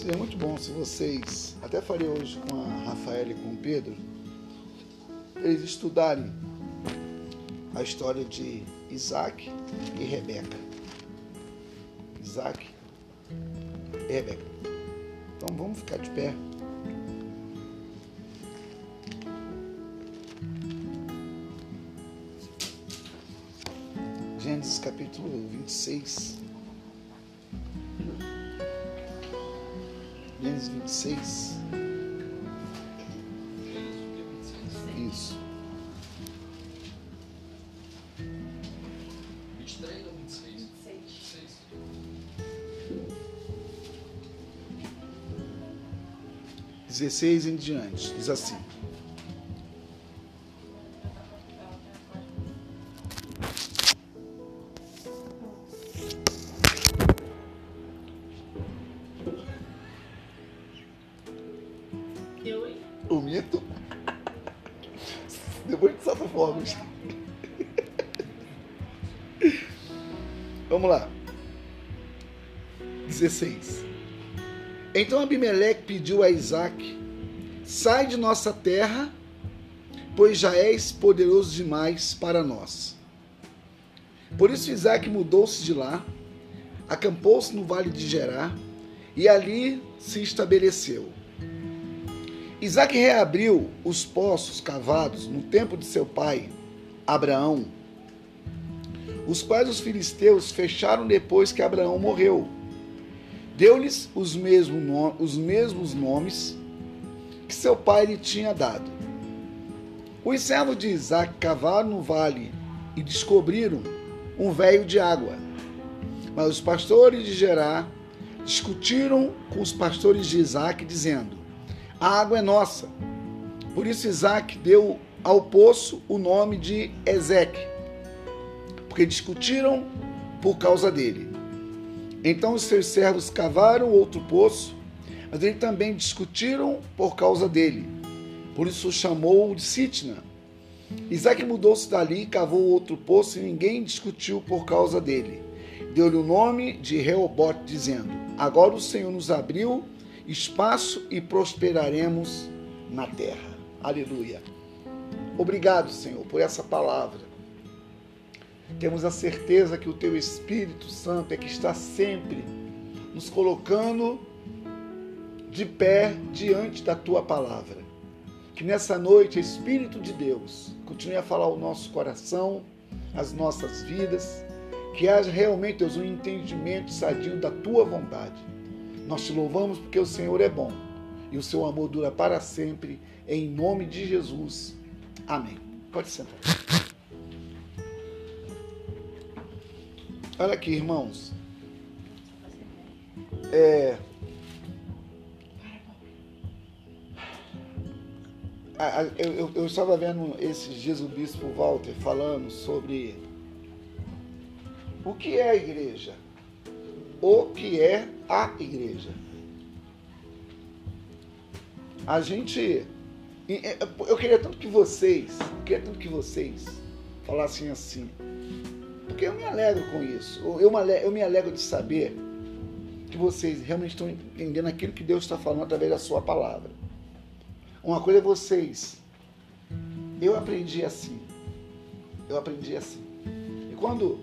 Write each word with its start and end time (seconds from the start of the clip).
Seria 0.00 0.16
muito 0.16 0.34
bom 0.38 0.56
se 0.56 0.70
vocês, 0.70 1.54
até 1.60 1.78
falei 1.82 2.08
hoje 2.08 2.40
com 2.48 2.58
a 2.58 2.84
Rafaela 2.84 3.32
e 3.32 3.34
com 3.34 3.52
o 3.52 3.56
Pedro, 3.58 3.94
eles 5.36 5.62
estudarem 5.62 6.32
a 7.74 7.82
história 7.82 8.24
de 8.24 8.62
Isaac 8.90 9.52
e 10.00 10.04
Rebeca. 10.04 10.56
Isaac 12.18 12.66
e 14.08 14.10
Rebeca. 14.10 14.42
Então 15.36 15.54
vamos 15.54 15.80
ficar 15.80 15.98
de 15.98 16.08
pé. 16.12 16.34
Gênesis 24.38 24.78
capítulo 24.78 25.46
26. 25.50 26.49
Gênesis 30.60 30.68
26. 30.68 31.56
Isso. 35.10 35.38
23 39.58 40.06
ou 40.06 40.12
26? 40.12 40.68
26. 40.84 41.50
Dezesseis 46.86 47.46
em 47.46 47.56
diante. 47.56 48.12
Diz 48.14 48.28
assim. 48.28 48.56
Abimeleque 75.40 75.84
pediu 75.86 76.22
a 76.22 76.28
Isaac: 76.28 76.98
Sai 77.64 78.06
de 78.06 78.18
nossa 78.18 78.52
terra, 78.52 79.10
pois 80.14 80.38
já 80.38 80.54
és 80.54 80.92
poderoso 80.92 81.54
demais 81.54 82.12
para 82.12 82.44
nós. 82.44 82.94
Por 84.36 84.50
isso 84.50 84.70
Isaac 84.70 85.08
mudou-se 85.08 85.64
de 85.64 85.72
lá, 85.72 86.04
acampou-se 86.86 87.56
no 87.56 87.64
vale 87.64 87.88
de 87.88 88.06
Gerar 88.06 88.54
e 89.16 89.26
ali 89.26 89.82
se 89.98 90.22
estabeleceu. 90.22 91.08
Isaac 92.60 92.94
reabriu 92.94 93.70
os 93.82 94.04
poços 94.04 94.60
cavados 94.60 95.26
no 95.26 95.40
tempo 95.40 95.74
de 95.74 95.86
seu 95.86 96.04
pai, 96.04 96.50
Abraão, 97.06 97.64
os 99.26 99.40
quais 99.40 99.70
os 99.70 99.80
filisteus 99.80 100.50
fecharam 100.50 101.06
depois 101.06 101.50
que 101.50 101.62
Abraão 101.62 101.98
morreu. 101.98 102.59
Deu-lhes 103.60 104.08
os, 104.14 104.34
mesmo 104.34 105.14
os 105.18 105.36
mesmos 105.36 105.92
nomes 105.92 106.56
que 107.46 107.54
seu 107.54 107.76
pai 107.76 108.06
lhe 108.06 108.16
tinha 108.16 108.54
dado. 108.54 108.90
Os 110.24 110.40
servos 110.40 110.78
de 110.78 110.88
Isaac 110.88 111.34
cavaram 111.38 111.90
no 111.90 112.00
vale 112.00 112.54
e 112.96 113.02
descobriram 113.02 113.82
um 114.38 114.50
véio 114.50 114.86
de 114.86 114.98
água. 114.98 115.36
Mas 116.34 116.48
os 116.48 116.60
pastores 116.62 117.26
de 117.26 117.34
Gerar 117.34 117.86
discutiram 118.46 119.30
com 119.50 119.60
os 119.60 119.74
pastores 119.74 120.26
de 120.26 120.38
Isaac, 120.38 120.82
dizendo: 120.86 121.36
A 122.00 122.18
água 122.18 122.38
é 122.38 122.42
nossa. 122.42 122.88
Por 123.74 123.86
isso 123.86 124.08
Isaac 124.08 124.56
deu 124.56 124.98
ao 125.22 125.42
poço 125.42 126.00
o 126.08 126.16
nome 126.16 126.56
de 126.56 126.90
Ezeque, 127.04 127.60
porque 128.88 129.04
discutiram 129.04 129.84
por 130.40 130.56
causa 130.56 130.90
dele. 130.90 131.29
Então 132.22 132.54
os 132.54 132.62
seus 132.62 132.86
servos 132.86 133.30
cavaram 133.30 133.90
outro 133.90 134.20
poço, 134.22 134.76
mas 135.30 135.42
eles 135.42 135.58
também 135.58 135.94
discutiram 135.94 136.80
por 136.96 137.16
causa 137.16 137.48
dele. 137.48 137.86
Por 138.54 138.66
isso 138.66 138.88
o 138.88 138.92
chamou 138.92 139.54
de 139.54 139.62
Sitna. 139.62 140.22
Isaac 141.10 141.44
mudou-se 141.44 141.88
dali, 141.88 142.26
cavou 142.26 142.62
outro 142.62 142.96
poço 142.96 143.38
e 143.38 143.42
ninguém 143.42 143.82
discutiu 143.82 144.42
por 144.46 144.64
causa 144.64 145.00
dele. 145.00 145.40
Deu-lhe 145.94 146.16
o 146.16 146.22
nome 146.22 146.74
de 146.74 146.98
Reobote, 146.98 147.60
dizendo: 147.64 148.10
Agora 148.36 148.74
o 148.74 148.80
Senhor 148.80 149.10
nos 149.10 149.30
abriu 149.30 149.84
espaço 150.26 151.06
e 151.10 151.20
prosperaremos 151.20 152.48
na 152.90 153.06
terra. 153.06 153.58
Aleluia. 153.82 154.42
Obrigado, 155.38 155.90
Senhor, 155.90 156.24
por 156.26 156.40
essa 156.40 156.62
palavra. 156.62 157.29
Temos 158.78 159.04
a 159.04 159.10
certeza 159.10 159.76
que 159.76 159.88
o 159.88 159.92
Teu 159.92 160.16
Espírito 160.16 160.86
Santo 160.88 161.34
é 161.34 161.36
que 161.36 161.46
está 161.46 161.74
sempre 161.74 162.44
nos 163.14 163.28
colocando 163.28 164.20
de 165.50 165.64
pé 165.64 166.14
diante 166.32 166.82
da 166.82 166.94
Tua 166.94 167.22
palavra. 167.22 167.78
Que 168.54 168.64
nessa 168.64 168.98
noite, 168.98 169.40
Espírito 169.40 169.98
de 170.00 170.12
Deus, 170.12 170.72
continue 170.86 171.16
a 171.16 171.22
falar 171.22 171.48
o 171.48 171.58
nosso 171.58 171.90
coração, 171.90 172.62
as 173.14 173.32
nossas 173.32 173.82
vidas, 173.82 174.44
que 174.96 175.08
haja 175.08 175.30
realmente, 175.30 175.78
Deus, 175.78 175.96
um 175.96 176.04
entendimento 176.04 176.92
sadio 176.92 177.36
da 177.38 177.50
Tua 177.50 177.84
vontade. 177.84 178.40
Nós 179.06 179.24
te 179.26 179.32
louvamos 179.32 179.78
porque 179.78 179.98
o 179.98 180.06
Senhor 180.06 180.40
é 180.40 180.48
bom 180.48 180.70
e 181.32 181.36
o 181.36 181.42
seu 181.42 181.64
amor 181.64 181.88
dura 181.88 182.10
para 182.10 182.40
sempre, 182.40 183.00
em 183.26 183.48
nome 183.48 183.86
de 183.86 184.06
Jesus. 184.06 184.76
Amém. 185.26 185.58
Pode 185.92 186.08
sentar. 186.08 186.38
Olha 190.40 190.54
aqui, 190.54 190.70
irmãos. 190.70 191.32
É. 193.52 193.98
Eu, 199.18 199.32
eu- 199.34 199.50
eu 199.54 199.66
estava 199.66 199.94
vendo 199.98 200.34
esses 200.40 200.74
dias 200.80 201.02
o 201.02 201.08
bispo 201.08 201.46
Walter 201.48 201.92
falando 202.00 202.50
sobre 202.50 203.14
o 205.04 205.12
que 205.12 205.36
é 205.38 205.50
a 205.50 205.54
igreja. 205.54 206.14
O 207.20 207.50
que 207.54 207.78
é 207.78 208.08
a 208.26 208.50
igreja. 208.58 209.10
A 212.06 212.22
gente. 212.22 212.86
Eu 214.08 214.16
queria 214.16 214.38
tanto 214.38 214.56
que 214.56 214.68
vocês. 214.68 215.38
Eu 215.38 215.62
queria 215.66 215.82
tanto 215.84 215.98
que 215.98 216.08
vocês 216.08 216.64
falassem 217.26 217.68
assim. 217.68 218.08
Porque 219.10 219.26
eu 219.26 219.34
me 219.34 219.44
alegro 219.44 219.82
com 219.90 220.02
isso. 220.02 220.40
Eu 220.60 221.10
me 221.10 221.20
alegro, 221.22 221.50
de 221.50 221.60
saber 221.60 222.16
que 223.10 223.16
vocês 223.16 223.60
realmente 223.60 223.90
estão 223.90 224.08
entendendo 224.08 224.66
aquilo 224.66 224.92
que 224.92 225.02
Deus 225.02 225.24
está 225.24 225.36
falando 225.36 225.64
através 225.64 225.90
da 225.90 225.98
sua 225.98 226.22
palavra. 226.22 226.70
Uma 227.82 228.00
coisa 228.00 228.20
é 228.20 228.22
vocês. 228.22 228.98
Eu 230.22 230.36
aprendi 230.36 230.84
assim. 230.84 231.18
Eu 232.28 232.38
aprendi 232.38 232.76
assim. 232.76 233.02
E 233.70 233.74
quando 233.74 234.20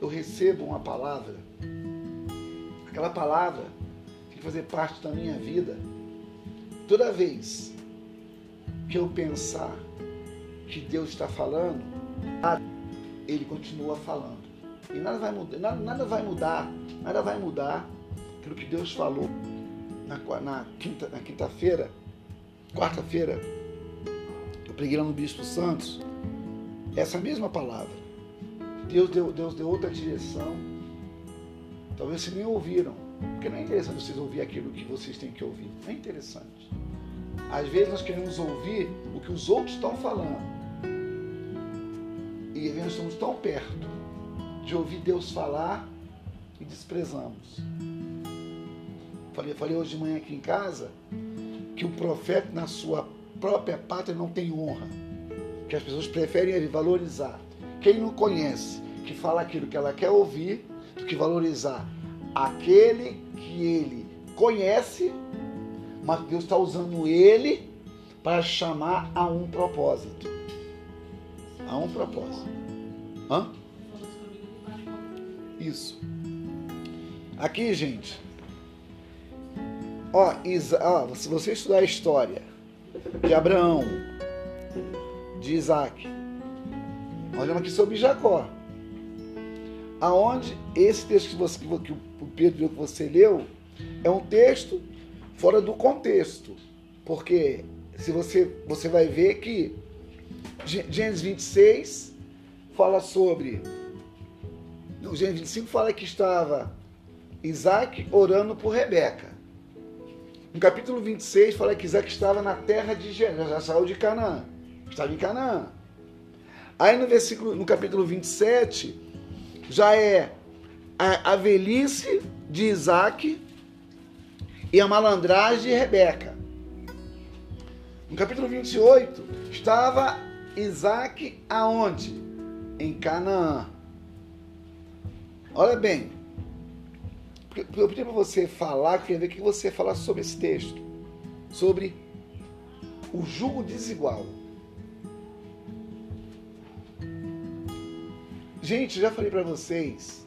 eu 0.00 0.08
recebo 0.08 0.64
uma 0.64 0.80
palavra, 0.80 1.36
aquela 2.88 3.10
palavra 3.10 3.64
tem 4.30 4.38
que 4.38 4.42
fazer 4.42 4.62
parte 4.62 5.02
da 5.02 5.10
minha 5.10 5.34
vida. 5.34 5.76
Toda 6.88 7.12
vez 7.12 7.74
que 8.88 8.96
eu 8.96 9.06
pensar 9.08 9.76
que 10.66 10.80
Deus 10.80 11.10
está 11.10 11.28
falando, 11.28 11.82
ele 13.26 13.44
continua 13.44 13.96
falando. 13.96 14.52
E 14.92 14.98
nada 14.98 15.18
vai 15.18 15.32
mudar, 15.32 15.58
nada, 15.58 15.76
nada 15.76 16.04
vai 16.04 16.22
mudar, 16.22 16.70
nada 17.02 17.22
vai 17.22 17.38
mudar 17.38 17.88
aquilo 18.40 18.54
que 18.54 18.66
Deus 18.66 18.92
falou 18.92 19.28
na, 20.06 20.40
na 20.40 20.66
quinta, 20.78 21.08
na 21.08 21.18
quinta-feira, 21.18 21.90
quarta-feira, 22.74 23.40
eu 24.66 24.74
preguei 24.74 24.96
lá 24.96 25.04
no 25.04 25.12
Bispo 25.12 25.44
Santos, 25.44 26.00
essa 26.96 27.18
mesma 27.18 27.48
palavra. 27.48 28.02
Deus 28.88 29.10
deu, 29.10 29.32
Deus 29.32 29.54
deu 29.54 29.68
outra 29.68 29.88
direção. 29.88 30.54
Talvez 31.96 32.22
vocês 32.22 32.36
nem 32.36 32.44
ouviram. 32.44 32.94
Porque 33.34 33.48
não 33.48 33.56
é 33.56 33.62
interessante 33.62 34.02
vocês 34.02 34.18
ouvir 34.18 34.40
aquilo 34.40 34.70
que 34.70 34.84
vocês 34.84 35.16
têm 35.16 35.30
que 35.30 35.44
ouvir. 35.44 35.70
Não 35.82 35.90
é 35.90 35.92
interessante. 35.92 36.70
Às 37.50 37.68
vezes 37.68 37.90
nós 37.90 38.02
queremos 38.02 38.38
ouvir 38.38 38.88
o 39.14 39.20
que 39.20 39.30
os 39.30 39.48
outros 39.48 39.74
estão 39.74 39.96
falando. 39.96 40.40
E 42.62 42.68
nós 42.68 42.92
estamos 42.92 43.16
tão 43.16 43.34
perto 43.34 43.88
de 44.64 44.76
ouvir 44.76 44.98
Deus 44.98 45.32
falar 45.32 45.88
e 46.60 46.64
desprezamos. 46.64 47.58
Falei, 49.32 49.52
falei 49.52 49.76
hoje 49.76 49.90
de 49.90 49.96
manhã 49.96 50.16
aqui 50.18 50.32
em 50.32 50.38
casa 50.38 50.92
que 51.74 51.84
o 51.84 51.88
profeta 51.88 52.50
na 52.52 52.68
sua 52.68 53.08
própria 53.40 53.76
pátria 53.76 54.14
não 54.14 54.28
tem 54.28 54.52
honra. 54.52 54.86
Que 55.68 55.74
as 55.74 55.82
pessoas 55.82 56.06
preferem 56.06 56.64
valorizar 56.68 57.40
quem 57.80 57.98
não 57.98 58.10
conhece, 58.10 58.80
que 59.04 59.12
fala 59.12 59.40
aquilo 59.40 59.66
que 59.66 59.76
ela 59.76 59.92
quer 59.92 60.10
ouvir, 60.10 60.64
do 60.94 61.04
que 61.04 61.16
valorizar 61.16 61.84
aquele 62.32 63.20
que 63.38 63.60
ele 63.60 64.06
conhece, 64.36 65.12
mas 66.04 66.20
Deus 66.26 66.44
está 66.44 66.56
usando 66.56 67.08
ele 67.08 67.68
para 68.22 68.40
chamar 68.40 69.10
a 69.16 69.26
um 69.26 69.48
propósito. 69.48 70.41
A 71.72 71.76
um 71.78 71.88
propósito. 71.88 72.46
Hã? 73.30 73.50
Isso. 75.58 75.98
Aqui, 77.38 77.72
gente. 77.72 78.20
Ó, 80.12 80.34
Isa, 80.44 80.78
ó, 80.82 81.14
se 81.14 81.30
você 81.30 81.54
estudar 81.54 81.78
a 81.78 81.82
história 81.82 82.42
de 83.26 83.32
Abraão, 83.32 83.84
de 85.40 85.54
Isaac, 85.54 86.06
olhando 87.40 87.60
aqui 87.60 87.70
sobre 87.70 87.96
Jacó. 87.96 88.46
Aonde 89.98 90.54
esse 90.76 91.06
texto 91.06 91.30
que, 91.30 91.36
você, 91.36 91.58
que 91.58 91.92
o 91.92 92.26
Pedro 92.36 92.68
que 92.68 92.74
você 92.74 93.08
leu 93.08 93.46
é 94.04 94.10
um 94.10 94.20
texto 94.20 94.78
fora 95.36 95.58
do 95.58 95.72
contexto. 95.72 96.54
Porque 97.02 97.64
se 97.96 98.12
você, 98.12 98.54
você 98.68 98.90
vai 98.90 99.06
ver 99.06 99.36
que 99.36 99.74
Gênesis 100.64 101.22
26 101.22 102.12
fala 102.76 103.00
sobre. 103.00 103.62
No 105.00 105.14
Gênesis 105.16 105.40
25 105.40 105.68
fala 105.68 105.92
que 105.92 106.04
estava 106.04 106.72
Isaac 107.42 108.06
orando 108.10 108.54
por 108.54 108.70
Rebeca. 108.70 109.32
No 110.54 110.60
capítulo 110.60 111.00
26 111.00 111.56
fala 111.56 111.74
que 111.74 111.86
Isaac 111.86 112.08
estava 112.08 112.42
na 112.42 112.54
terra 112.54 112.94
de 112.94 113.12
Gênesis, 113.12 113.48
já 113.48 113.60
saiu 113.60 113.84
de 113.84 113.94
Canaã. 113.94 114.44
Estava 114.88 115.12
em 115.12 115.16
Canaã. 115.16 115.66
Aí 116.78 116.96
no 116.96 117.06
versículo, 117.06 117.54
no 117.54 117.64
capítulo 117.64 118.04
27, 118.04 118.98
já 119.70 119.96
é 119.96 120.32
a, 120.98 121.32
a 121.32 121.36
velhice 121.36 122.22
de 122.50 122.64
Isaac 122.64 123.40
e 124.72 124.80
a 124.80 124.86
malandragem 124.86 125.62
de 125.62 125.70
Rebeca. 125.70 126.36
No 128.10 128.16
capítulo 128.16 128.46
28, 128.46 129.22
estava 129.50 130.18
Isaac 130.56 131.42
aonde? 131.48 132.14
Em 132.78 132.94
Canaã. 132.94 133.68
Olha 135.54 135.76
bem, 135.76 136.10
eu 137.76 137.88
pedi 137.88 138.02
para 138.02 138.12
você 138.12 138.46
falar, 138.46 138.98
queria 138.98 139.18
ver 139.18 139.26
o 139.26 139.28
que 139.28 139.40
você 139.40 139.70
fala 139.70 139.94
sobre 139.94 140.22
esse 140.22 140.38
texto. 140.38 140.80
Sobre 141.50 141.94
o 143.12 143.22
jugo 143.24 143.62
desigual. 143.62 144.24
Gente, 148.62 149.00
já 149.00 149.10
falei 149.10 149.30
para 149.30 149.42
vocês 149.42 150.26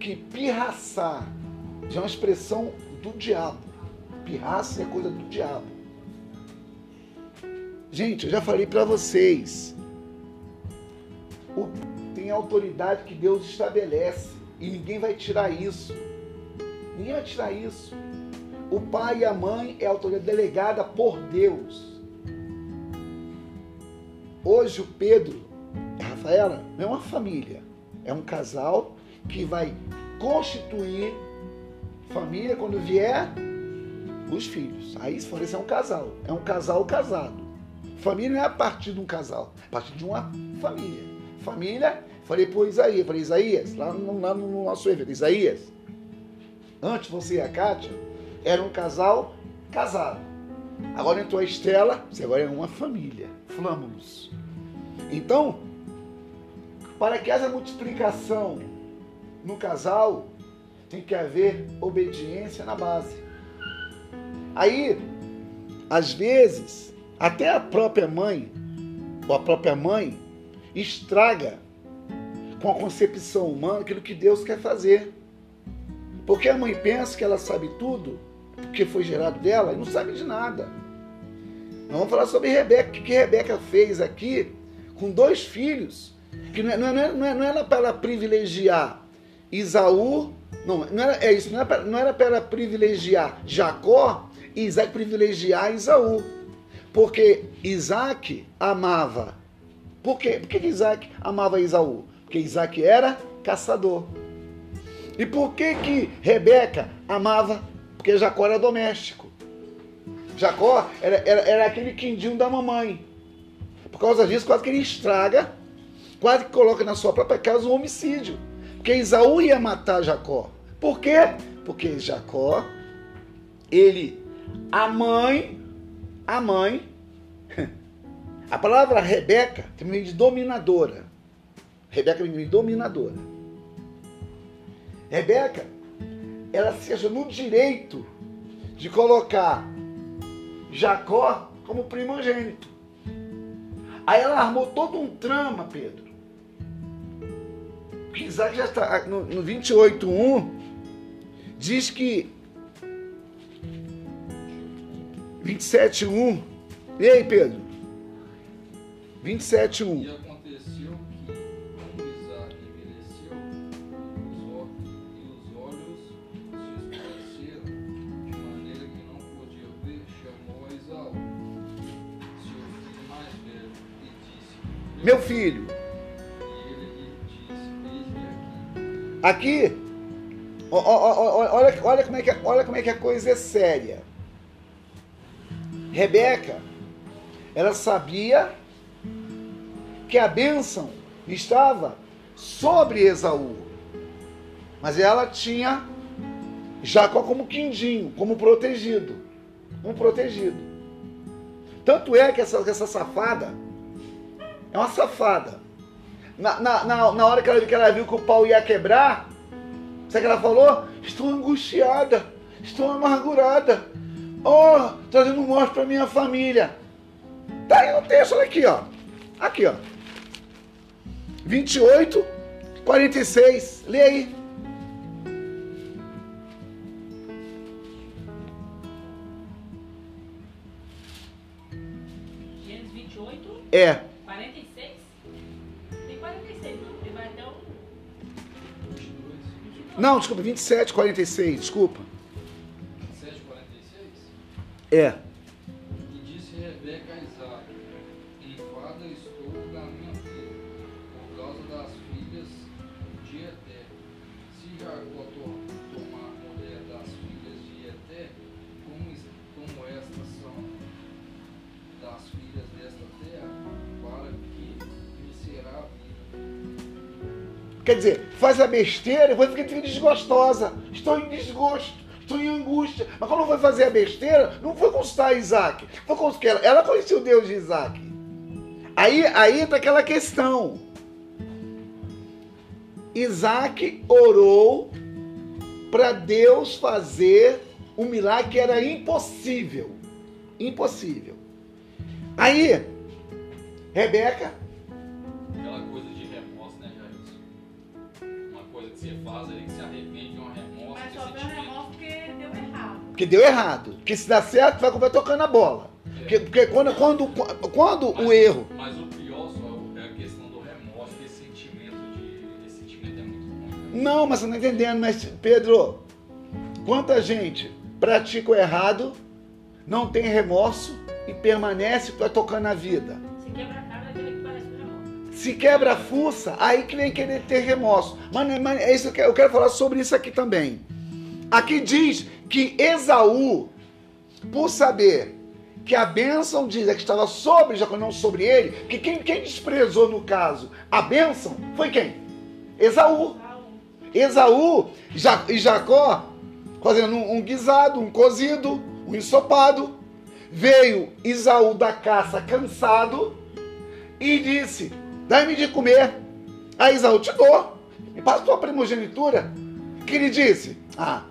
que 0.00 0.16
pirraçar 0.16 1.26
já 1.88 1.96
é 1.96 2.02
uma 2.02 2.06
expressão 2.06 2.72
do 3.02 3.12
diabo. 3.16 3.58
Pirraça 4.24 4.82
é 4.82 4.84
coisa 4.86 5.10
do 5.10 5.28
diabo. 5.28 5.75
Gente, 7.96 8.26
eu 8.26 8.30
já 8.30 8.42
falei 8.42 8.66
para 8.66 8.84
vocês. 8.84 9.74
Tem 12.14 12.30
autoridade 12.30 13.04
que 13.04 13.14
Deus 13.14 13.48
estabelece 13.48 14.36
e 14.60 14.68
ninguém 14.68 14.98
vai 14.98 15.14
tirar 15.14 15.48
isso. 15.48 15.94
Ninguém 16.98 17.14
vai 17.14 17.22
tirar 17.22 17.52
isso. 17.52 17.94
O 18.70 18.82
pai 18.82 19.20
e 19.20 19.24
a 19.24 19.32
mãe 19.32 19.78
é 19.80 19.86
a 19.86 19.88
autoridade 19.88 20.26
delegada 20.26 20.84
por 20.84 21.18
Deus. 21.22 21.98
Hoje 24.44 24.82
o 24.82 24.86
Pedro 24.86 25.42
Rafaela 25.98 26.62
não 26.76 26.84
é 26.84 26.88
uma 26.88 27.00
família, 27.00 27.62
é 28.04 28.12
um 28.12 28.20
casal 28.20 28.94
que 29.26 29.42
vai 29.42 29.74
constituir 30.18 31.14
família 32.10 32.56
quando 32.56 32.78
vier 32.78 33.26
os 34.30 34.46
filhos. 34.46 34.94
Aí 35.00 35.18
se 35.18 35.26
for 35.26 35.40
esse 35.40 35.54
é 35.54 35.58
um 35.58 35.64
casal, 35.64 36.12
é 36.28 36.32
um 36.34 36.44
casal 36.44 36.84
casado. 36.84 37.45
Família 37.96 38.30
não 38.30 38.40
é 38.40 38.44
a 38.44 38.50
partir 38.50 38.92
de 38.92 39.00
um 39.00 39.06
casal, 39.06 39.54
é 39.62 39.66
a 39.66 39.70
partir 39.70 39.92
de 39.96 40.04
uma 40.04 40.30
família. 40.60 41.04
Família, 41.40 42.04
falei 42.24 42.46
por 42.46 42.68
Isaías, 42.68 43.06
falei 43.06 43.22
Isaías, 43.22 43.74
lá 43.74 43.92
no, 43.92 44.20
lá 44.20 44.34
no 44.34 44.64
nosso 44.64 44.88
evento, 44.88 45.10
Isaías, 45.10 45.60
antes 46.82 47.10
você 47.10 47.36
e 47.36 47.40
a 47.40 47.48
Kátia, 47.48 47.92
era 48.44 48.62
um 48.62 48.70
casal 48.70 49.34
casado. 49.70 50.20
Agora 50.94 51.20
entrou 51.20 51.40
a 51.40 51.44
Estela, 51.44 52.04
você 52.10 52.24
agora 52.24 52.42
é 52.42 52.48
uma 52.48 52.68
família. 52.68 53.28
Flâmulos. 53.48 54.30
Então, 55.10 55.60
para 56.98 57.18
que 57.18 57.30
haja 57.30 57.48
multiplicação 57.48 58.58
no 59.44 59.56
casal, 59.56 60.26
tem 60.88 61.00
que 61.00 61.14
haver 61.14 61.66
obediência 61.80 62.64
na 62.64 62.74
base. 62.74 63.16
Aí, 64.54 64.98
às 65.88 66.12
vezes, 66.12 66.92
até 67.18 67.48
a 67.50 67.60
própria 67.60 68.06
mãe, 68.06 68.50
ou 69.26 69.34
a 69.34 69.38
própria 69.38 69.74
mãe, 69.74 70.18
estraga 70.74 71.58
com 72.60 72.70
a 72.70 72.74
concepção 72.74 73.46
humana 73.48 73.80
aquilo 73.80 74.00
que 74.00 74.14
Deus 74.14 74.44
quer 74.44 74.58
fazer. 74.58 75.12
Porque 76.26 76.48
a 76.48 76.58
mãe 76.58 76.74
pensa 76.74 77.16
que 77.16 77.24
ela 77.24 77.38
sabe 77.38 77.70
tudo, 77.78 78.18
porque 78.56 78.84
foi 78.84 79.04
gerado 79.04 79.38
dela, 79.38 79.72
e 79.72 79.76
não 79.76 79.84
sabe 79.84 80.12
de 80.12 80.24
nada. 80.24 80.68
Nós 81.88 81.98
vamos 81.98 82.10
falar 82.10 82.26
sobre 82.26 82.48
Rebeca, 82.48 82.90
o 82.90 82.92
que 82.92 83.12
Rebeca 83.12 83.58
fez 83.70 84.00
aqui 84.00 84.52
com 84.96 85.10
dois 85.10 85.44
filhos 85.44 86.16
que 86.52 86.62
não, 86.62 86.72
é, 86.72 86.76
não, 86.76 86.88
é, 86.88 87.12
não, 87.12 87.26
é, 87.26 87.34
não 87.34 87.44
era 87.44 87.64
para 87.64 87.92
privilegiar 87.92 89.02
Isaú, 89.50 90.32
não, 90.64 90.84
não 90.86 91.02
era, 91.02 91.24
é 91.24 91.32
isso, 91.32 91.50
não 91.50 91.98
era, 91.98 92.12
para, 92.12 92.40
privilegiar 92.40 93.40
Jacó 93.46 94.28
e 94.54 94.64
Isaac 94.64 94.92
privilegiar 94.92 95.72
Isaú. 95.72 96.22
Porque 96.96 97.44
Isaac 97.62 98.46
amava. 98.58 99.34
Por 100.02 100.18
quê? 100.18 100.38
Por 100.40 100.48
que 100.48 100.66
Isaac 100.66 101.10
amava 101.20 101.60
Isaú? 101.60 102.06
Porque 102.24 102.38
Isaac 102.38 102.82
era 102.82 103.18
caçador. 103.44 104.06
E 105.18 105.26
por 105.26 105.52
que 105.52 105.74
que 105.74 106.10
Rebeca 106.22 106.88
amava? 107.06 107.62
Porque 107.98 108.16
Jacó 108.16 108.46
era 108.46 108.58
doméstico. 108.58 109.26
Jacó 110.38 110.88
era, 111.02 111.16
era, 111.28 111.42
era 111.42 111.66
aquele 111.66 111.92
quindinho 111.92 112.38
da 112.38 112.48
mamãe. 112.48 113.04
Por 113.92 114.00
causa 114.00 114.26
disso, 114.26 114.46
quase 114.46 114.62
que 114.62 114.70
ele 114.70 114.78
estraga 114.78 115.52
quase 116.18 116.46
que 116.46 116.50
coloca 116.50 116.82
na 116.82 116.94
sua 116.94 117.12
própria 117.12 117.38
casa 117.38 117.68
um 117.68 117.72
homicídio. 117.72 118.38
Porque 118.78 118.94
Isaú 118.94 119.42
ia 119.42 119.60
matar 119.60 120.02
Jacó. 120.02 120.48
Por 120.80 120.98
quê? 120.98 121.34
Porque 121.62 121.98
Jacó, 121.98 122.64
ele, 123.70 124.18
a 124.72 124.88
mãe, 124.88 125.65
a 126.26 126.40
mãe, 126.40 126.88
a 128.50 128.58
palavra 128.58 129.00
Rebeca 129.00 129.66
vem 129.78 130.02
de 130.02 130.12
dominadora. 130.12 131.04
Rebeca 131.90 132.22
vem 132.22 132.32
de 132.32 132.46
dominadora. 132.46 133.14
Rebeca, 135.08 135.66
ela 136.52 136.72
se 136.72 136.92
achou 136.92 137.10
no 137.10 137.26
direito 137.26 138.04
de 138.76 138.88
colocar 138.90 139.64
Jacó 140.72 141.50
como 141.66 141.84
primogênito. 141.84 142.68
Aí 144.06 144.20
ela 144.20 144.40
armou 144.40 144.66
todo 144.66 145.00
um 145.00 145.16
trama, 145.16 145.64
Pedro, 145.64 146.06
Isaac 148.24 148.56
já 148.56 148.64
está 148.64 149.06
no, 149.06 149.24
no 149.24 149.42
28.1 149.42 150.48
diz 151.58 151.90
que 151.90 152.30
27.1 155.46 156.42
E 156.98 157.08
aí, 157.08 157.24
Pedro? 157.24 157.60
27.1 159.24 160.02
E 160.02 160.10
aconteceu 160.10 160.92
que, 161.10 161.32
como 161.32 162.08
Isaac 162.08 162.56
envelheceu, 162.62 163.34
e 164.34 165.30
os 165.30 165.56
olhos 165.56 165.98
se 166.00 166.96
escureceram, 166.96 167.64
de 168.24 168.36
maneira 168.36 168.84
que 168.86 169.02
não 169.06 169.20
podia 169.38 169.70
ver, 169.84 170.02
chamou 170.22 170.66
a 170.66 170.74
Esaú, 170.74 171.12
seu 172.42 172.62
filho 172.82 173.08
mais 173.08 173.32
velho, 173.44 173.70
e 174.02 174.06
disse: 174.06 175.04
Meu 175.04 175.18
filho, 175.20 175.66
Aqui, 179.22 179.72
olha, 180.70 181.74
olha, 181.82 182.04
como 182.04 182.16
é 182.16 182.22
que, 182.22 182.30
olha 182.44 182.64
como 182.64 182.76
é 182.76 182.82
que 182.82 182.90
a 182.90 182.96
coisa 182.96 183.30
é 183.30 183.34
séria. 183.34 184.00
Rebeca, 185.92 186.60
ela 187.54 187.72
sabia 187.72 188.50
que 190.08 190.18
a 190.18 190.28
bênção 190.28 190.90
estava 191.26 191.96
sobre 192.34 193.02
Esaú. 193.02 193.56
Mas 194.80 194.98
ela 194.98 195.26
tinha 195.26 195.84
Jacó 196.82 197.22
como 197.22 197.46
quindinho, 197.46 198.12
como 198.16 198.36
protegido. 198.36 199.16
Um 199.84 199.94
protegido. 199.94 200.56
Tanto 201.84 202.14
é 202.14 202.32
que 202.32 202.40
essa, 202.40 202.58
essa 202.68 202.86
safada 202.86 203.54
é 204.72 204.78
uma 204.78 204.88
safada. 204.88 205.60
Na, 206.38 206.60
na, 206.60 206.84
na, 206.84 207.26
hora 207.26 207.42
que 207.42 207.48
ela, 207.48 207.60
que 207.60 207.74
ela 207.74 207.90
viu 207.90 208.06
que 208.06 208.14
o 208.14 208.18
pau 208.18 208.46
ia 208.46 208.60
quebrar, 208.60 209.28
Sabe 210.08 210.24
o 210.24 210.28
que 210.28 210.32
ela 210.32 210.40
falou? 210.40 210.84
Estou 211.02 211.28
angustiada, 211.28 212.24
estou 212.62 212.90
amargurada. 212.90 213.82
Oh, 214.48 214.92
trazendo 215.10 215.42
morte 215.42 215.74
para 215.74 215.84
minha 215.84 216.06
família. 216.06 216.70
Tá 217.68 217.80
aí 217.80 218.00
no 218.00 218.06
texto, 218.06 218.36
olha 218.36 218.44
aqui, 218.44 218.64
ó. 218.64 218.84
Aqui, 219.40 219.66
ó. 219.66 219.74
28, 221.44 222.24
46. 222.84 223.84
Lê 223.88 224.00
aí. 224.02 224.34
Gênesis 232.64 232.92
28, 232.92 233.60
É. 233.72 234.00
46. 234.24 234.90
Tem 236.06 236.18
46, 236.18 236.76
não? 236.82 237.00
Ele 237.02 237.10
vai 237.14 237.26
até 237.26 237.42
o 237.44 237.52
22, 238.90 239.10
22. 239.64 239.98
Não, 239.98 240.18
desculpa, 240.20 240.42
27, 240.42 240.92
46. 240.92 241.60
Desculpa. 241.60 242.05
7, 244.96 244.96
46. 244.96 245.04
É. 245.04 245.14
E 246.14 246.18
disse 246.24 246.56
Rebeca 246.56 247.12
a 247.12 247.16
Isaac: 247.16 247.64
Enfada 248.42 249.04
estou 249.06 249.50
da 249.72 249.80
minha 249.82 250.14
filha, 250.14 250.56
por 251.12 251.36
causa 251.36 251.62
das 251.68 251.92
filhas 251.92 252.48
de 253.30 253.36
Eté. 253.44 253.82
Se 254.56 254.82
Jacó 254.82 255.24
to- 255.34 255.60
tomar 255.92 256.30
mulher 256.40 256.80
das 256.88 257.08
filhas 257.12 257.58
de 257.62 257.88
Eté, 257.88 258.30
como, 258.86 259.14
como 259.54 259.86
estas 259.86 260.26
são 260.40 260.56
das 262.00 262.22
filhas 262.30 262.66
desta 262.78 263.06
terra, 263.22 263.48
para 264.02 264.30
que 264.32 264.78
me 265.22 265.34
será 265.44 265.78
a 265.78 265.82
vida. 265.82 266.46
Quer 267.84 267.94
dizer, 267.96 268.20
faz 268.38 268.60
a 268.60 268.66
besteira 268.66 269.32
e 269.32 269.34
vai 269.34 269.46
ficar 269.48 269.80
desgostosa. 269.80 270.72
Estou 270.92 271.18
em 271.20 271.28
desgosto, 271.28 271.94
estou 272.26 272.38
em 272.38 272.48
angústia. 272.48 273.06
Mas 273.18 273.28
quando 273.28 273.46
foi 273.46 273.58
fazer 273.58 273.84
a 273.84 273.90
besteira, 273.90 274.58
não 274.60 274.74
foi 274.74 274.90
consultar 274.90 275.36
Isaac. 275.36 275.86
Foi 276.06 276.16
consultar 276.16 276.48
ela. 276.48 276.60
Ela 276.60 276.82
conhecia 276.82 277.16
o 277.16 277.20
Deus 277.20 277.46
de 277.46 277.54
Isaac. 277.54 277.98
Aí, 278.94 279.24
aí 279.26 279.60
entra 279.60 279.76
aquela 279.76 280.02
questão. 280.02 280.78
Isaac 283.14 284.04
orou 284.08 284.90
para 285.90 286.12
Deus 286.12 286.74
fazer 286.76 287.60
um 287.96 288.06
milagre 288.06 288.50
que 288.50 288.58
era 288.58 288.84
impossível. 288.84 289.92
Impossível. 290.58 291.36
Aí, 292.36 292.84
Rebeca 293.94 294.52
errado. 303.16 303.18
que 303.18 303.26
deu 303.26 303.40
errado. 303.40 303.94
Que 304.04 304.16
se 304.16 304.28
dá 304.28 304.42
certo, 304.42 304.80
vai, 304.80 304.90
vai 304.90 305.10
tocando 305.10 305.42
a 305.42 305.46
bola. 305.46 305.90
Porque, 306.18 306.40
porque 306.40 306.66
quando, 306.66 306.94
quando, 306.94 307.26
quando 307.70 308.20
o 308.20 308.32
erro. 308.32 308.66
Mas 308.76 308.98
o 308.98 309.06
pior 309.06 309.50
só 309.50 310.00
é 310.00 310.04
a 310.04 310.12
questão 310.12 310.48
do 310.48 310.60
remorso, 310.60 311.14
que 311.18 311.24
esse 311.24 311.44
sentimento 311.44 311.96
de. 312.16 312.66
Esse 312.66 312.78
sentimento 312.78 313.20
é 313.20 313.22
muito 313.22 313.46
ruim. 313.46 314.02
Não, 314.02 314.26
mas 314.26 314.40
você 314.40 314.46
não 314.46 314.56
está 314.56 314.68
entendendo. 314.68 315.00
Mas, 315.00 315.24
Pedro, 315.40 316.04
quanta 316.84 317.20
gente 317.22 317.72
pratica 318.00 318.50
o 318.50 318.54
errado, 318.54 319.12
não 319.86 320.08
tem 320.08 320.24
remorso 320.24 320.98
e 321.26 321.34
permanece 321.34 322.12
pra 322.12 322.28
tocando 322.28 322.66
a 322.66 322.74
vida. 322.74 323.18
Se 323.42 323.50
quebra 323.50 323.78
a 323.78 323.82
cara 323.82 324.04
daquele 324.06 324.36
que 324.36 324.42
parece 324.42 324.66
remorso. 324.66 325.32
Se 325.32 325.52
quebra 325.54 325.92
a 325.92 325.96
fuça, 325.96 326.56
aí 326.58 326.82
que 326.84 326.96
vem 326.96 327.12
querer 327.12 327.42
ter 327.42 327.60
remorso. 327.60 328.18
Mas, 328.32 328.60
mas 328.60 328.80
é 328.80 328.94
isso 328.94 329.12
que 329.12 329.20
eu 329.20 329.34
quero 329.34 329.50
falar 329.50 329.68
sobre 329.68 330.00
isso 330.00 330.14
aqui 330.14 330.30
também. 330.30 330.80
Aqui 331.50 331.80
diz 331.80 332.26
que 332.48 332.74
Esaú, 332.78 333.68
por 334.52 334.68
saber 334.68 335.34
que 335.84 335.94
a 335.94 336.04
bênção 336.04 336.66
diz 336.66 336.88
é 336.88 336.94
que 336.94 337.00
estava 337.00 337.26
sobre 337.26 337.76
Jacó, 337.76 337.96
não 337.96 338.10
sobre 338.10 338.44
ele, 338.44 338.70
que 338.88 338.98
quem, 338.98 339.18
quem 339.18 339.42
desprezou 339.42 340.08
no 340.08 340.22
caso 340.22 340.70
a 340.90 341.00
bênção 341.02 341.56
foi 341.76 341.90
quem? 341.90 342.16
Esaú. 342.78 343.36
Esaú 344.12 344.90
Ja- 345.14 345.44
e 345.48 345.58
Jacó 345.58 346.26
fazendo 346.82 347.14
um, 347.16 347.36
um 347.36 347.42
guisado, 347.42 348.00
um 348.00 348.10
cozido, 348.10 348.82
um 349.06 349.14
ensopado. 349.14 349.96
Veio 350.50 351.10
Esaú 351.24 351.74
da 351.74 351.92
caça 351.92 352.40
cansado 352.40 353.36
e 354.20 354.38
disse: 354.38 354.92
Dai-me 355.28 355.54
de 355.56 355.68
comer. 355.68 356.14
Aí 356.78 356.94
Esaú 356.94 357.18
te 357.18 357.32
dou. 357.32 357.76
Me 358.14 358.22
passa 358.22 358.44
tua 358.44 358.58
primogenitura. 358.58 359.52
Que 360.06 360.14
ele 360.14 360.30
disse: 360.30 360.78
Ah, 360.96 361.24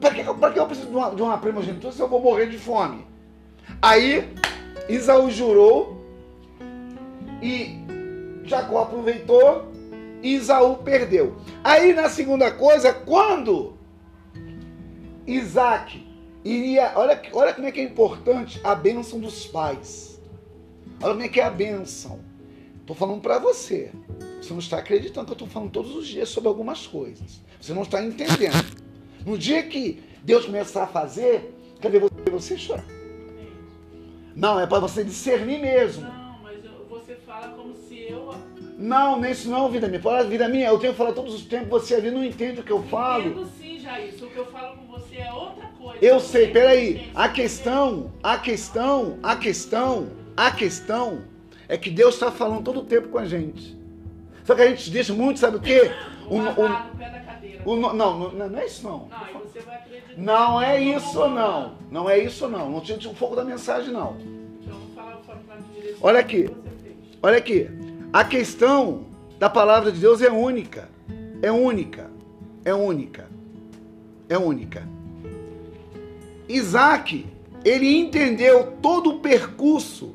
pra 0.00 0.10
que, 0.10 0.22
que, 0.22 0.58
eu 0.58 0.66
preciso 0.66 0.88
de 0.88 0.96
uma, 0.96 1.10
de 1.10 1.22
uma 1.22 1.38
primogenitura 1.38 1.92
se 1.92 2.00
eu 2.00 2.08
vou 2.08 2.20
morrer 2.20 2.46
de 2.46 2.58
fome? 2.58 3.06
Aí 3.80 4.34
Esaú 4.88 5.30
jurou 5.30 6.04
e 7.42 7.78
Jacó 8.44 8.82
aproveitou 8.82 9.70
e 10.22 10.34
Isaú 10.34 10.76
perdeu. 10.78 11.36
Aí 11.62 11.92
na 11.92 12.08
segunda 12.08 12.50
coisa, 12.50 12.92
quando 12.92 13.74
Isaac 15.26 16.06
iria. 16.44 16.92
Olha, 16.96 17.20
olha 17.32 17.54
como 17.54 17.66
é 17.66 17.72
que 17.72 17.80
é 17.80 17.84
importante 17.84 18.60
a 18.64 18.74
bênção 18.74 19.20
dos 19.20 19.46
pais. 19.46 20.20
Olha 21.02 21.12
como 21.12 21.22
é 21.22 21.28
que 21.28 21.40
é 21.40 21.44
a 21.44 21.50
bênção. 21.50 22.20
Estou 22.80 22.96
falando 22.96 23.20
para 23.20 23.38
você. 23.38 23.90
Você 24.40 24.52
não 24.52 24.58
está 24.60 24.78
acreditando 24.78 25.26
que 25.26 25.32
eu 25.32 25.34
estou 25.34 25.48
falando 25.48 25.70
todos 25.70 25.94
os 25.94 26.06
dias 26.06 26.28
sobre 26.28 26.48
algumas 26.48 26.86
coisas. 26.86 27.40
Você 27.60 27.74
não 27.74 27.82
está 27.82 28.02
entendendo. 28.02 28.80
No 29.24 29.36
dia 29.36 29.62
que 29.62 30.02
Deus 30.24 30.46
começar 30.46 30.84
a 30.84 30.86
fazer, 30.86 31.54
quer 31.80 31.90
ver 31.90 32.02
você, 32.30 32.56
chorar. 32.56 32.84
Não, 34.34 34.58
é 34.58 34.66
para 34.66 34.78
você 34.78 35.04
discernir 35.04 35.60
mesmo. 35.60 36.04
Não, 36.04 36.38
mas 36.42 36.64
eu- 36.64 36.86
você 36.88 37.14
fala 37.16 37.48
como 37.48 37.74
se 37.74 37.98
eu 38.10 38.34
Não, 38.78 39.20
nem 39.20 39.32
isso 39.32 39.50
não, 39.50 39.68
vida 39.70 39.86
minha. 39.88 40.00
Fala, 40.00 40.24
vida 40.24 40.48
minha, 40.48 40.68
eu 40.68 40.78
tenho 40.78 40.92
que 40.92 40.98
falar 40.98 41.12
todos 41.12 41.34
os 41.34 41.42
tempos, 41.42 41.68
você 41.68 41.96
ali 41.96 42.10
não 42.10 42.24
entende 42.24 42.60
o 42.60 42.62
que 42.62 42.72
eu 42.72 42.82
falo. 42.84 43.26
entendo 43.26 43.50
sim, 43.60 43.76
isso. 44.08 44.24
O 44.24 44.30
que 44.30 44.36
eu 44.38 44.46
falo 44.46 44.76
com 44.78 44.86
você 44.86 45.16
é 45.16 45.32
outra 45.32 45.66
coisa. 45.78 45.98
Eu 46.04 46.20
sei, 46.20 46.48
peraí. 46.48 47.10
A 47.14 47.28
questão, 47.28 48.12
a 48.22 48.38
questão, 48.38 49.18
a 49.22 49.36
questão, 49.36 50.10
a 50.36 50.50
questão 50.50 51.24
é 51.68 51.76
que 51.76 51.90
Deus 51.90 52.14
está 52.14 52.30
falando 52.32 52.62
todo 52.64 52.80
o 52.80 52.84
tempo 52.84 53.08
com 53.08 53.18
a 53.18 53.26
gente. 53.26 53.76
Só 54.44 54.54
que 54.54 54.62
a 54.62 54.68
gente 54.68 54.90
diz 54.90 55.10
muito, 55.10 55.38
sabe 55.38 55.56
o 55.56 55.60
quê? 55.60 55.90
O, 56.28 56.36
O, 57.64 57.72
o, 57.72 57.76
não, 57.76 57.94
não, 57.94 58.30
não 58.30 58.58
é 58.58 58.66
isso 58.66 58.82
não. 58.82 59.08
Não, 60.16 60.62
é 60.62 60.80
isso 60.80 61.28
não. 61.28 61.74
Não 61.90 62.10
é 62.10 62.18
isso 62.18 62.48
não. 62.48 62.70
Não 62.70 62.80
tira 62.80 63.08
o 63.08 63.14
foco 63.14 63.36
da 63.36 63.44
mensagem 63.44 63.92
não. 63.92 64.16
Então, 64.62 64.80
Olha 66.00 66.20
aqui. 66.20 66.50
Olha 67.22 67.38
aqui. 67.38 67.68
A 68.12 68.24
questão 68.24 69.04
da 69.38 69.50
palavra 69.50 69.92
de 69.92 70.00
Deus 70.00 70.22
é 70.22 70.30
única. 70.30 70.88
É 71.42 71.50
única. 71.50 72.10
É 72.64 72.74
única. 72.74 73.28
É 74.28 74.38
única. 74.38 74.86
Isaac, 76.48 77.26
ele 77.64 77.96
entendeu 77.96 78.72
todo 78.82 79.10
o 79.10 79.20
percurso 79.20 80.14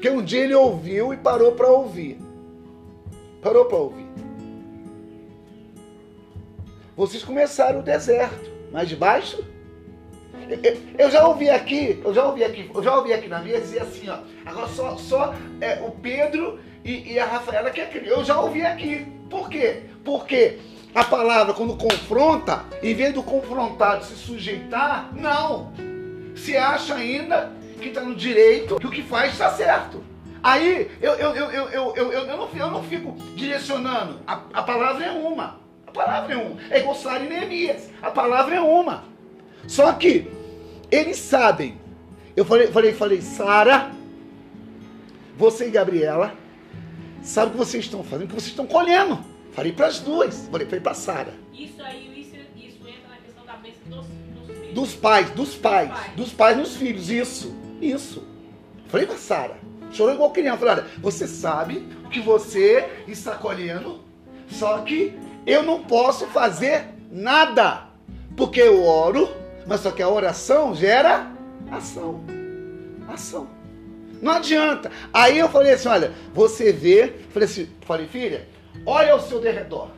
que 0.00 0.08
um 0.08 0.22
dia 0.22 0.44
ele 0.44 0.54
ouviu 0.54 1.12
e 1.12 1.16
parou 1.16 1.52
para 1.52 1.68
ouvir. 1.68 2.18
Parou 3.42 3.64
para 3.64 3.78
ouvir. 3.78 4.06
Vocês 6.96 7.22
começaram 7.22 7.80
o 7.80 7.82
deserto, 7.82 8.50
de 8.86 8.96
baixo 8.96 9.42
eu 10.98 11.10
já 11.10 11.26
ouvi 11.26 11.48
aqui, 11.48 12.00
eu 12.04 12.12
já 12.12 12.24
ouvi 12.24 12.44
aqui, 12.44 12.70
eu 12.74 12.82
já 12.82 12.96
ouvi 12.96 13.12
aqui 13.12 13.28
na 13.28 13.40
mesa 13.40 13.60
dizer 13.60 13.82
assim, 13.82 14.08
ó. 14.08 14.18
Agora 14.44 14.68
só, 14.68 14.96
só 14.96 15.34
é, 15.60 15.80
o 15.80 15.90
Pedro 15.90 16.58
e, 16.84 17.12
e 17.12 17.18
a 17.18 17.26
Rafaela 17.26 17.70
que 17.70 17.80
é 17.80 17.86
criança. 17.86 18.10
Eu 18.10 18.24
já 18.24 18.40
ouvi 18.40 18.62
aqui. 18.62 19.06
Por 19.28 19.48
quê? 19.48 19.82
Porque 20.04 20.58
a 20.94 21.04
palavra, 21.04 21.54
quando 21.54 21.76
confronta, 21.76 22.64
em 22.82 22.94
vez 22.94 23.14
do 23.14 23.22
confrontado 23.22 24.04
se 24.04 24.14
sujeitar, 24.14 25.10
não. 25.14 25.72
Se 26.34 26.56
acha 26.56 26.94
ainda 26.94 27.52
que 27.80 27.88
está 27.88 28.00
no 28.00 28.14
direito, 28.14 28.76
que 28.76 28.86
o 28.86 28.90
que 28.90 29.02
faz 29.02 29.32
está 29.32 29.50
certo. 29.50 30.02
Aí 30.42 30.90
eu, 31.00 31.12
eu, 31.14 31.34
eu, 31.34 31.50
eu, 31.50 31.68
eu, 31.68 31.94
eu, 31.96 32.12
eu, 32.12 32.26
não, 32.26 32.48
eu 32.54 32.70
não 32.70 32.82
fico 32.82 33.12
direcionando. 33.36 34.20
A, 34.26 34.40
a 34.54 34.62
palavra 34.62 35.04
é 35.04 35.10
uma. 35.12 35.60
A 35.86 35.90
palavra 35.92 36.34
é 36.34 36.36
uma. 36.36 36.56
É 36.70 36.78
igual 36.80 36.94
Sara 36.94 37.22
e 37.24 37.28
Neemias. 37.28 37.90
A 38.00 38.10
palavra 38.10 38.54
é 38.56 38.60
uma. 38.60 39.04
Só 39.66 39.92
que 39.92 40.30
eles 40.90 41.18
sabem. 41.18 41.78
Eu 42.36 42.44
falei, 42.44 42.68
falei, 42.68 42.92
falei, 42.94 43.20
Sara, 43.20 43.90
você 45.36 45.68
e 45.68 45.70
Gabriela, 45.70 46.32
sabe 47.22 47.48
o 47.48 47.50
que 47.52 47.58
vocês 47.58 47.84
estão 47.84 48.02
fazendo, 48.02 48.24
o 48.24 48.28
que 48.28 48.34
vocês 48.34 48.50
estão 48.50 48.66
colhendo. 48.66 49.18
Falei 49.52 49.72
para 49.72 49.88
as 49.88 49.98
duas. 49.98 50.48
Falei, 50.50 50.66
falei 50.66 50.80
para 50.80 50.94
Sara. 50.94 51.34
Isso 51.52 51.82
aí, 51.82 52.20
isso, 52.20 52.36
isso 52.56 52.78
entra 52.88 53.08
na 53.10 53.16
questão 53.16 53.44
da 53.44 53.54
bênção 53.56 53.82
dos, 53.90 54.06
dos 54.46 54.56
filhos. 54.56 54.74
Dos 54.74 54.94
pais, 54.94 55.30
dos 55.30 55.54
pais, 55.56 55.88
Dos 55.90 55.98
pais. 55.98 56.12
dos 56.16 56.32
pais 56.32 56.56
nos 56.56 56.76
filhos, 56.76 57.10
isso, 57.10 57.54
isso. 57.80 58.26
Falei 58.86 59.06
pra 59.06 59.16
Sara, 59.16 59.58
chorou 59.90 60.14
igual 60.14 60.30
criança. 60.30 60.58
Falei, 60.58 60.74
olha, 60.74 60.86
você 60.98 61.26
sabe 61.26 61.86
que 62.10 62.20
você 62.20 62.88
está 63.06 63.34
colhendo, 63.34 64.00
só 64.48 64.78
que 64.78 65.18
eu 65.46 65.62
não 65.62 65.82
posso 65.82 66.26
fazer 66.26 66.86
nada. 67.10 67.88
Porque 68.36 68.60
eu 68.60 68.84
oro, 68.84 69.28
mas 69.66 69.80
só 69.80 69.90
que 69.90 70.02
a 70.02 70.08
oração 70.08 70.74
gera 70.74 71.30
ação. 71.70 72.20
Ação. 73.08 73.48
Não 74.22 74.32
adianta. 74.32 74.90
Aí 75.12 75.38
eu 75.38 75.48
falei 75.48 75.72
assim: 75.72 75.88
olha, 75.88 76.12
você 76.32 76.72
vê. 76.72 77.14
Falei 77.30 77.48
assim, 77.48 77.68
falei, 77.82 78.06
filha, 78.06 78.48
olha 78.86 79.12
ao 79.12 79.20
seu 79.20 79.40
derredor. 79.40 79.88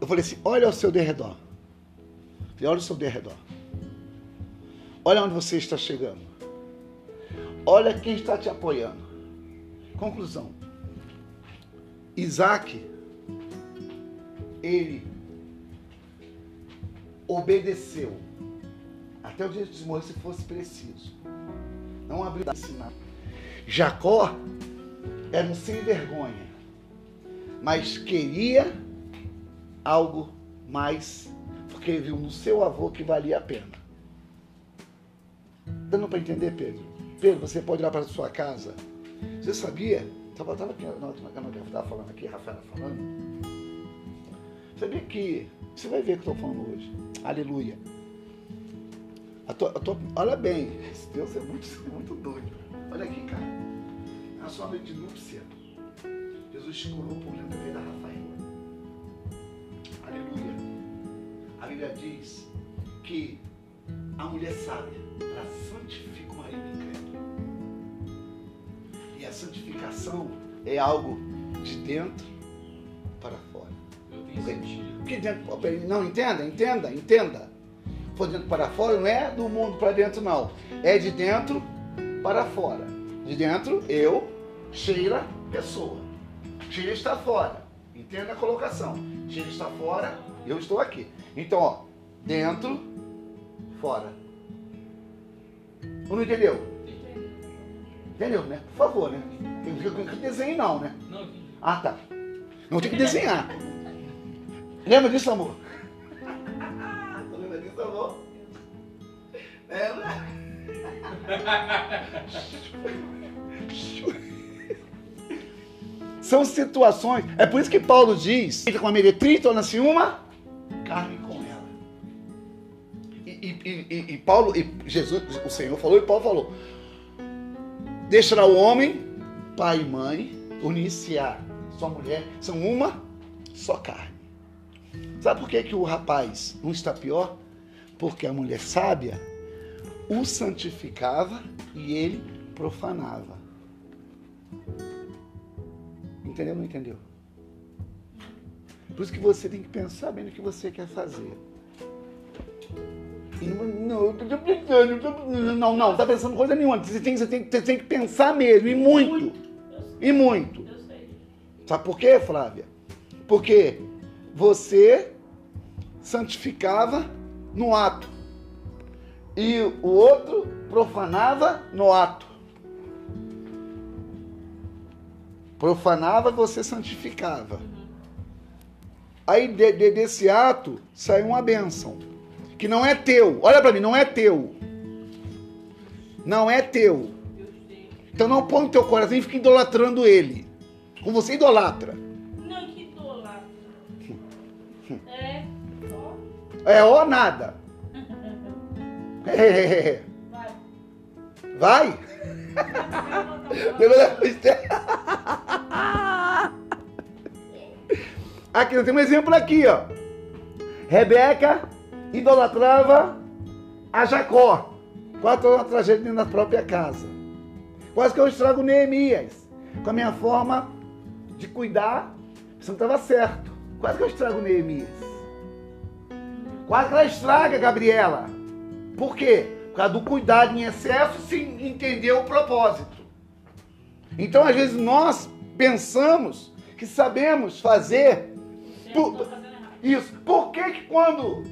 Eu 0.00 0.06
falei 0.06 0.22
assim: 0.24 0.38
olha 0.44 0.66
ao 0.66 0.72
seu 0.72 0.90
derredor. 0.90 1.36
Falei, 2.54 2.68
olha 2.68 2.78
o 2.78 2.82
seu 2.82 2.96
derredor. 2.96 3.36
Olha 5.04 5.22
onde 5.22 5.34
você 5.34 5.56
está 5.56 5.76
chegando. 5.76 6.20
Olha 7.66 7.98
quem 7.98 8.14
está 8.14 8.36
te 8.36 8.48
apoiando. 8.48 9.00
Conclusão. 9.98 10.52
Isaac, 12.16 12.84
ele 14.62 15.06
obedeceu 17.26 18.16
até 19.22 19.46
o 19.46 19.48
dia 19.48 19.64
de 19.64 19.84
morrer 19.84 20.02
se 20.02 20.12
fosse 20.14 20.42
preciso. 20.42 21.14
Não 22.08 22.24
abriu 22.24 22.44
sinal. 22.54 22.92
Jacó 23.66 24.34
era 25.32 25.46
um 25.46 25.54
sem 25.54 25.76
vergonha, 25.76 26.46
mas 27.62 27.96
queria 27.96 28.72
algo 29.84 30.30
mais, 30.68 31.30
porque 31.70 31.98
viu 31.98 32.16
no 32.16 32.30
seu 32.30 32.62
avô 32.62 32.90
que 32.90 33.02
valia 33.02 33.38
a 33.38 33.40
pena. 33.40 33.66
Dando 35.88 36.08
para 36.08 36.18
entender, 36.18 36.52
Pedro? 36.54 36.82
Pedro, 37.20 37.40
você 37.46 37.60
pode 37.60 37.82
ir 37.82 37.84
lá 37.84 37.90
para 37.90 38.00
a 38.00 38.04
sua 38.04 38.28
casa. 38.30 38.74
Você 39.40 39.52
sabia? 39.52 40.06
Estava 40.30 40.56
tava 40.56 40.70
aqui 40.72 40.84
na 40.84 41.06
última 41.08 41.30
eu 41.30 41.64
estava 41.64 41.88
falando 41.88 42.10
aqui, 42.10 42.26
Rafael 42.26 42.58
falando. 42.74 43.40
Sabia 44.78 45.00
que. 45.00 45.46
Você 45.76 45.88
vai 45.88 46.00
ver 46.02 46.16
o 46.16 46.20
que 46.22 46.28
eu 46.28 46.32
estou 46.32 46.34
falando 46.36 46.72
hoje. 46.74 46.90
Aleluia. 47.22 47.78
A 49.46 49.52
tua- 49.52 49.70
a 49.70 49.80
tua- 49.80 49.98
olha 50.16 50.36
bem, 50.36 50.70
esse 50.90 51.06
Deus 51.08 51.36
é 51.36 51.40
muito, 51.40 51.66
muito 51.92 52.14
doido. 52.14 52.50
Olha 52.90 53.04
aqui, 53.04 53.20
cara. 53.22 53.44
Na 54.38 54.48
sua 54.48 54.68
noite 54.68 54.84
de 54.86 54.94
núpcia, 54.94 55.42
Jesus 56.52 56.84
curou 56.86 57.16
por 57.20 57.32
dentro 57.32 57.58
da 57.74 57.80
Bíblia 61.80 61.94
diz 61.96 62.46
que 63.02 63.40
a 64.18 64.24
mulher 64.24 64.52
sábia, 64.52 64.98
ela 65.18 65.46
santifica 65.70 66.30
o 66.30 66.36
marido 66.36 66.60
incrédulo. 66.74 67.18
E 69.18 69.24
a 69.24 69.32
santificação 69.32 70.30
é 70.66 70.76
algo 70.76 71.16
de 71.64 71.76
dentro 71.76 72.26
para 73.18 73.38
fora. 73.50 73.70
Eu 74.12 74.22
tenho 74.24 74.44
sentido. 74.44 75.04
Que 75.04 75.16
dentro, 75.16 75.88
não, 75.88 76.04
entenda, 76.04 76.44
entenda, 76.44 76.92
entenda. 76.92 77.50
For 78.14 78.28
dentro 78.28 78.46
para 78.46 78.68
fora 78.68 79.00
não 79.00 79.06
é 79.06 79.30
do 79.30 79.48
mundo 79.48 79.78
para 79.78 79.92
dentro, 79.92 80.20
não. 80.20 80.50
É 80.82 80.98
de 80.98 81.10
dentro 81.10 81.62
para 82.22 82.44
fora. 82.44 82.86
De 83.24 83.34
dentro, 83.34 83.82
eu, 83.88 84.30
Sheila, 84.70 85.26
pessoa. 85.50 85.98
Sheila 86.70 86.92
está 86.92 87.16
fora. 87.16 87.64
Entenda 87.94 88.32
a 88.32 88.36
colocação. 88.36 88.98
Sheila 89.30 89.48
está 89.48 89.64
fora, 89.64 90.18
eu 90.50 90.58
estou 90.58 90.80
aqui. 90.80 91.06
Então, 91.36 91.60
ó, 91.60 91.82
dentro, 92.24 92.80
fora. 93.80 94.12
Não 96.08 96.20
entendeu? 96.20 96.66
Entendeu, 98.14 98.42
né? 98.42 98.60
Por 98.70 98.76
favor, 98.76 99.12
né? 99.12 99.22
Tem 99.64 99.76
que 99.76 100.16
desenho 100.16 100.58
não, 100.58 100.80
né? 100.80 100.92
Ah, 101.62 101.76
tá. 101.76 101.96
Não 102.68 102.80
tem 102.80 102.90
que 102.90 102.96
desenhar. 102.96 103.48
Lembra 104.84 105.08
disso, 105.08 105.30
amor? 105.30 105.54
Lembra 107.38 107.60
disso, 107.60 107.80
amor? 107.80 108.18
Lembra? 109.68 110.26
São 116.20 116.44
situações. 116.44 117.24
É 117.38 117.46
por 117.46 117.60
isso 117.60 117.70
que 117.70 117.78
Paulo 117.78 118.16
diz: 118.16 118.64
com 118.80 118.88
a 118.88 118.92
meretriz 118.92 119.40
torna-se 119.40 119.78
uma 119.78 120.29
carne 120.90 121.18
com 121.18 121.34
ela. 121.34 121.70
E, 123.24 123.30
e- 123.30 123.86
e- 123.88 124.14
e 124.14 124.18
Paulo, 124.18 124.52
e 124.56 124.68
Jesus, 124.86 125.22
o 125.46 125.48
Senhor 125.48 125.78
falou 125.78 125.98
e 125.98 126.02
Paulo 126.02 126.22
falou: 126.22 126.52
deixará 128.08 128.44
o 128.44 128.56
homem, 128.56 129.00
pai 129.56 129.80
e 129.80 129.84
mãe, 129.84 130.34
unir-se 130.64 131.16
a 131.16 131.40
sua 131.78 131.88
mulher, 131.88 132.24
são 132.40 132.60
uma 132.60 133.00
só 133.54 133.76
carne. 133.76 134.18
Sabe 135.20 135.38
por 135.38 135.48
que, 135.48 135.62
que 135.62 135.74
o 135.76 135.84
rapaz 135.84 136.58
não 136.62 136.72
está 136.72 136.92
pior? 136.92 137.38
Porque 137.96 138.26
a 138.26 138.32
mulher 138.32 138.58
sábia 138.58 139.20
o 140.08 140.24
santificava 140.24 141.40
e 141.72 141.92
ele 141.92 142.20
profanava. 142.56 143.38
Entendeu 146.24 146.54
ou 146.54 146.58
não 146.58 146.64
entendeu? 146.64 146.96
Por 148.94 149.02
isso 149.02 149.12
que 149.12 149.18
você 149.18 149.48
tem 149.48 149.62
que 149.62 149.68
pensar 149.68 150.12
bem 150.12 150.24
no 150.24 150.30
que 150.30 150.40
você 150.40 150.70
quer 150.70 150.86
fazer. 150.86 151.32
E 153.40 153.44
Não, 153.46 153.64
não, 153.64 154.06
eu 154.06 154.14
tô 154.14 154.38
pensando, 154.38 155.54
não, 155.56 155.76
não, 155.76 155.96
tá 155.96 156.04
pensando 156.04 156.36
coisa 156.36 156.54
nenhuma. 156.54 156.78
Você 156.78 157.00
tem, 157.00 157.16
você 157.16 157.26
tem, 157.26 157.48
você 157.50 157.62
tem 157.62 157.78
que 157.78 157.84
pensar 157.84 158.34
mesmo, 158.34 158.68
e 158.68 158.74
muito. 158.74 159.32
E 160.00 160.12
muito. 160.12 160.66
Sabe 161.66 161.84
por 161.84 161.98
quê, 161.98 162.20
Flávia? 162.20 162.64
Porque 163.26 163.80
você 164.34 165.12
santificava 166.02 167.08
no 167.54 167.74
ato 167.74 168.08
e 169.36 169.60
o 169.82 169.88
outro 169.88 170.46
profanava 170.68 171.62
no 171.72 171.92
ato. 171.92 172.26
Profanava, 175.58 176.30
você 176.30 176.64
santificava. 176.64 177.60
Aí 179.30 179.46
de- 179.46 179.70
de- 179.72 179.90
desse 179.92 180.28
ato 180.28 180.80
saiu 180.92 181.26
uma 181.28 181.40
bênção, 181.40 181.96
que 182.58 182.66
não 182.66 182.84
é 182.84 182.96
teu. 182.96 183.38
Olha 183.42 183.60
para 183.62 183.72
mim, 183.72 183.78
não 183.78 183.94
é 183.94 184.04
teu. 184.04 184.52
Não 186.26 186.50
é 186.50 186.60
teu. 186.60 187.12
Então 188.12 188.26
não 188.26 188.48
põe 188.48 188.64
o 188.64 188.68
teu 188.68 188.82
coração 188.84 189.16
e 189.16 189.22
fica 189.22 189.36
idolatrando 189.36 190.04
ele. 190.04 190.48
Como 191.04 191.22
você 191.22 191.34
idolatra. 191.34 191.94
Não, 191.94 192.66
que 192.72 192.82
idolatra. 192.82 193.44
É, 195.06 195.44
ó, 195.92 196.14
É 196.68 196.82
ó 196.84 197.04
nada. 197.04 197.54
É. 199.26 200.00
vai. 200.32 200.48
Vai? 201.60 201.98
Aqui, 208.52 208.74
temos 208.82 209.02
um 209.02 209.06
exemplo 209.06 209.32
aqui, 209.32 209.64
ó. 209.64 209.82
Rebeca 210.88 211.68
idolatrava 212.12 213.16
a 213.92 214.04
Jacó. 214.04 214.74
Toda 215.22 215.56
uma 215.56 215.64
tragédia 215.64 216.02
dentro 216.02 216.16
da 216.16 216.26
própria 216.26 216.62
casa. 216.62 217.06
Quase 217.94 218.12
que 218.12 218.20
eu 218.20 218.26
estrago 218.26 218.62
Neemias. 218.62 219.46
Com 219.84 219.90
a 219.90 219.92
minha 219.92 220.12
forma 220.12 220.68
de 221.38 221.46
cuidar, 221.46 222.12
isso 222.58 222.72
não 222.72 222.74
estava 222.74 222.98
certo. 222.98 223.52
Quase 223.78 223.98
que 223.98 224.02
eu 224.02 224.08
estrago 224.08 224.40
Neemias. 224.40 224.88
Quase 226.66 226.88
que 226.88 226.94
ela 226.94 227.04
estraga 227.04 227.58
Gabriela. 227.58 228.26
Por 228.96 229.14
quê? 229.14 229.46
Por 229.70 229.76
causa 229.76 229.92
do 229.92 230.00
cuidado 230.00 230.58
em 230.58 230.64
excesso 230.64 231.20
sem 231.28 231.64
entender 231.68 232.12
o 232.12 232.24
propósito. 232.24 232.96
Então, 234.18 234.42
às 234.42 234.56
vezes, 234.56 234.76
nós 234.76 235.28
pensamos 235.56 236.52
que 236.76 236.86
sabemos 236.86 237.60
fazer 237.60 238.29
Errado. 238.98 239.26
isso. 239.82 240.12
Por 240.24 240.50
que 240.52 240.62
que 240.72 240.82
quando 240.86 241.42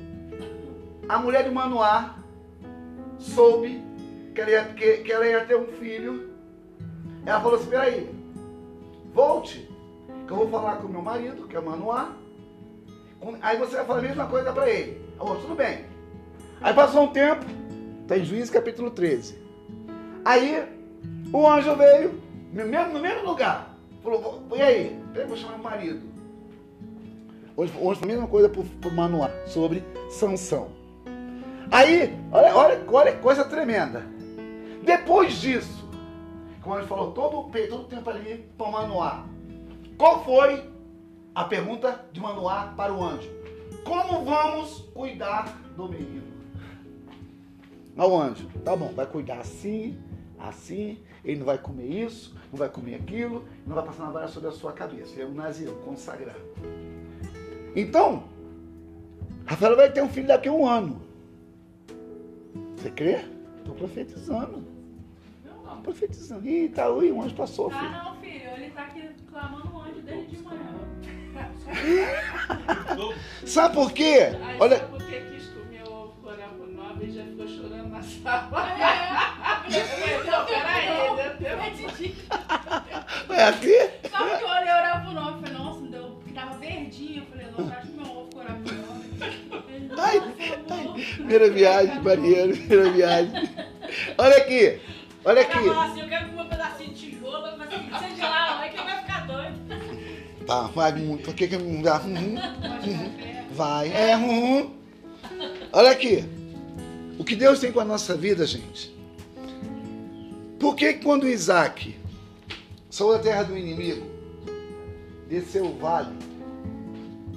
a 1.09 1.19
mulher 1.19 1.45
de 1.45 1.51
Manoá 1.51 2.17
soube 3.19 3.83
que 4.35 4.41
ela, 4.41 4.51
ia, 4.51 4.65
que, 4.67 4.99
que 4.99 5.13
ela 5.13 5.27
ia 5.27 5.45
ter 5.45 5.57
um 5.57 5.67
filho, 5.67 6.31
ela 7.27 7.41
falou 7.41 7.59
assim, 7.59 7.71
peraí, 7.71 8.11
volte, 9.13 9.69
que 10.27 10.33
eu 10.33 10.37
vou 10.37 10.49
falar 10.49 10.77
com 10.77 10.89
meu 10.89 11.03
marido, 11.03 11.49
que 11.49 11.57
é 11.57 11.61
Manoá, 11.61 12.13
aí 13.43 13.57
você 13.59 13.77
vai 13.77 13.85
falar 13.85 13.99
a 13.99 14.03
mesma 14.03 14.27
coisa 14.27 14.53
para 14.53 14.69
ele. 14.71 15.03
Oh, 15.19 15.35
tudo 15.35 15.55
bem. 15.55 15.85
Aí 16.61 16.73
passou 16.75 17.03
um 17.05 17.09
tempo, 17.09 17.45
está 18.03 18.17
em 18.17 18.25
Juízes 18.25 18.51
capítulo 18.51 18.91
13. 18.91 19.39
Aí 20.25 20.65
o 21.33 21.47
anjo 21.47 21.75
veio, 21.75 22.21
no 22.53 22.67
mesmo, 22.67 22.93
no 22.93 23.01
mesmo 23.01 23.25
lugar, 23.27 23.75
falou, 24.03 24.43
"Vou- 24.49 24.57
e 24.59 24.63
aí? 24.63 25.01
Eu 25.15 25.27
vou 25.27 25.37
chamar 25.37 25.57
o 25.57 25.63
marido. 25.63 26.01
Hoje, 27.59 27.73
hoje 27.77 28.05
a 28.05 28.07
mesma 28.07 28.29
coisa 28.29 28.49
pro, 28.49 28.63
pro 28.63 28.93
Manoá 28.93 29.33
sobre 29.49 29.83
Sansão. 30.09 30.69
Aí, 31.73 32.17
olha, 32.31 32.55
olha, 32.55 32.85
olha 32.87 33.17
coisa 33.17 33.45
tremenda. 33.45 34.07
Depois 34.85 35.41
disso, 35.41 35.85
como 36.63 36.77
a 36.77 36.79
gente 36.79 36.89
falou, 36.89 37.11
todo, 37.11 37.41
o 37.41 37.51
todo 37.51 37.89
tempo 37.89 38.09
ali 38.11 38.49
para 38.57 38.71
Manoá. 38.71 39.27
Qual 39.97 40.25
foi 40.25 40.71
a 41.35 41.43
pergunta 41.47 42.05
de 42.13 42.21
Manoá 42.21 42.73
para 42.77 42.95
o 42.95 43.03
anjo? 43.03 43.29
Como 43.85 44.25
vamos 44.25 44.89
cuidar 44.95 45.61
do 45.77 45.89
menino? 45.89 46.29
Ao 47.97 48.17
anjo, 48.21 48.49
tá 48.65 48.77
bom, 48.77 48.93
vai 48.95 49.07
cuidar 49.07 49.41
assim, 49.41 49.99
assim, 50.39 51.01
ele 51.25 51.41
não 51.41 51.47
vai 51.47 51.59
comer 51.59 52.05
isso, 52.05 52.37
não 52.53 52.59
vai 52.61 52.69
comer 52.69 52.95
aquilo, 52.95 53.45
não 53.67 53.75
vai 53.75 53.85
passar 53.85 54.05
navalha 54.05 54.29
sobre 54.29 54.49
a 54.49 54.53
sua 54.53 54.73
cabeça. 54.73 55.13
Ele 55.15 55.23
é 55.23 55.27
um 55.27 55.35
nazireu, 55.35 55.75
consagrado. 55.85 56.39
Então, 57.81 58.25
Rafael 59.47 59.77
vai 59.77 59.89
ter 59.89 60.03
um 60.03 60.09
filho 60.09 60.27
daqui 60.27 60.49
a 60.49 60.53
um 60.53 60.67
ano. 60.67 61.01
Você 62.77 62.91
crê? 62.91 63.21
Estou 63.59 63.73
profetizando. 63.77 64.65
Tô 65.45 65.77
profetizando. 65.85 66.49
Ih, 66.49 66.71
tá, 66.71 66.91
ui, 66.91 67.13
um 67.13 67.23
anjo 67.23 67.37
passou, 67.37 67.71
filho. 67.71 67.81
Ah, 67.85 68.03
não, 68.05 68.21
filho, 68.21 68.51
ele 68.57 68.71
tá 68.71 68.83
aqui 68.83 69.09
clamando 69.31 69.73
um 69.73 69.81
anjo 69.81 70.01
desde 70.03 70.27
de 70.37 70.43
manhã. 70.43 70.59
Sabe 73.47 73.75
por 73.77 73.93
quê? 73.93 74.33
Aí 74.43 74.57
Olha, 74.59 74.79
sabe 74.79 74.91
por 74.91 75.07
que 75.07 75.21
quis 75.21 75.47
comer 75.51 75.83
o 75.85 75.93
ovo 75.93 76.13
corapo 76.21 76.67
nove 76.67 77.05
e 77.07 77.13
já 77.13 77.23
ficou 77.23 77.47
chorando 77.47 77.91
na 77.91 78.03
sala? 78.03 78.71
É, 78.73 79.69
Não, 80.29 80.45
peraí, 80.47 81.17
deu 81.17 81.37
tempo. 81.37 81.63
entendi. 81.63 82.15
é 83.31 83.45
aqui? 83.45 84.09
Sabe 84.11 84.37
que 84.39 84.43
eu 84.43 84.49
olhei 84.49 84.73
orar 84.73 85.05
pro 85.05 85.13
nome 85.13 85.48
Ai, 89.99 90.23
ai, 90.71 91.05
primeira 91.15 91.51
viagem, 91.51 92.01
Mariana, 92.03 92.53
primeira 92.55 92.91
viagem. 92.91 93.33
Olha 94.17 94.37
aqui, 94.37 94.81
olha 95.25 95.41
Ela 95.41 95.49
aqui. 95.49 95.65
falou 95.65 95.81
assim, 95.81 96.01
eu 96.01 96.09
quero 96.09 96.29
comer 96.29 96.43
um 96.43 96.49
pedacinho 96.49 96.95
de 96.95 97.11
tijolo, 97.11 97.43
mas 97.59 97.61
assim, 97.61 97.89
você 97.91 98.15
de 98.15 98.21
lá, 98.21 98.59
olha 98.61 98.71
que 98.71 98.77
vai 98.77 98.99
ficar 99.01 99.27
doido. 99.27 100.47
Tá, 100.47 100.63
vai 100.69 100.93
muito. 100.93 101.25
Por 101.25 101.35
que 101.35 101.49
que 101.49 101.57
não 101.57 101.83
dá? 101.83 102.01
Uhum, 102.01 102.37
fé. 103.19 103.45
vai, 103.51 103.93
é, 103.93 104.17
uhum. 104.17 104.75
Olha 105.73 105.91
aqui. 105.91 106.25
O 107.19 107.25
que 107.25 107.35
Deus 107.35 107.59
tem 107.59 107.73
com 107.73 107.81
a 107.81 107.85
nossa 107.85 108.17
vida, 108.17 108.47
gente? 108.47 108.97
Por 110.61 110.75
que 110.77 110.95
que 110.95 111.05
quando 111.05 111.29
Isaac 111.29 111.97
saiu 112.89 113.13
da 113.13 113.19
terra 113.19 113.43
do 113.43 113.57
inimigo, 113.59 114.07
desceu 115.29 115.67
o 115.67 115.77
vale, 115.79 116.15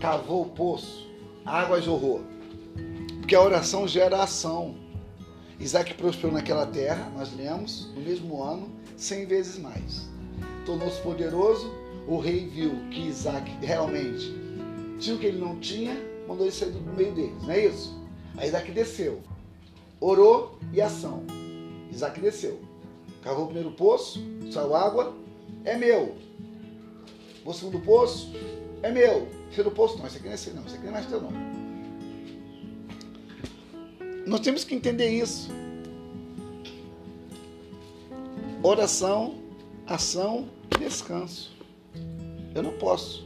cavou 0.01 0.41
o 0.41 0.49
poço, 0.49 1.07
água 1.45 1.79
jorrou? 1.79 2.21
Porque 3.19 3.35
a 3.35 3.41
oração 3.41 3.87
gera 3.87 4.23
ação. 4.23 4.75
Isaac 5.59 5.93
prosperou 5.93 6.33
naquela 6.33 6.65
terra, 6.65 7.11
nós 7.15 7.31
lemos, 7.35 7.93
no 7.93 8.01
mesmo 8.01 8.41
ano, 8.41 8.67
cem 8.97 9.27
vezes 9.27 9.59
mais. 9.59 10.09
Tornou-se 10.65 10.99
poderoso, 11.01 11.71
o 12.07 12.17
rei 12.17 12.47
viu 12.47 12.71
que 12.89 13.07
Isaac 13.07 13.49
realmente 13.61 14.33
tinha 14.99 15.15
o 15.15 15.19
que 15.19 15.27
ele 15.27 15.37
não 15.37 15.59
tinha, 15.59 15.95
mandou 16.27 16.45
ele 16.45 16.51
sair 16.51 16.71
do 16.71 16.81
meio 16.93 17.13
deles, 17.13 17.43
não 17.43 17.51
é 17.51 17.67
isso? 17.67 17.95
Aí 18.37 18.47
Isaac 18.47 18.71
desceu, 18.71 19.21
orou 19.99 20.57
e 20.73 20.81
ação. 20.81 21.23
Isaac 21.91 22.19
desceu, 22.19 22.59
cavou 23.21 23.43
o 23.43 23.47
primeiro 23.47 23.71
poço, 23.71 24.19
saiu 24.51 24.75
água, 24.75 25.13
é 25.63 25.77
meu. 25.77 26.15
O 27.45 27.53
segundo 27.53 27.79
poço, 27.79 28.31
é 28.83 28.91
meu. 28.91 29.27
Terceiro 29.45 29.71
poço, 29.71 29.97
não, 29.97 30.07
esse 30.07 30.17
aqui 30.17 30.27
não 30.27 30.33
é 30.33 30.37
seu 30.37 30.53
não, 30.53 30.65
esse 30.65 30.75
aqui 30.75 30.83
não 30.83 30.89
é 30.89 30.93
mais 30.93 31.05
teu 31.07 31.21
não. 31.21 31.31
Nós 34.27 34.39
temos 34.39 34.63
que 34.63 34.75
entender 34.75 35.09
isso. 35.09 35.49
Oração, 38.63 39.35
ação, 39.87 40.47
descanso. 40.79 41.51
Eu 42.53 42.63
não 42.63 42.71
posso. 42.77 43.25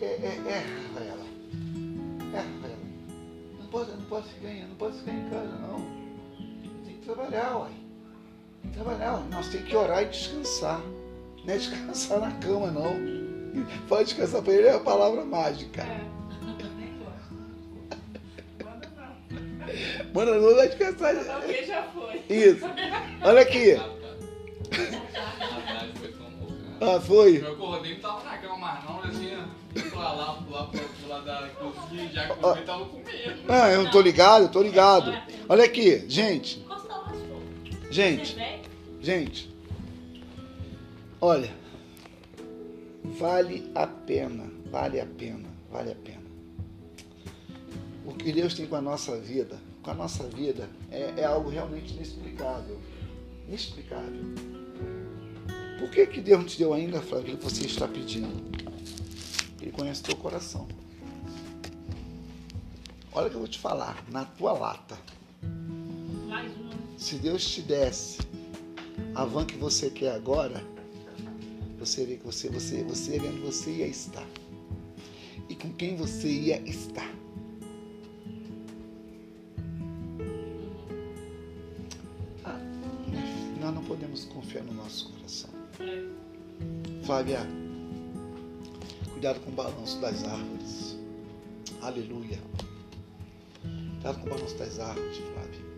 É, 0.00 0.04
é, 0.04 0.42
é, 0.46 0.64
Rafaela. 0.88 1.24
É, 2.34 2.36
Rafaela. 2.36 2.78
Não 3.58 3.66
posso, 3.68 3.90
não 3.96 4.04
posso 4.04 4.28
em- 4.44 4.66
não 4.68 4.76
posso 4.76 4.98
ficar 4.98 5.12
em 5.12 5.30
casa, 5.30 5.58
não. 5.58 5.78
Tem 6.84 6.94
que 6.96 7.04
trabalhar, 7.06 7.56
uai. 7.58 7.72
Tem 8.62 8.70
que 8.70 8.76
trabalhar, 8.78 9.14
uai. 9.14 9.28
Nós 9.30 9.48
temos 9.48 9.68
que 9.68 9.76
orar 9.76 10.02
e 10.02 10.06
descansar. 10.06 10.80
Não 11.44 11.54
é 11.54 11.56
descansar 11.56 12.20
na 12.20 12.32
cama, 12.32 12.70
não. 12.70 13.18
Pode 13.88 14.04
descansar 14.04 14.42
para 14.42 14.52
ele 14.52 14.66
é 14.66 14.74
a 14.74 14.80
palavra 14.80 15.24
mágica. 15.24 15.82
É. 15.82 16.00
Manda 18.62 18.88
não. 18.96 20.14
Mano, 20.14 20.40
não 20.40 20.54
vai 20.56 20.68
descansar. 20.68 21.16
Alguém 21.36 21.64
já 21.66 21.82
foi. 21.82 22.22
Isso. 22.28 22.64
Olha 23.22 23.40
aqui. 23.40 23.76
Ah, 26.80 27.00
foi. 27.00 27.38
Meu 27.40 27.52
acordei 27.54 27.94
não 27.94 28.00
tava 28.00 28.22
na 28.24 28.38
cama 28.38 28.56
mais 28.56 28.84
não, 28.84 29.02
eu 29.74 29.90
pra 29.90 29.98
lá, 29.98 30.12
lá 30.46 30.64
pro 30.70 30.78
pro 30.78 31.08
lado 31.08 31.24
da 31.24 31.48
cozinha, 31.58 32.08
já 32.12 32.26
que 32.28 32.44
eu 32.44 32.64
tava 32.64 32.84
com 32.84 32.98
medo. 32.98 33.42
Ah, 33.48 33.70
eu 33.70 33.82
não 33.82 33.90
tô 33.90 34.00
ligado, 34.00 34.44
eu 34.44 34.48
tô 34.48 34.62
ligado. 34.62 35.12
Olha 35.48 35.64
aqui, 35.64 36.04
gente, 36.08 36.60
Encosta 36.60 36.88
lá, 36.88 37.00
pô. 37.00 37.90
gente, 37.90 38.34
vem? 38.36 38.62
gente. 39.00 39.57
Olha, 41.20 41.52
vale 43.18 43.68
a 43.74 43.88
pena, 43.88 44.48
vale 44.70 45.00
a 45.00 45.06
pena, 45.06 45.48
vale 45.68 45.90
a 45.90 45.94
pena. 45.96 46.22
O 48.06 48.14
que 48.14 48.32
Deus 48.32 48.54
tem 48.54 48.66
com 48.66 48.76
a 48.76 48.80
nossa 48.80 49.18
vida, 49.18 49.58
com 49.82 49.90
a 49.90 49.94
nossa 49.94 50.22
vida, 50.28 50.70
é, 50.92 51.14
é 51.16 51.24
algo 51.24 51.50
realmente 51.50 51.92
inexplicável. 51.94 52.78
Inexplicável. 53.48 54.22
Por 55.80 55.90
que, 55.90 56.06
que 56.06 56.20
Deus 56.20 56.38
não 56.38 56.46
te 56.46 56.56
deu 56.56 56.72
ainda, 56.72 57.02
Flávio, 57.02 57.34
o 57.34 57.38
que 57.38 57.44
você 57.44 57.66
está 57.66 57.88
pedindo? 57.88 58.28
Ele 59.60 59.72
conhece 59.72 60.04
teu 60.04 60.14
coração. 60.14 60.68
Olha 63.12 63.26
o 63.26 63.30
que 63.30 63.34
eu 63.34 63.40
vou 63.40 63.48
te 63.48 63.58
falar, 63.58 64.04
na 64.12 64.24
tua 64.24 64.52
lata. 64.52 64.96
Mais 66.28 66.56
uma. 66.56 66.70
Se 66.96 67.16
Deus 67.16 67.44
te 67.44 67.62
desse 67.62 68.18
a 69.16 69.24
van 69.24 69.44
que 69.44 69.56
você 69.56 69.90
quer 69.90 70.12
agora, 70.12 70.62
você 71.78 72.04
vê 72.04 72.16
que 72.16 72.24
você, 72.24 72.48
você, 72.48 72.82
você 72.82 73.18
ver 73.18 73.28
onde 73.28 73.40
você 73.40 73.70
ia 73.70 73.86
estar. 73.86 74.26
E 75.48 75.54
com 75.54 75.72
quem 75.74 75.96
você 75.96 76.28
ia 76.28 76.60
estar. 76.68 77.08
Ah, 82.44 82.60
nós 83.60 83.74
não 83.74 83.84
podemos 83.84 84.24
confiar 84.24 84.64
no 84.64 84.74
nosso 84.74 85.12
coração. 85.12 85.50
Flávia, 87.04 87.40
cuidado 89.12 89.40
com 89.40 89.50
o 89.50 89.54
balanço 89.54 90.00
das 90.00 90.24
árvores. 90.24 90.98
Aleluia. 91.80 92.38
Cuidado 93.92 94.20
com 94.20 94.26
o 94.26 94.30
balanço 94.30 94.56
das 94.56 94.78
árvores, 94.80 95.16
Flávia. 95.16 95.68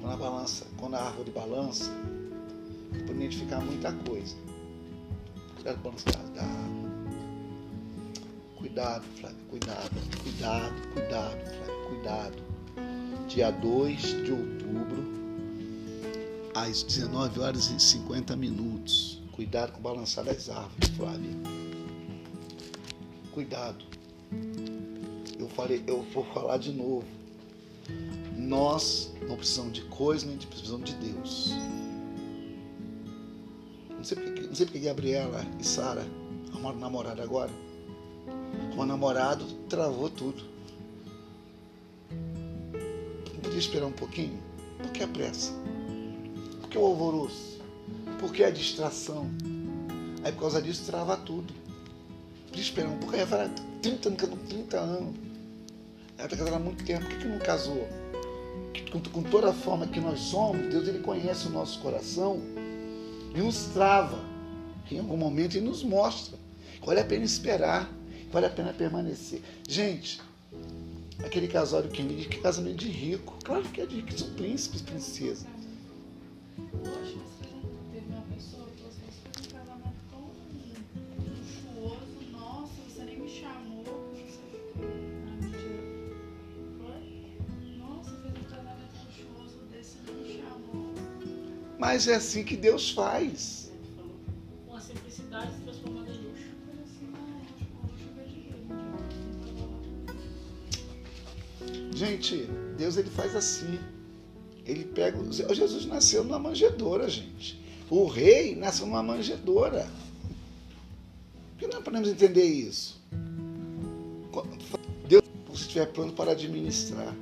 Quando 0.00 0.12
a 0.12 0.16
balança, 0.16 0.66
quando 0.78 0.94
a 0.94 1.02
árvore 1.02 1.30
balança, 1.30 1.92
pode 2.90 3.12
identificar 3.12 3.60
muita 3.60 3.92
coisa. 3.92 4.36
Cuidado 5.54 5.74
com 5.82 5.88
o 5.88 5.92
balanço 5.92 6.04
da, 6.06 6.40
da 6.40 6.42
árvore. 6.42 6.88
Cuidado, 8.56 9.04
Flávio, 9.20 9.38
cuidado, 9.48 9.90
cuidado, 10.22 10.88
cuidado, 10.92 11.40
Flávio, 11.40 11.88
cuidado. 11.88 12.42
Dia 13.28 13.50
2 13.50 14.00
de 14.24 14.32
outubro, 14.32 15.04
às 16.54 16.82
19 16.82 17.40
horas 17.40 17.70
e 17.70 17.78
50 17.78 18.34
minutos. 18.36 19.22
Cuidado 19.32 19.72
com 19.72 19.78
o 19.78 19.82
balançar 19.82 20.24
das 20.24 20.48
árvores, 20.48 20.88
Flávia. 20.96 21.30
Cuidado. 23.32 23.84
Eu 25.38 25.48
falei, 25.50 25.84
eu 25.86 26.02
vou 26.12 26.24
falar 26.24 26.58
de 26.58 26.72
novo. 26.72 27.06
Nós 28.36 29.12
não 29.28 29.36
precisamos 29.36 29.72
de 29.72 29.82
coisa, 29.82 30.26
nem 30.26 30.36
precisamos 30.36 30.90
de 30.90 30.96
Deus. 30.96 31.52
Não 34.48 34.54
sei 34.54 34.64
porque, 34.64 34.78
Gabriela 34.78 35.44
e 35.60 35.64
Sara 35.64 36.06
arrumaram 36.50 36.78
namorado 36.78 37.20
agora. 37.20 37.50
Com 38.74 38.80
o 38.80 38.86
namorado 38.86 39.44
travou 39.68 40.08
tudo. 40.08 40.42
Não 42.10 43.40
podia 43.42 43.58
esperar 43.58 43.86
um 43.86 43.92
pouquinho? 43.92 44.38
Por 44.78 44.90
que 44.90 45.02
a 45.02 45.08
pressa? 45.08 45.52
Por 46.62 46.70
que 46.70 46.78
o 46.78 46.86
alvoroço? 46.86 47.60
Por 48.18 48.32
que 48.32 48.42
a 48.42 48.50
distração? 48.50 49.26
Aí 50.24 50.32
por 50.32 50.40
causa 50.40 50.62
disso 50.62 50.86
trava 50.86 51.16
tudo. 51.16 51.52
Podia 52.46 52.62
esperar 52.62 52.88
um 52.88 52.98
pouco, 52.98 53.14
aí 53.14 53.24
vai 53.26 53.50
30 53.82 54.08
anos, 54.08 54.48
30 54.48 54.80
anos. 54.80 55.14
Ela 56.16 56.26
está 56.26 56.36
casada 56.36 56.56
há 56.56 56.58
muito 56.58 56.84
tempo, 56.84 57.04
por 57.04 57.10
que, 57.10 57.18
que 57.18 57.28
não 57.28 57.38
casou? 57.38 57.86
Com, 58.90 59.00
com 59.00 59.22
toda 59.30 59.50
a 59.50 59.52
forma 59.52 59.86
que 59.86 60.00
nós 60.00 60.18
somos, 60.20 60.66
Deus 60.68 60.88
ele 60.88 61.00
conhece 61.00 61.46
o 61.46 61.50
nosso 61.50 61.78
coração 61.80 62.40
e 63.34 63.38
nos 63.38 63.66
trava. 63.74 64.37
Em 64.90 64.98
algum 64.98 65.16
momento 65.16 65.56
ele 65.56 65.66
nos 65.66 65.82
mostra. 65.82 66.38
que 66.80 66.86
Vale 66.86 67.00
a 67.00 67.04
pena 67.04 67.24
esperar, 67.24 67.90
vale 68.32 68.46
a 68.46 68.50
pena 68.50 68.72
permanecer. 68.72 69.42
Gente, 69.68 70.20
Aquele 71.24 71.48
Kennedy, 71.88 72.28
que 72.28 72.38
é 72.38 72.40
casamento 72.40 72.76
de 72.76 72.88
rico. 72.88 73.36
Claro 73.44 73.64
que 73.64 73.80
é 73.80 73.86
de 73.86 73.96
rico, 73.96 74.16
são 74.16 74.32
príncipes, 74.34 74.82
princesas. 74.82 75.46
Poxa, 76.56 77.18
você 77.18 77.44
teve 77.92 78.06
uma 78.08 78.22
pessoa 78.22 78.66
que 92.44 92.56
ele 102.98 103.10
faz 103.10 103.34
assim. 103.34 103.78
Ele 104.66 104.84
pega. 104.84 105.18
Jesus 105.32 105.86
nasceu 105.86 106.22
numa 106.24 106.38
manjedoura, 106.38 107.08
gente. 107.08 107.58
O 107.90 108.06
rei 108.06 108.54
nasceu 108.54 108.86
numa 108.86 109.02
manjedoura. 109.02 109.88
Por 111.58 111.68
que 111.68 111.74
não 111.74 111.82
podemos 111.82 112.08
entender 112.08 112.44
isso? 112.44 113.00
Deus, 115.08 115.24
se 115.24 115.48
você 115.48 115.62
estiver 115.62 115.86
pronto 115.86 116.12
para 116.12 116.32
administrar, 116.32 117.14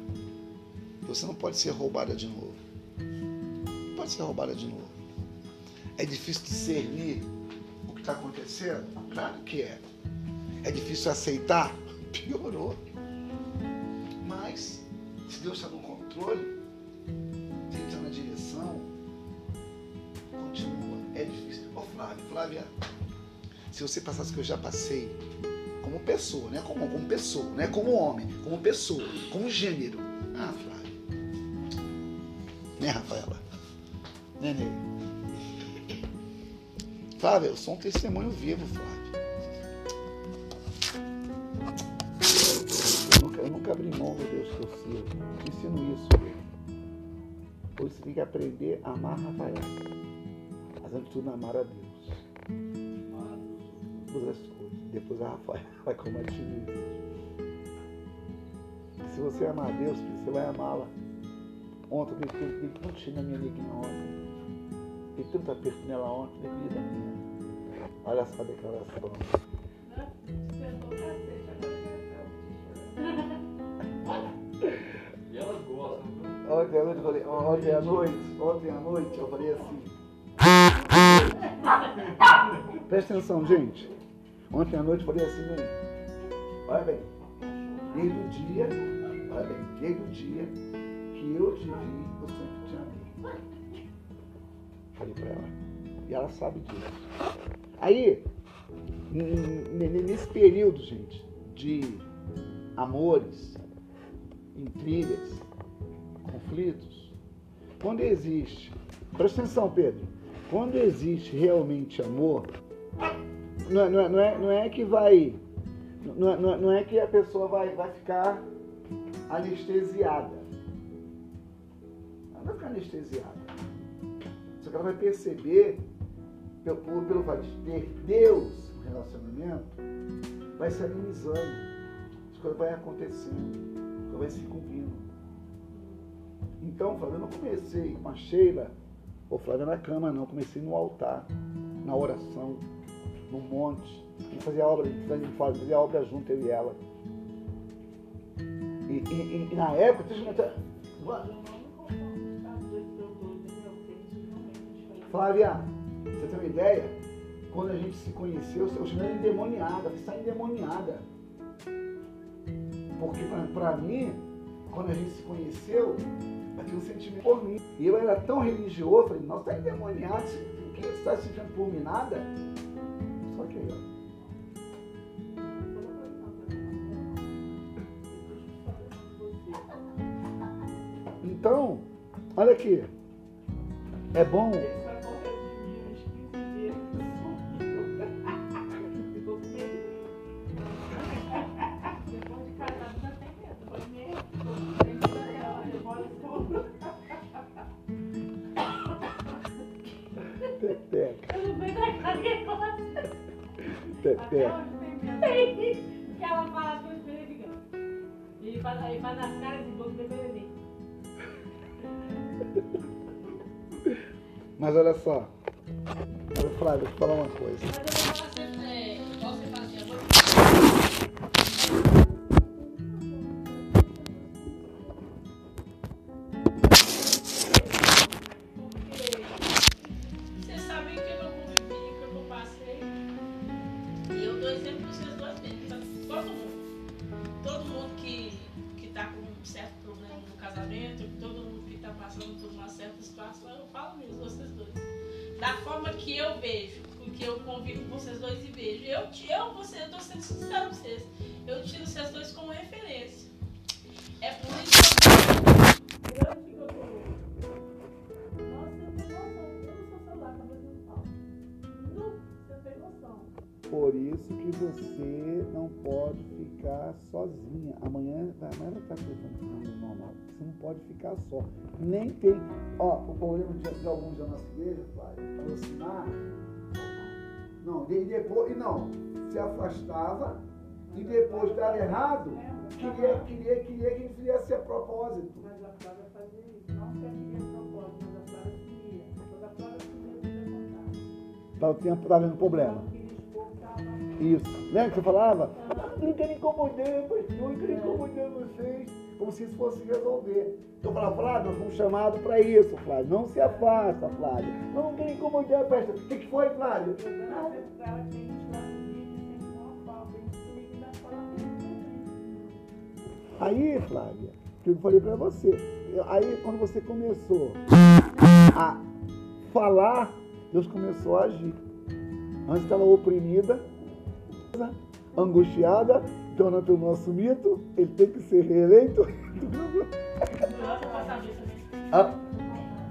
você 1.02 1.24
não 1.24 1.34
pode 1.34 1.56
ser 1.56 1.70
roubada 1.70 2.14
de 2.14 2.26
novo. 2.26 2.54
Não 2.98 3.96
pode 3.96 4.10
ser 4.10 4.22
roubada 4.22 4.54
de 4.54 4.66
novo. 4.66 4.86
É 5.96 6.04
difícil 6.04 6.42
discernir 6.42 7.22
o 7.88 7.92
que 7.94 8.00
está 8.00 8.12
acontecendo? 8.12 8.86
Claro 9.12 9.38
que 9.44 9.62
é. 9.62 9.80
É 10.64 10.70
difícil 10.70 11.10
aceitar? 11.10 11.74
Piorou. 12.12 12.76
Deus 15.46 15.58
está 15.58 15.68
no 15.68 15.78
controle, 15.78 16.60
se 17.70 17.76
Ele 17.76 17.86
está 17.86 18.00
na 18.00 18.08
direção, 18.08 18.80
continua. 20.32 20.98
É 21.14 21.22
difícil. 21.22 21.70
Ô 21.76 21.82
Flávia, 21.82 22.24
Flávia, 22.28 22.66
se 23.70 23.80
você 23.80 24.00
passasse 24.00 24.32
o 24.32 24.34
que 24.34 24.40
eu 24.40 24.44
já 24.44 24.58
passei, 24.58 25.08
como 25.82 26.00
pessoa, 26.00 26.50
não 26.50 26.58
é 26.58 26.62
como, 26.62 26.88
como 26.88 27.06
pessoa, 27.06 27.44
não 27.44 27.60
é 27.60 27.68
como 27.68 27.92
homem, 27.92 28.26
como 28.42 28.58
pessoa, 28.58 29.04
como 29.30 29.48
gênero. 29.48 30.00
Ah, 30.34 30.52
Flávia. 30.52 30.92
Né, 32.80 32.88
Rafaela? 32.88 33.40
Né, 34.40 34.52
Ney? 34.52 34.72
Flávia, 37.20 37.46
eu 37.50 37.56
sou 37.56 37.74
um 37.74 37.78
testemunho 37.78 38.30
vivo, 38.30 38.66
Flávia. 38.66 38.95
Nunca, 43.76 43.96
eu 43.96 43.98
nunca 43.98 43.98
abri 43.98 43.98
mão 43.98 44.14
do 44.14 44.24
Deus 44.30 44.54
que 44.54 44.62
eu 44.62 44.68
sirvo. 44.78 45.16
Ensino 45.48 45.94
isso. 45.94 46.08
Hoje 47.80 47.94
você 47.94 48.02
tem 48.02 48.14
que 48.14 48.20
aprender 48.20 48.80
a 48.84 48.92
amar 48.92 49.18
Rafael. 49.18 49.54
Mas 50.82 50.94
antes 50.94 51.06
de 51.06 51.12
tudo, 51.12 51.30
amar 51.30 51.56
a 51.56 51.62
Deus. 51.62 52.12
Todas 54.12 54.28
as 54.28 54.38
coisas. 54.38 54.78
Depois 54.92 55.22
a 55.22 55.28
Rafael 55.30 55.60
vai 55.84 55.94
ti 55.94 56.10
mesmo. 56.10 56.96
Se 59.14 59.20
você 59.20 59.46
amar 59.46 59.70
a 59.70 59.72
Deus, 59.72 59.96
você 59.98 60.30
vai 60.30 60.46
amá-la. 60.46 60.86
Ontem 61.90 62.14
eu 62.14 62.60
dei 62.60 62.70
tanto 62.82 63.10
na 63.12 63.22
minha 63.22 63.38
neguinha 63.38 63.72
ontem. 63.72 64.26
Dei 65.16 65.24
tanto 65.32 65.52
aperto 65.52 65.86
nela 65.86 66.10
ontem, 66.10 66.40
dei 66.42 66.50
vida 66.50 66.80
minha. 66.80 67.16
Olha 68.04 68.24
só 68.24 68.42
a 68.42 68.44
declaração. 68.44 69.55
Ontem 77.46 77.70
à 77.72 77.80
noite, 77.80 78.14
ontem 78.40 78.70
à 78.70 78.80
noite 78.80 79.18
eu 79.18 79.28
falei 79.28 79.52
assim. 79.52 79.82
Presta 82.88 83.14
atenção, 83.14 83.46
gente. 83.46 83.90
Ontem 84.52 84.76
à 84.76 84.82
noite 84.82 85.00
eu 85.02 85.06
falei 85.06 85.26
assim, 85.26 85.42
bem, 85.54 85.64
olha 86.68 86.84
bem, 86.84 87.00
desde 87.94 88.18
o 88.18 88.28
dia, 88.28 88.68
olha 89.32 89.44
bem, 89.44 89.56
desde 89.80 90.02
o 90.02 90.06
dia 90.08 90.44
que 91.14 91.36
eu 91.36 91.54
te 91.54 91.64
vi, 91.64 91.70
eu 92.22 92.28
sempre 92.28 92.60
te 92.68 92.76
amei. 92.76 93.36
Falei 94.94 95.14
pra 95.14 95.26
ela. 95.26 95.48
E 96.08 96.14
ela 96.14 96.28
sabe 96.30 96.60
disso. 96.60 96.92
Aí, 97.80 98.24
nesse 99.12 100.28
período, 100.28 100.78
gente, 100.78 101.24
de 101.54 101.98
amores, 102.76 103.56
intrigas, 104.56 105.42
conflitos, 106.30 106.95
quando 107.80 108.00
existe, 108.00 108.72
presta 109.16 109.42
atenção, 109.42 109.70
Pedro, 109.70 110.00
quando 110.50 110.76
existe 110.76 111.36
realmente 111.36 112.00
amor, 112.02 112.46
não 113.68 113.82
é, 113.82 113.88
não 113.88 114.00
é, 114.00 114.08
não 114.08 114.20
é, 114.20 114.38
não 114.38 114.50
é 114.50 114.68
que 114.68 114.84
vai, 114.84 115.34
não 116.04 116.40
não 116.40 116.58
não 116.58 116.72
é 116.72 116.84
que 116.84 116.98
a 116.98 117.06
pessoa 117.06 117.48
vai, 117.48 117.74
vai 117.74 117.90
ficar 117.92 118.42
anestesiada. 119.28 120.36
Ela 122.34 122.44
vai 122.44 122.54
ficar 122.54 122.66
anestesiada. 122.68 123.46
Só 124.60 124.70
que 124.70 124.76
ela 124.76 124.84
vai 124.84 124.96
perceber, 124.96 125.78
pelo, 126.64 126.78
pelo 127.06 127.22
fato 127.24 127.42
de 127.42 127.56
ter 127.64 127.88
Deus 128.06 128.72
no 128.76 128.82
relacionamento, 128.82 129.64
vai 130.58 130.70
se 130.70 130.82
amenizando, 130.82 131.40
as 132.32 132.38
coisas 132.38 132.58
vão 132.58 132.68
acontecendo, 132.68 133.58
as 133.98 134.10
coisas 134.10 134.18
vai 134.18 134.30
se 134.30 134.40
cumprindo. 134.42 135.05
Então, 136.66 136.96
Flávia, 136.98 137.16
eu 137.16 137.20
não 137.20 137.28
comecei 137.28 137.96
com 138.02 138.08
a 138.08 138.14
Sheila 138.16 138.70
ou 139.30 139.38
Flávia 139.38 139.66
na 139.66 139.76
cama, 139.78 140.12
não. 140.12 140.26
Comecei 140.26 140.60
no 140.60 140.74
altar, 140.74 141.26
na 141.84 141.94
oração, 141.96 142.56
no 143.30 143.40
monte. 143.40 144.04
A 144.18 144.22
fazia 144.42 144.64
a 144.64 144.68
obra, 144.68 144.86
a 144.88 145.28
fazia 145.36 145.76
a 145.76 145.80
obra 145.80 146.04
junto, 146.04 146.32
eu 146.32 146.40
e 146.46 146.50
ela. 146.50 146.74
E, 148.88 149.02
e- 149.10 149.48
e- 149.52 149.54
na 149.54 149.72
época, 149.72 150.04
deixa 150.08 150.22
eu 150.22 150.26
é 150.28 150.32
diferente. 150.32 150.54
Flávia, 155.10 155.60
você 156.04 156.26
tem 156.26 156.38
uma 156.38 156.44
ideia? 156.46 156.84
Quando 157.52 157.70
a 157.70 157.76
gente 157.76 157.96
se 157.96 158.10
conheceu, 158.10 158.66
eu 158.76 158.86
chamei 158.86 159.08
ela 159.08 159.16
endemoniada, 159.16 159.88
você 159.88 159.96
está 159.96 160.16
endemoniada. 160.16 161.00
Porque 162.98 163.20
pra 163.54 163.76
mim, 163.76 164.12
quando 164.70 164.90
a 164.90 164.94
gente 164.94 165.10
se 165.10 165.22
conheceu, 165.22 165.96
eu 166.58 166.64
tinha 166.64 166.78
um 166.78 166.80
sentimento 166.80 167.22
por 167.22 167.44
mim. 167.44 167.60
E 167.78 167.86
eu 167.86 167.96
era 167.96 168.20
tão 168.20 168.40
religioso, 168.40 169.08
falei, 169.08 169.22
nossa, 169.26 169.50
está 169.50 169.58
endemoniado, 169.58 170.22
você- 170.22 170.38
o 170.68 170.72
que 170.72 170.82
você 170.82 170.88
está 170.88 171.16
sentindo 171.16 171.54
por 171.54 171.68
mim? 171.72 171.80
Nada? 171.80 172.16
Só 173.36 173.44
que 173.44 173.56
eu. 173.56 173.96
Então, 181.24 181.80
olha 182.36 182.52
aqui. 182.52 182.82
É 184.14 184.24
bom. 184.24 184.50
Que 206.18 206.24
ela 206.24 206.44
fala 206.46 206.72
as 206.74 206.82
coisas 206.82 207.08
ele 207.08 207.24
ligando. 207.26 207.56
Ele 208.42 208.60
faz, 208.60 208.90
ele 208.90 209.00
caras 209.40 209.64
de 209.64 209.70
boca 209.72 209.90
do 209.90 210.08
bebê. 210.08 210.46
Mas 214.58 214.76
olha 214.76 214.94
só. 214.94 215.28
Flávio, 216.58 216.86
eu 216.86 216.90
falar 216.92 217.14
uma 217.14 217.28
coisa. 217.28 218.25
Certo 239.46 239.74
problema 239.82 240.16
no 240.16 240.36
casamento, 240.36 241.08
todo 241.20 241.44
mundo 241.44 241.70
que 241.70 241.78
tá 241.78 241.90
passando 241.90 242.40
por 242.40 242.50
uma 242.50 242.68
certa 242.68 243.00
situação, 243.00 243.50
eu 243.50 243.66
falo 243.66 243.98
mesmo, 243.98 244.18
vocês 244.18 244.50
dois 244.50 244.74
da 245.38 245.54
forma 245.58 245.90
que 245.90 246.16
eu 246.16 246.38
vejo, 246.40 246.80
porque 247.04 247.24
eu 247.24 247.38
convivo 247.40 247.84
com 247.84 247.98
vocês 247.98 248.18
dois 248.20 248.42
e 248.42 248.50
vejo. 248.50 248.84
Eu, 248.84 249.08
eu 249.28 249.54
você, 249.54 249.82
eu 249.82 249.90
tô 249.90 250.00
sendo 250.00 250.22
sincero 250.22 250.68
com 250.68 250.74
vocês. 250.74 251.02
Eu 251.46 251.62
tiro 251.62 251.86
vocês 251.86 252.10
dois 252.10 252.32
como 252.32 252.50
referência. 252.50 253.28
É 254.20 254.32
por 254.32 254.50
isso 254.62 254.96
que 254.96 255.50
eu 255.50 255.55
Por 263.76 263.94
isso 263.94 264.34
que 264.34 264.50
você 264.52 265.46
não 265.52 265.68
pode 265.84 266.24
ficar 266.38 266.94
sozinha. 267.10 267.74
Amanhã, 267.82 268.32
amanhã 268.40 268.70
vai 268.70 268.80
estar 268.80 268.94
telefone 268.94 269.68
normal. 269.82 270.14
Você 270.30 270.44
não 270.44 270.52
pode 270.54 270.80
ficar 270.80 271.14
só. 271.28 271.44
Nem 271.78 272.10
tem. 272.14 272.40
Ó, 272.78 273.02
o 273.02 273.14
problema 273.16 273.52
de, 273.52 273.78
de 273.78 273.86
alguns 273.86 274.16
da 274.16 274.28
nossa 274.28 274.46
igreja, 274.56 274.82
Flávio, 274.94 275.42
aproximar. 275.42 276.06
Não, 277.66 277.86
e 277.92 278.04
depois. 278.06 278.50
E 278.50 278.54
não. 278.54 278.88
Se 279.30 279.38
afastava 279.38 280.40
e 280.96 281.04
depois 281.04 281.54
dar 281.54 281.78
errado, 281.78 282.30
queria, 282.78 283.18
queria, 283.26 283.56
queria 283.56 283.90
que 283.94 284.02
ele 284.04 284.14
fizesse 284.14 284.54
a 284.54 284.58
propósito. 284.58 285.34
Mas 285.44 285.62
a 285.62 285.68
Flávia 285.80 286.04
fazia 286.14 286.40
isso. 286.56 286.72
Não 286.72 286.92
que 286.92 287.04
a 287.04 287.10
minha 287.10 287.40
propósito, 287.52 287.98
mas 288.06 288.16
a 288.16 288.40
Flávia 288.40 288.58
queria. 288.58 289.04
Quando 289.28 289.44
a 289.44 289.48
Flávia 289.50 289.78
queria, 289.78 290.22
podia 290.22 290.50
contar. 290.50 291.60
Tá 291.60 291.68
o 291.68 291.74
tempo 291.74 292.08
tá 292.08 292.18
vendo 292.18 292.38
problema. 292.38 292.95
Isso. 294.20 294.44
Lembra 294.72 294.88
que 294.90 294.94
você 294.96 295.02
falava? 295.02 295.50
Não 296.00 296.12
quero 296.12 296.32
incomodar, 296.32 297.02
pastor, 297.02 297.36
não 297.40 297.56
quero 297.56 297.72
incomodar 297.72 298.30
vocês. 298.30 298.90
Como 299.18 299.32
se 299.32 299.44
isso 299.44 299.56
fosse 299.56 299.82
resolver. 299.84 300.58
Então 300.78 300.90
eu 300.90 300.94
falava, 300.94 301.16
Flávio, 301.16 301.50
nós 301.50 301.58
fomos 301.58 301.74
chamados 301.74 302.20
para 302.20 302.40
isso, 302.40 302.76
Flávio. 302.78 303.06
Não 303.08 303.28
se 303.28 303.40
afasta, 303.40 304.08
Flávio. 304.08 304.52
Não 304.74 304.94
quero 304.94 305.10
incomodar, 305.10 305.64
pastor. 305.64 305.94
O 305.94 306.08
que, 306.08 306.18
que 306.18 306.26
foi, 306.28 306.50
Flávio? 306.50 306.96
Aí, 313.38 313.80
Flávia, 313.82 314.30
que 314.64 314.70
eu 314.70 314.76
falei 314.76 315.00
para 315.00 315.16
você. 315.16 315.50
Aí, 316.08 316.40
quando 316.42 316.58
você 316.58 316.80
começou 316.80 317.52
a 318.54 318.80
falar, 319.52 320.12
Deus 320.52 320.66
começou 320.66 321.18
a 321.18 321.24
agir. 321.24 321.54
Antes 322.48 322.62
estava 322.62 322.84
oprimida, 322.84 323.60
angustiada, 325.16 326.02
tornando 326.36 326.74
o 326.74 326.78
nosso 326.78 327.10
mito, 327.12 327.60
ele 327.76 327.90
tem 327.96 328.06
que 328.08 328.20
ser 328.20 328.42
reeleito. 328.42 329.06
Ah, 331.92 332.12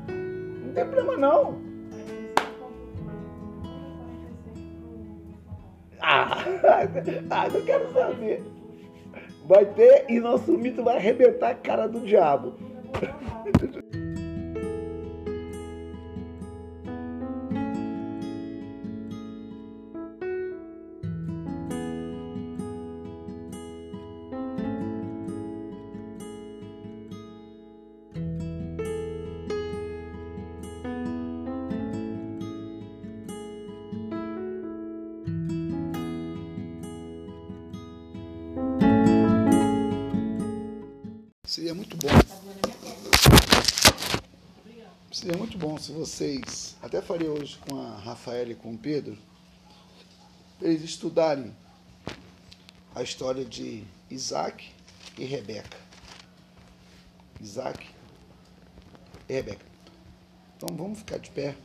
não 0.07 0.73
tem 0.73 0.85
problema 0.85 1.17
não. 1.17 1.57
Ah, 6.01 6.37
ah, 7.29 7.47
quero 7.65 7.91
saber. 7.91 8.43
Vai 9.47 9.65
ter 9.65 10.05
e 10.07 10.19
nosso 10.19 10.57
mito 10.57 10.83
vai 10.83 10.95
arrebentar 10.97 11.49
a 11.51 11.55
cara 11.55 11.87
do 11.87 11.99
diabo. 12.01 12.53
Seria 41.55 41.73
muito 41.73 41.95
bom. 41.95 42.09
Seria 45.09 45.37
muito 45.37 45.57
bom 45.57 45.77
se 45.77 45.93
vocês, 45.93 46.75
até 46.81 47.01
falei 47.01 47.29
hoje 47.29 47.57
com 47.59 47.79
a 47.79 47.97
Rafaela 47.97 48.51
e 48.51 48.55
com 48.55 48.73
o 48.73 48.77
Pedro, 48.77 49.17
eles 50.61 50.83
estudarem 50.83 51.55
a 52.93 53.01
história 53.01 53.45
de 53.45 53.85
Isaac 54.11 54.69
e 55.17 55.23
Rebeca. 55.23 55.77
Isaac 57.39 57.87
e 59.29 59.33
Rebeca. 59.33 59.65
Então 60.57 60.75
vamos 60.75 60.99
ficar 60.99 61.19
de 61.19 61.29
pé. 61.29 61.55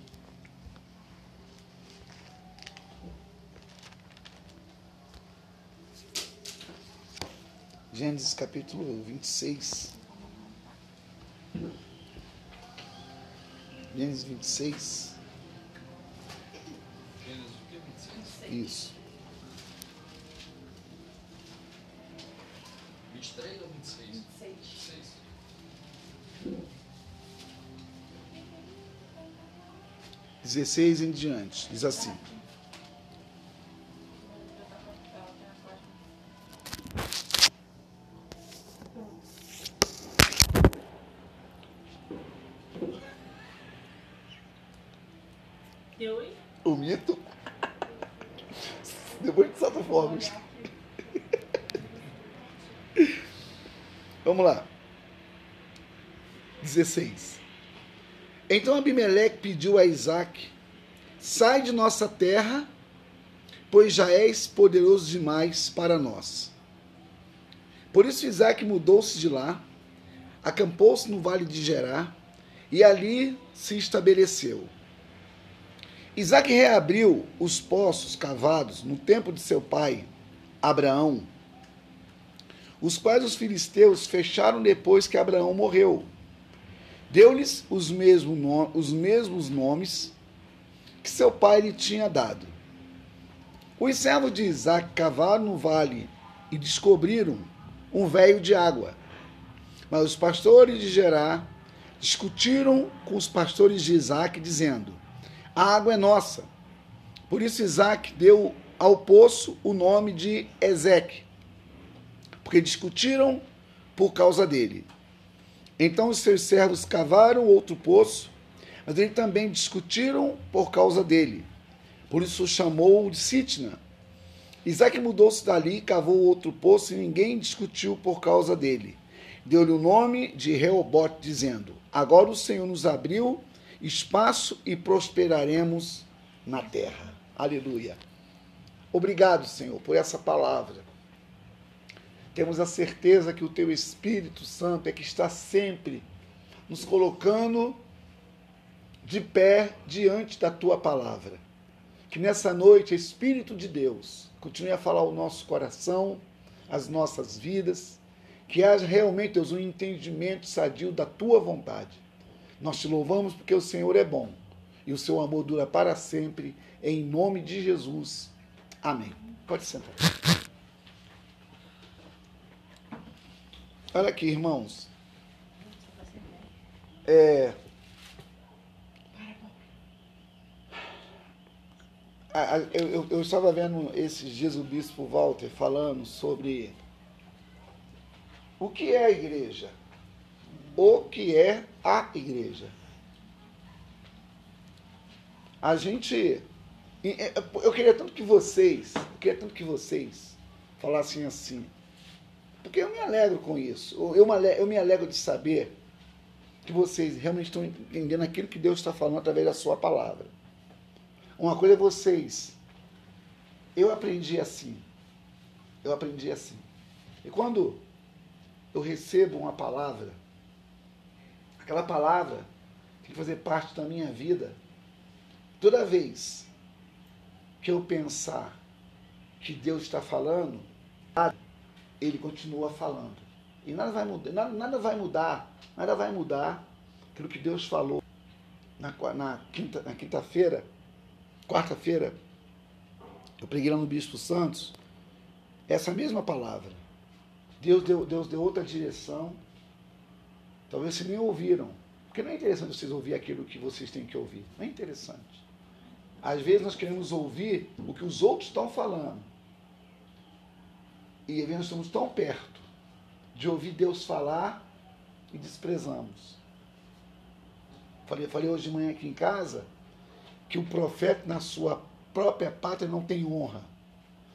Gênesis 8.00 8.32
capítulo 8.32 9.04
26. 9.04 9.92
Gênesis 13.94 14.24
26. 14.24 15.14
Gênesis 17.26 17.50
o 17.50 17.58
quê? 17.70 17.78
26? 18.40 18.66
Isso. 18.66 18.92
23 23.12 23.60
ou 23.60 23.68
26? 23.68 24.24
26. 24.40 25.06
dezesseis 30.42 31.02
em 31.02 31.10
diante. 31.10 31.68
Diz 31.68 31.84
assim. 31.84 32.16
Vamos 54.40 54.56
lá. 54.56 54.64
16. 56.62 57.38
Então 58.48 58.74
Abimeleque 58.74 59.36
pediu 59.36 59.76
a 59.76 59.84
Isaac: 59.84 60.48
Sai 61.18 61.60
de 61.60 61.72
nossa 61.72 62.08
terra, 62.08 62.66
pois 63.70 63.92
já 63.92 64.10
és 64.10 64.46
poderoso 64.46 65.10
demais 65.10 65.68
para 65.68 65.98
nós. 65.98 66.50
Por 67.92 68.06
isso 68.06 68.26
Isaac 68.26 68.64
mudou-se 68.64 69.18
de 69.18 69.28
lá, 69.28 69.62
acampou-se 70.42 71.10
no 71.10 71.20
vale 71.20 71.44
de 71.44 71.62
Gerar 71.62 72.16
e 72.72 72.82
ali 72.82 73.38
se 73.52 73.76
estabeleceu. 73.76 74.66
Isaac 76.16 76.50
reabriu 76.50 77.26
os 77.38 77.60
poços 77.60 78.16
cavados 78.16 78.82
no 78.84 78.96
tempo 78.96 79.32
de 79.32 79.40
seu 79.40 79.60
pai, 79.60 80.06
Abraão, 80.62 81.26
os 82.80 82.96
quais 82.96 83.24
os 83.24 83.34
filisteus 83.34 84.06
fecharam 84.06 84.62
depois 84.62 85.06
que 85.06 85.18
Abraão 85.18 85.52
morreu. 85.52 86.04
Deu-lhes 87.10 87.64
os, 87.68 87.90
mesmo 87.90 88.70
os 88.74 88.92
mesmos 88.92 89.48
nomes 89.50 90.12
que 91.02 91.10
seu 91.10 91.30
pai 91.30 91.60
lhe 91.60 91.72
tinha 91.72 92.08
dado. 92.08 92.46
Os 93.78 93.96
servos 93.96 94.32
de 94.32 94.44
Isaac 94.44 94.90
cavaram 94.94 95.44
no 95.44 95.56
vale 95.56 96.08
e 96.52 96.58
descobriram 96.58 97.38
um 97.92 98.06
véio 98.06 98.40
de 98.40 98.54
água. 98.54 98.94
Mas 99.90 100.02
os 100.02 100.16
pastores 100.16 100.80
de 100.80 100.88
Gerar 100.88 101.48
discutiram 101.98 102.90
com 103.04 103.16
os 103.16 103.26
pastores 103.26 103.82
de 103.82 103.94
Isaac, 103.94 104.38
dizendo: 104.38 104.92
A 105.54 105.76
água 105.76 105.94
é 105.94 105.96
nossa. 105.96 106.44
Por 107.28 107.42
isso 107.42 107.62
Isaac 107.62 108.12
deu 108.14 108.54
ao 108.78 108.98
poço 108.98 109.56
o 109.62 109.72
nome 109.72 110.12
de 110.12 110.46
Ezeque, 110.60 111.22
porque 112.42 112.60
discutiram 112.60 113.40
por 113.96 114.12
causa 114.12 114.46
dele. 114.46 114.84
Então 115.78 116.08
os 116.08 116.18
seus 116.18 116.42
servos 116.42 116.84
cavaram 116.84 117.46
outro 117.46 117.74
poço, 117.74 118.30
mas 118.86 118.98
eles 118.98 119.14
também 119.14 119.50
discutiram 119.50 120.36
por 120.52 120.70
causa 120.70 121.02
dele. 121.02 121.44
Por 122.10 122.22
isso 122.22 122.46
chamou 122.46 123.08
de 123.10 123.16
Sitna. 123.16 123.78
Isaac 124.66 124.98
mudou-se 124.98 125.44
dali, 125.44 125.76
e 125.76 125.80
cavou 125.80 126.18
outro 126.18 126.52
poço 126.52 126.92
e 126.92 126.96
ninguém 126.96 127.38
discutiu 127.38 127.96
por 127.96 128.20
causa 128.20 128.54
dele. 128.54 128.96
Deu-lhe 129.44 129.72
o 129.72 129.78
nome 129.78 130.28
de 130.32 130.52
Reobote, 130.52 131.16
dizendo: 131.20 131.74
Agora 131.92 132.28
o 132.28 132.36
Senhor 132.36 132.66
nos 132.66 132.84
abriu 132.84 133.40
espaço 133.80 134.60
e 134.66 134.76
prosperaremos 134.76 136.04
na 136.46 136.62
terra. 136.62 137.14
Aleluia. 137.36 137.96
Obrigado, 138.92 139.46
Senhor, 139.46 139.80
por 139.80 139.96
essa 139.96 140.18
palavra. 140.18 140.89
Temos 142.34 142.60
a 142.60 142.66
certeza 142.66 143.32
que 143.32 143.44
o 143.44 143.48
Teu 143.48 143.70
Espírito 143.70 144.44
Santo 144.44 144.88
é 144.88 144.92
que 144.92 145.02
está 145.02 145.28
sempre 145.28 146.02
nos 146.68 146.84
colocando 146.84 147.74
de 149.04 149.20
pé 149.20 149.74
diante 149.86 150.38
da 150.38 150.50
Tua 150.50 150.78
palavra. 150.78 151.38
Que 152.08 152.18
nessa 152.18 152.52
noite, 152.52 152.94
Espírito 152.94 153.56
de 153.56 153.68
Deus, 153.68 154.28
continue 154.40 154.72
a 154.72 154.78
falar 154.78 155.02
o 155.02 155.12
nosso 155.12 155.46
coração, 155.46 156.20
as 156.68 156.88
nossas 156.88 157.38
vidas, 157.38 157.98
Que 158.48 158.64
haja 158.64 158.84
realmente, 158.84 159.34
Deus, 159.34 159.52
um 159.52 159.60
entendimento 159.60 160.44
sadio 160.44 160.90
da 160.90 161.06
tua 161.06 161.38
vontade. 161.38 161.96
Nós 162.60 162.80
te 162.80 162.88
louvamos 162.88 163.32
porque 163.32 163.54
o 163.54 163.60
Senhor 163.60 163.94
é 163.94 164.02
bom 164.02 164.28
e 164.84 164.92
o 164.92 164.98
seu 164.98 165.20
amor 165.20 165.44
dura 165.44 165.68
para 165.68 165.94
sempre, 165.94 166.56
em 166.82 167.04
nome 167.04 167.40
de 167.40 167.62
Jesus. 167.62 168.28
Amém. 168.82 169.12
Pode 169.46 169.64
sentar. 169.64 170.39
Olha 173.94 174.08
aqui, 174.08 174.26
irmãos. 174.26 174.88
É, 177.06 177.52
eu, 182.72 182.88
eu- 182.88 183.06
eu 183.10 183.20
estava 183.20 183.52
vendo 183.52 183.90
esses 183.98 184.34
dias 184.34 184.54
o 184.54 184.62
bispo 184.62 185.04
Walter 185.06 185.48
falando 185.48 186.04
sobre 186.06 186.72
o 188.58 188.68
que 188.68 188.92
é 188.94 189.06
a 189.06 189.10
igreja. 189.10 189.70
O 190.76 191.00
que 191.02 191.34
é 191.34 191.64
a 191.82 192.06
igreja. 192.14 192.68
A 195.60 195.74
gente. 195.76 196.40
e- 197.02 197.16
Eu 197.62 197.72
queria 197.72 197.92
tanto 197.92 198.12
que 198.12 198.22
vocês. 198.22 198.94
Eu 198.94 199.18
queria 199.18 199.38
tanto 199.38 199.52
que 199.52 199.64
vocês 199.64 200.36
falassem 200.78 201.24
assim. 201.24 201.66
Porque 202.62 202.80
eu 202.80 202.90
me 202.90 202.98
alegro 202.98 203.38
com 203.38 203.58
isso. 203.58 204.14
Eu, 204.14 204.66
me 204.66 204.76
alegro 204.76 205.06
de 205.06 205.16
saber 205.16 205.76
que 206.64 206.72
vocês 206.72 207.16
realmente 207.16 207.46
estão 207.46 207.64
entendendo 207.64 208.22
aquilo 208.22 208.48
que 208.48 208.58
Deus 208.58 208.78
está 208.78 208.92
falando 208.92 209.18
através 209.18 209.46
da 209.46 209.54
sua 209.54 209.76
palavra. 209.76 210.26
Uma 211.38 211.56
coisa 211.56 211.74
é 211.74 211.76
vocês. 211.76 212.52
Eu 213.74 213.90
aprendi 213.92 214.38
assim. 214.38 214.76
Eu 215.82 215.92
aprendi 215.92 216.30
assim. 216.30 216.56
E 217.24 217.30
quando 217.30 217.78
eu 218.74 218.80
recebo 218.80 219.38
uma 219.38 219.52
palavra, 219.52 220.12
aquela 221.58 221.82
palavra 221.82 222.44
tem 223.02 223.10
que 223.10 223.14
fazer 223.14 223.36
parte 223.36 223.74
da 223.74 223.84
minha 223.84 224.12
vida. 224.12 224.52
Toda 225.60 225.84
vez 225.84 226.46
que 227.62 227.70
eu 227.70 227.82
pensar 227.82 228.58
que 229.40 229.54
Deus 229.54 229.82
está 229.82 230.00
falando, 230.00 230.60
ele 232.00 232.18
continua 232.18 232.70
falando. 232.70 233.16
E 233.66 233.72
nada 233.72 233.92
vai 233.92 234.04
mudar, 234.04 234.32
nada, 234.32 234.50
nada 234.50 234.78
vai 234.78 234.96
mudar, 234.96 235.52
nada 235.76 235.94
vai 235.94 236.10
mudar 236.10 236.64
aquilo 237.12 237.28
que 237.28 237.38
Deus 237.38 237.66
falou 237.66 238.02
na, 238.78 238.92
qua- 238.92 239.12
na 239.12 239.38
quinta, 239.52 239.82
na 239.82 239.94
quinta-feira, 239.94 240.64
quarta-feira, 241.46 242.14
eu 243.40 243.46
preguei 243.46 243.70
lá 243.70 243.76
no 243.76 243.86
Bispo 243.86 244.16
Santos, 244.16 244.72
essa 245.68 245.90
mesma 245.92 246.22
palavra. 246.22 246.70
Deus 247.60 247.82
deu, 247.84 248.06
Deus 248.06 248.26
deu 248.28 248.40
outra 248.42 248.62
direção. 248.62 249.32
Talvez 250.70 250.94
vocês 250.94 251.08
nem 251.08 251.18
ouviram. 251.18 251.70
Porque 252.08 252.22
não 252.22 252.30
é 252.30 252.34
interessante 252.34 252.74
vocês 252.76 252.90
ouvir 252.90 253.14
aquilo 253.14 253.44
que 253.44 253.58
vocês 253.58 253.90
têm 253.90 254.04
que 254.06 254.16
ouvir. 254.16 254.44
Não 254.58 254.64
é 254.64 254.68
interessante. 254.68 255.20
Às 256.22 256.40
vezes 256.42 256.62
nós 256.62 256.74
queremos 256.74 257.12
ouvir 257.12 257.70
o 257.78 257.94
que 257.94 258.04
os 258.04 258.22
outros 258.22 258.48
estão 258.48 258.68
falando. 258.68 259.20
E 261.30 261.46
nós 261.46 261.62
estamos 261.62 261.88
tão 261.88 262.08
perto 262.08 262.60
de 263.36 263.48
ouvir 263.48 263.70
Deus 263.70 264.04
falar 264.04 264.66
e 265.32 265.38
desprezamos. 265.38 266.34
Falei, 268.08 268.26
falei 268.26 268.50
hoje 268.50 268.64
de 268.64 268.70
manhã 268.70 268.90
aqui 268.90 269.06
em 269.06 269.14
casa 269.14 269.64
que 270.48 270.58
o 270.58 270.64
profeta 270.64 271.22
na 271.26 271.38
sua 271.38 271.80
própria 272.12 272.50
pátria 272.50 272.90
não 272.90 273.00
tem 273.00 273.24
honra. 273.24 273.62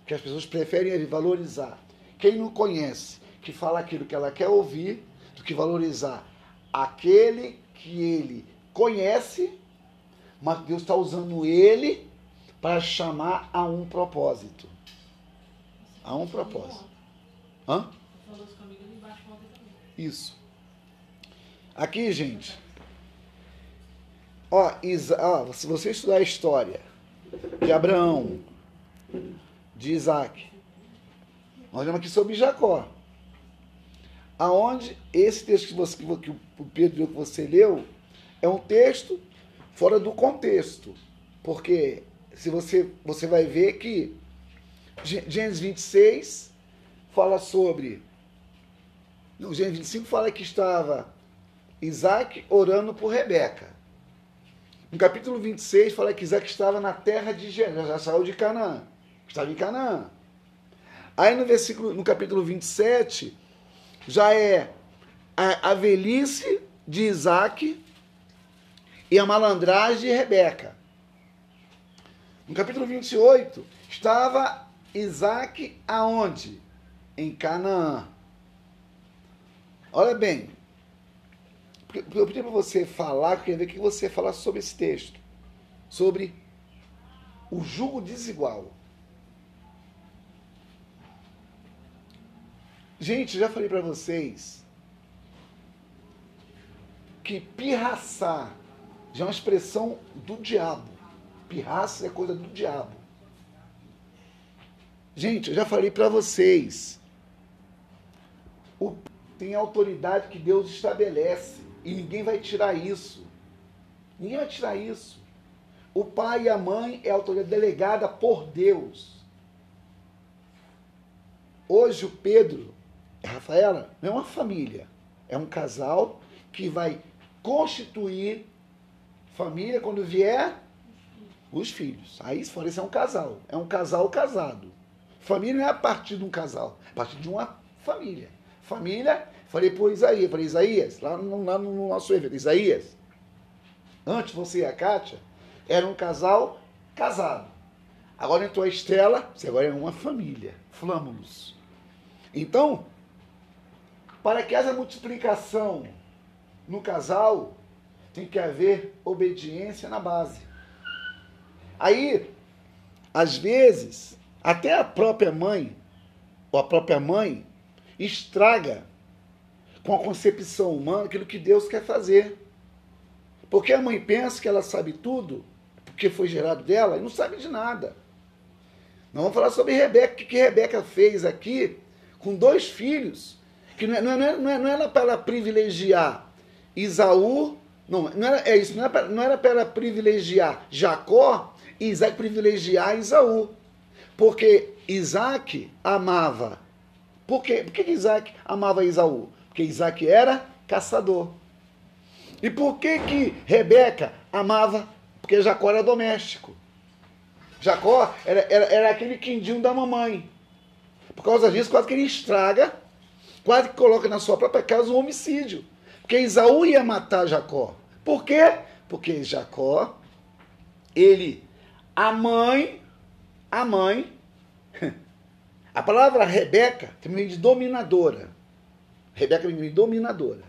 Que 0.08 0.14
as 0.14 0.22
pessoas 0.22 0.46
preferem 0.46 1.06
valorizar. 1.06 1.78
Quem 2.18 2.38
não 2.38 2.50
conhece, 2.50 3.20
que 3.42 3.52
fala 3.52 3.80
aquilo 3.80 4.06
que 4.06 4.16
ela 4.16 4.32
quer 4.32 4.48
ouvir, 4.48 5.06
do 5.36 5.44
que 5.44 5.54
valorizar 5.54 6.26
aquele 6.72 7.60
que 7.74 8.02
ele 8.02 8.46
conhece, 8.74 9.60
mas 10.42 10.60
Deus 10.60 10.82
está 10.82 10.96
usando 10.96 11.46
ele 11.46 12.10
para 12.62 12.80
chamar 12.80 13.50
a 13.52 13.64
um 13.64 13.86
propósito. 13.86 14.75
A 16.06 16.16
um 16.16 16.28
propósito. 16.28 16.86
Hã? 17.68 17.90
Isso. 19.98 20.38
Aqui, 21.74 22.12
gente. 22.12 22.56
Ó, 24.52 24.72
Isa, 24.84 25.18
ó, 25.20 25.52
se 25.52 25.66
você 25.66 25.90
estudar 25.90 26.18
a 26.18 26.22
história 26.22 26.80
de 27.60 27.72
Abraão, 27.72 28.40
de 29.76 29.94
Isaac, 29.94 30.46
nós 31.74 31.86
vamos 31.86 32.00
aqui 32.00 32.10
sobre 32.10 32.36
Jacó. 32.36 32.88
Aonde 34.38 34.96
esse 35.12 35.44
texto 35.44 35.70
que, 35.70 35.74
você, 35.74 35.98
que 35.98 36.30
o 36.30 36.66
Pedro 36.72 37.08
que 37.08 37.14
você 37.14 37.48
leu 37.48 37.84
é 38.44 38.48
um 38.48 38.60
texto 38.60 39.20
fora 39.74 40.00
do 40.00 40.12
contexto. 40.12 40.94
Porque 41.42 42.04
se 42.36 42.52
você, 42.52 42.92
você 43.04 43.26
vai 43.26 43.46
ver 43.46 43.74
que 43.80 44.16
Gênesis 45.04 45.60
26 45.60 46.52
fala 47.14 47.38
sobre 47.38 48.02
no 49.38 49.54
Gênesis 49.54 49.80
25 49.80 50.08
fala 50.08 50.32
que 50.32 50.44
estava 50.44 51.14
Isaac 51.82 52.46
orando 52.50 52.94
por 52.94 53.10
Rebeca. 53.10 53.76
No 54.92 54.98
capítulo 54.98 55.40
26 55.40 55.94
fala 55.94 56.14
que 56.14 56.24
Isaac 56.24 56.46
estava 56.50 56.80
na 56.80 56.94
terra 56.94 57.34
de 57.34 57.52
Jeré, 57.52 57.86
já 57.86 58.00
saiu 58.00 58.24
de 58.24 58.34
Canaã. 58.34 58.84
Estava 59.28 59.52
em 59.52 59.56
Canaã. 59.56 60.10
Aí 61.18 61.36
no 61.36 61.46
versículo, 61.46 61.94
no 61.94 62.04
capítulo 62.04 62.44
27, 62.44 63.38
já 64.08 64.34
é 64.34 64.72
a, 65.36 65.72
a 65.72 65.74
velhice 65.74 66.62
de 66.88 67.04
Isaac 67.04 67.84
e 69.12 69.20
a 69.20 69.26
malandragem 69.26 70.10
de 70.10 70.16
Rebeca. 70.16 70.76
No 72.48 72.54
capítulo 72.54 72.86
28, 72.86 73.66
estava 73.90 74.65
Isaac 74.96 75.80
aonde? 75.88 76.62
Em 77.18 77.36
Canaã. 77.36 78.08
Olha 79.92 80.16
bem, 80.16 80.50
eu 82.14 82.26
pedi 82.26 82.42
para 82.42 82.52
você 82.52 82.86
falar, 82.86 83.34
eu 83.34 83.40
queria 83.40 83.58
ver 83.58 83.68
que 83.68 83.80
você 83.80 84.10
falar 84.10 84.34
sobre 84.34 84.60
esse 84.60 84.76
texto. 84.76 85.20
Sobre 85.90 86.34
o 87.52 87.64
jugo 87.64 88.02
desigual. 88.02 88.72
Gente, 93.00 93.38
já 93.38 93.50
falei 93.50 93.68
para 93.68 93.82
vocês 93.82 94.66
que 97.24 97.42
pirraçar 97.42 98.56
já 99.14 99.24
é 99.24 99.28
uma 99.28 99.32
expressão 99.32 99.98
do 100.16 100.38
diabo. 100.38 100.88
Pirraça 101.50 102.08
é 102.08 102.10
coisa 102.10 102.36
do 102.36 102.48
diabo. 102.54 102.95
Gente, 105.16 105.50
eu 105.50 105.56
já 105.56 105.66
falei 105.66 105.90
para 105.90 106.10
vocês. 106.10 107.00
O 108.80 108.96
tem 109.38 109.54
autoridade 109.54 110.30
que 110.30 110.40
Deus 110.40 110.70
estabelece 110.70 111.62
e 111.84 111.94
ninguém 111.94 112.24
vai 112.24 112.40
tirar 112.40 112.74
isso. 112.74 113.26
Ninguém 114.20 114.38
vai 114.38 114.48
tirar 114.48 114.76
isso. 114.76 115.20
O 115.94 116.04
pai 116.04 116.44
e 116.44 116.50
a 116.50 116.58
mãe 116.58 117.02
é 117.04 117.12
a 117.12 117.14
autoridade 117.14 117.50
delegada 117.50 118.08
por 118.08 118.46
Deus. 118.48 119.16
Hoje 121.68 122.06
o 122.06 122.10
Pedro 122.10 122.74
e 123.24 123.28
a 123.28 123.32
Rafaela 123.32 123.90
não 124.02 124.10
é 124.10 124.14
uma 124.14 124.24
família, 124.24 124.88
é 125.28 125.38
um 125.38 125.46
casal 125.46 126.20
que 126.52 126.70
vai 126.70 127.02
constituir 127.42 128.46
família 129.36 129.80
quando 129.80 130.04
vier 130.04 130.56
os 131.52 131.72
filhos. 131.72 132.20
Aí, 132.22 132.44
se 132.44 132.52
for, 132.52 132.68
esse 132.68 132.80
é 132.80 132.84
um 132.84 132.90
casal. 132.90 133.40
É 133.48 133.56
um 133.56 133.68
casal 133.68 134.10
casado. 134.10 134.75
Família 135.26 135.56
não 135.56 135.66
é 135.66 135.70
a 135.72 135.74
partir 135.74 136.18
de 136.18 136.24
um 136.24 136.30
casal, 136.30 136.78
é 136.86 136.92
a 136.92 136.94
partir 136.94 137.18
de 137.18 137.28
uma 137.28 137.58
família. 137.84 138.30
Família, 138.62 139.28
falei 139.48 139.72
por 139.72 139.92
Isaías, 139.92 140.30
falei, 140.30 140.46
Isaías, 140.46 141.00
lá 141.00 141.18
no, 141.18 141.44
lá 141.44 141.58
no 141.58 141.90
nosso 141.90 142.14
evento, 142.14 142.36
Isaías, 142.36 142.96
antes 144.06 144.36
você 144.36 144.60
e 144.60 144.66
a 144.66 144.72
Kátia, 144.72 145.18
era 145.68 145.88
um 145.88 145.96
casal 145.96 146.60
casado. 146.94 147.48
Agora 148.20 148.46
entrou 148.46 148.64
a 148.64 148.68
Estela, 148.68 149.32
você 149.36 149.48
agora 149.48 149.66
é 149.66 149.74
uma 149.74 149.92
família, 149.92 150.54
flâmulos. 150.72 151.56
Então, 152.32 152.86
para 154.22 154.44
que 154.44 154.54
haja 154.54 154.74
multiplicação 154.74 155.88
no 156.68 156.82
casal, 156.82 157.58
tem 158.14 158.28
que 158.28 158.38
haver 158.38 158.94
obediência 159.04 159.90
na 159.90 160.00
base. 160.00 160.42
Aí, 161.80 162.30
às 163.12 163.38
vezes, 163.38 164.16
até 164.46 164.74
a 164.74 164.84
própria 164.84 165.32
mãe, 165.32 165.76
ou 166.52 166.60
a 166.60 166.64
própria 166.64 167.00
mãe, 167.00 167.44
estraga 167.98 168.84
com 169.84 169.96
a 169.96 170.00
concepção 170.00 170.72
humana 170.72 171.06
aquilo 171.06 171.26
que 171.26 171.40
Deus 171.40 171.68
quer 171.68 171.84
fazer. 171.84 172.38
Porque 173.50 173.74
a 173.74 173.82
mãe 173.82 174.00
pensa 174.00 174.40
que 174.40 174.48
ela 174.48 174.62
sabe 174.62 174.94
tudo, 174.94 175.44
porque 175.84 176.12
foi 176.12 176.28
gerado 176.28 176.64
dela, 176.64 176.98
e 176.98 177.02
não 177.02 177.10
sabe 177.10 177.38
de 177.38 177.48
nada. 177.48 177.96
Nós 179.12 179.24
vamos 179.24 179.34
falar 179.34 179.50
sobre 179.50 179.74
Rebeca, 179.74 180.14
o 180.14 180.28
que 180.28 180.38
Rebeca 180.38 180.84
fez 180.84 181.26
aqui 181.26 181.80
com 182.20 182.36
dois 182.36 182.70
filhos. 182.70 183.38
Que 183.76 183.88
não, 183.88 183.96
é- 183.96 184.02
não, 184.02 184.12
é- 184.12 184.38
não, 184.38 184.50
é- 184.52 184.58
não 184.60 184.68
era 184.70 184.88
para 184.88 185.02
ela 185.02 185.18
privilegiar 185.18 186.32
Isaú, 186.76 187.58
não, 187.90 188.04
não 188.10 188.28
era, 188.28 188.48
é 188.48 188.56
isso, 188.58 188.76
não 188.76 188.84
era, 188.84 188.90
para- 188.92 189.08
não 189.08 189.24
era 189.24 189.38
para 189.40 189.50
ela 189.50 189.66
privilegiar 189.66 190.68
Jacó 190.70 191.56
e 191.80 191.88
Isaac 191.90 192.16
privilegiar 192.16 192.96
Isaú. 192.98 193.50
Porque 194.18 194.74
Isaac 194.88 195.72
amava. 195.84 196.60
Por 197.28 197.42
quê? 197.42 197.64
Por 197.64 197.72
que 197.74 197.90
Isaac 197.90 198.34
amava 198.46 198.86
Isaú? 198.86 199.30
Porque 199.50 199.64
Isaac 199.64 200.08
era 200.08 200.46
caçador. 200.68 201.30
E 202.42 202.50
por 202.50 202.78
que 202.78 203.00
que 203.00 203.34
Rebeca 203.46 204.14
amava? 204.32 204.88
Porque 205.22 205.42
Jacó 205.42 205.70
era 205.72 205.82
doméstico. 205.82 206.56
Jacó 207.60 208.14
era, 208.26 208.42
era, 208.50 208.66
era 208.66 208.90
aquele 208.92 209.18
quindinho 209.18 209.62
da 209.62 209.74
mamãe. 209.74 210.30
Por 211.16 211.24
causa 211.24 211.50
disso, 211.50 211.72
quase 211.72 211.88
que 211.88 211.94
ele 211.94 212.04
estraga, 212.04 212.74
quase 213.44 213.70
que 213.70 213.76
coloca 213.76 214.08
na 214.08 214.20
sua 214.20 214.38
própria 214.38 214.62
casa 214.62 214.92
um 214.92 214.98
homicídio. 214.98 215.66
Porque 216.02 216.20
Isaú 216.20 216.66
ia 216.66 216.84
matar 216.84 217.26
Jacó. 217.26 217.74
Por 218.04 218.24
quê? 218.24 218.60
Porque 218.88 219.24
Jacó, 219.24 219.98
ele, 220.96 221.44
a 221.96 222.12
mãe, 222.12 222.80
a 223.52 223.66
mãe, 223.66 224.14
a 225.74 225.84
palavra 225.84 226.26
Rebeca 226.26 226.92
vem 227.02 227.28
de 227.28 227.38
dominadora. 227.38 228.30
Rebeca 229.14 229.48
vem 229.48 229.56
de 229.56 229.70
dominadora. 229.70 230.44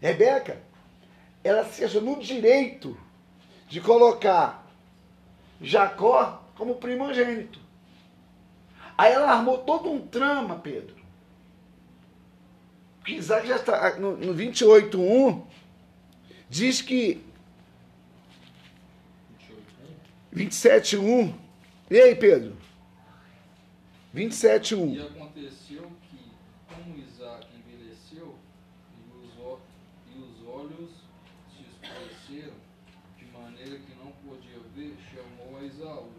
Rebeca, 0.00 0.60
ela 1.44 1.64
se 1.64 1.84
achou 1.84 2.00
no 2.00 2.18
direito 2.20 2.96
de 3.68 3.80
colocar 3.80 4.66
Jacó 5.60 6.42
como 6.56 6.74
primogênito. 6.76 7.60
Aí 8.98 9.12
ela 9.12 9.32
armou 9.32 9.58
todo 9.58 9.90
um 9.90 10.06
trama, 10.06 10.56
Pedro. 10.56 10.96
Porque 12.98 13.14
Isaac 13.14 13.46
já 13.46 13.56
está 13.56 13.98
no, 13.98 14.16
no 14.16 14.34
28.1 14.34 15.42
diz 16.52 16.82
que 16.82 17.24
28. 19.40 19.72
27.1 20.34 21.34
E 21.90 22.00
aí, 22.00 22.14
Pedro? 22.14 22.56
E 24.14 24.18
27.1 24.18 25.06
aconteceu 25.06 25.90
que, 26.10 26.18
como 26.68 26.98
Isaac 26.98 27.46
envelheceu, 27.56 28.34
e 28.94 29.16
os, 29.18 29.58
e 30.14 30.18
os 30.18 30.46
olhos 30.48 30.90
se 31.50 31.62
escureceram, 31.62 32.54
de 33.18 33.24
maneira 33.26 33.78
que 33.78 33.94
não 34.02 34.12
podia 34.26 34.58
ver, 34.74 34.96
chamou 35.10 35.58
a 35.58 35.64
Esaú, 35.64 36.10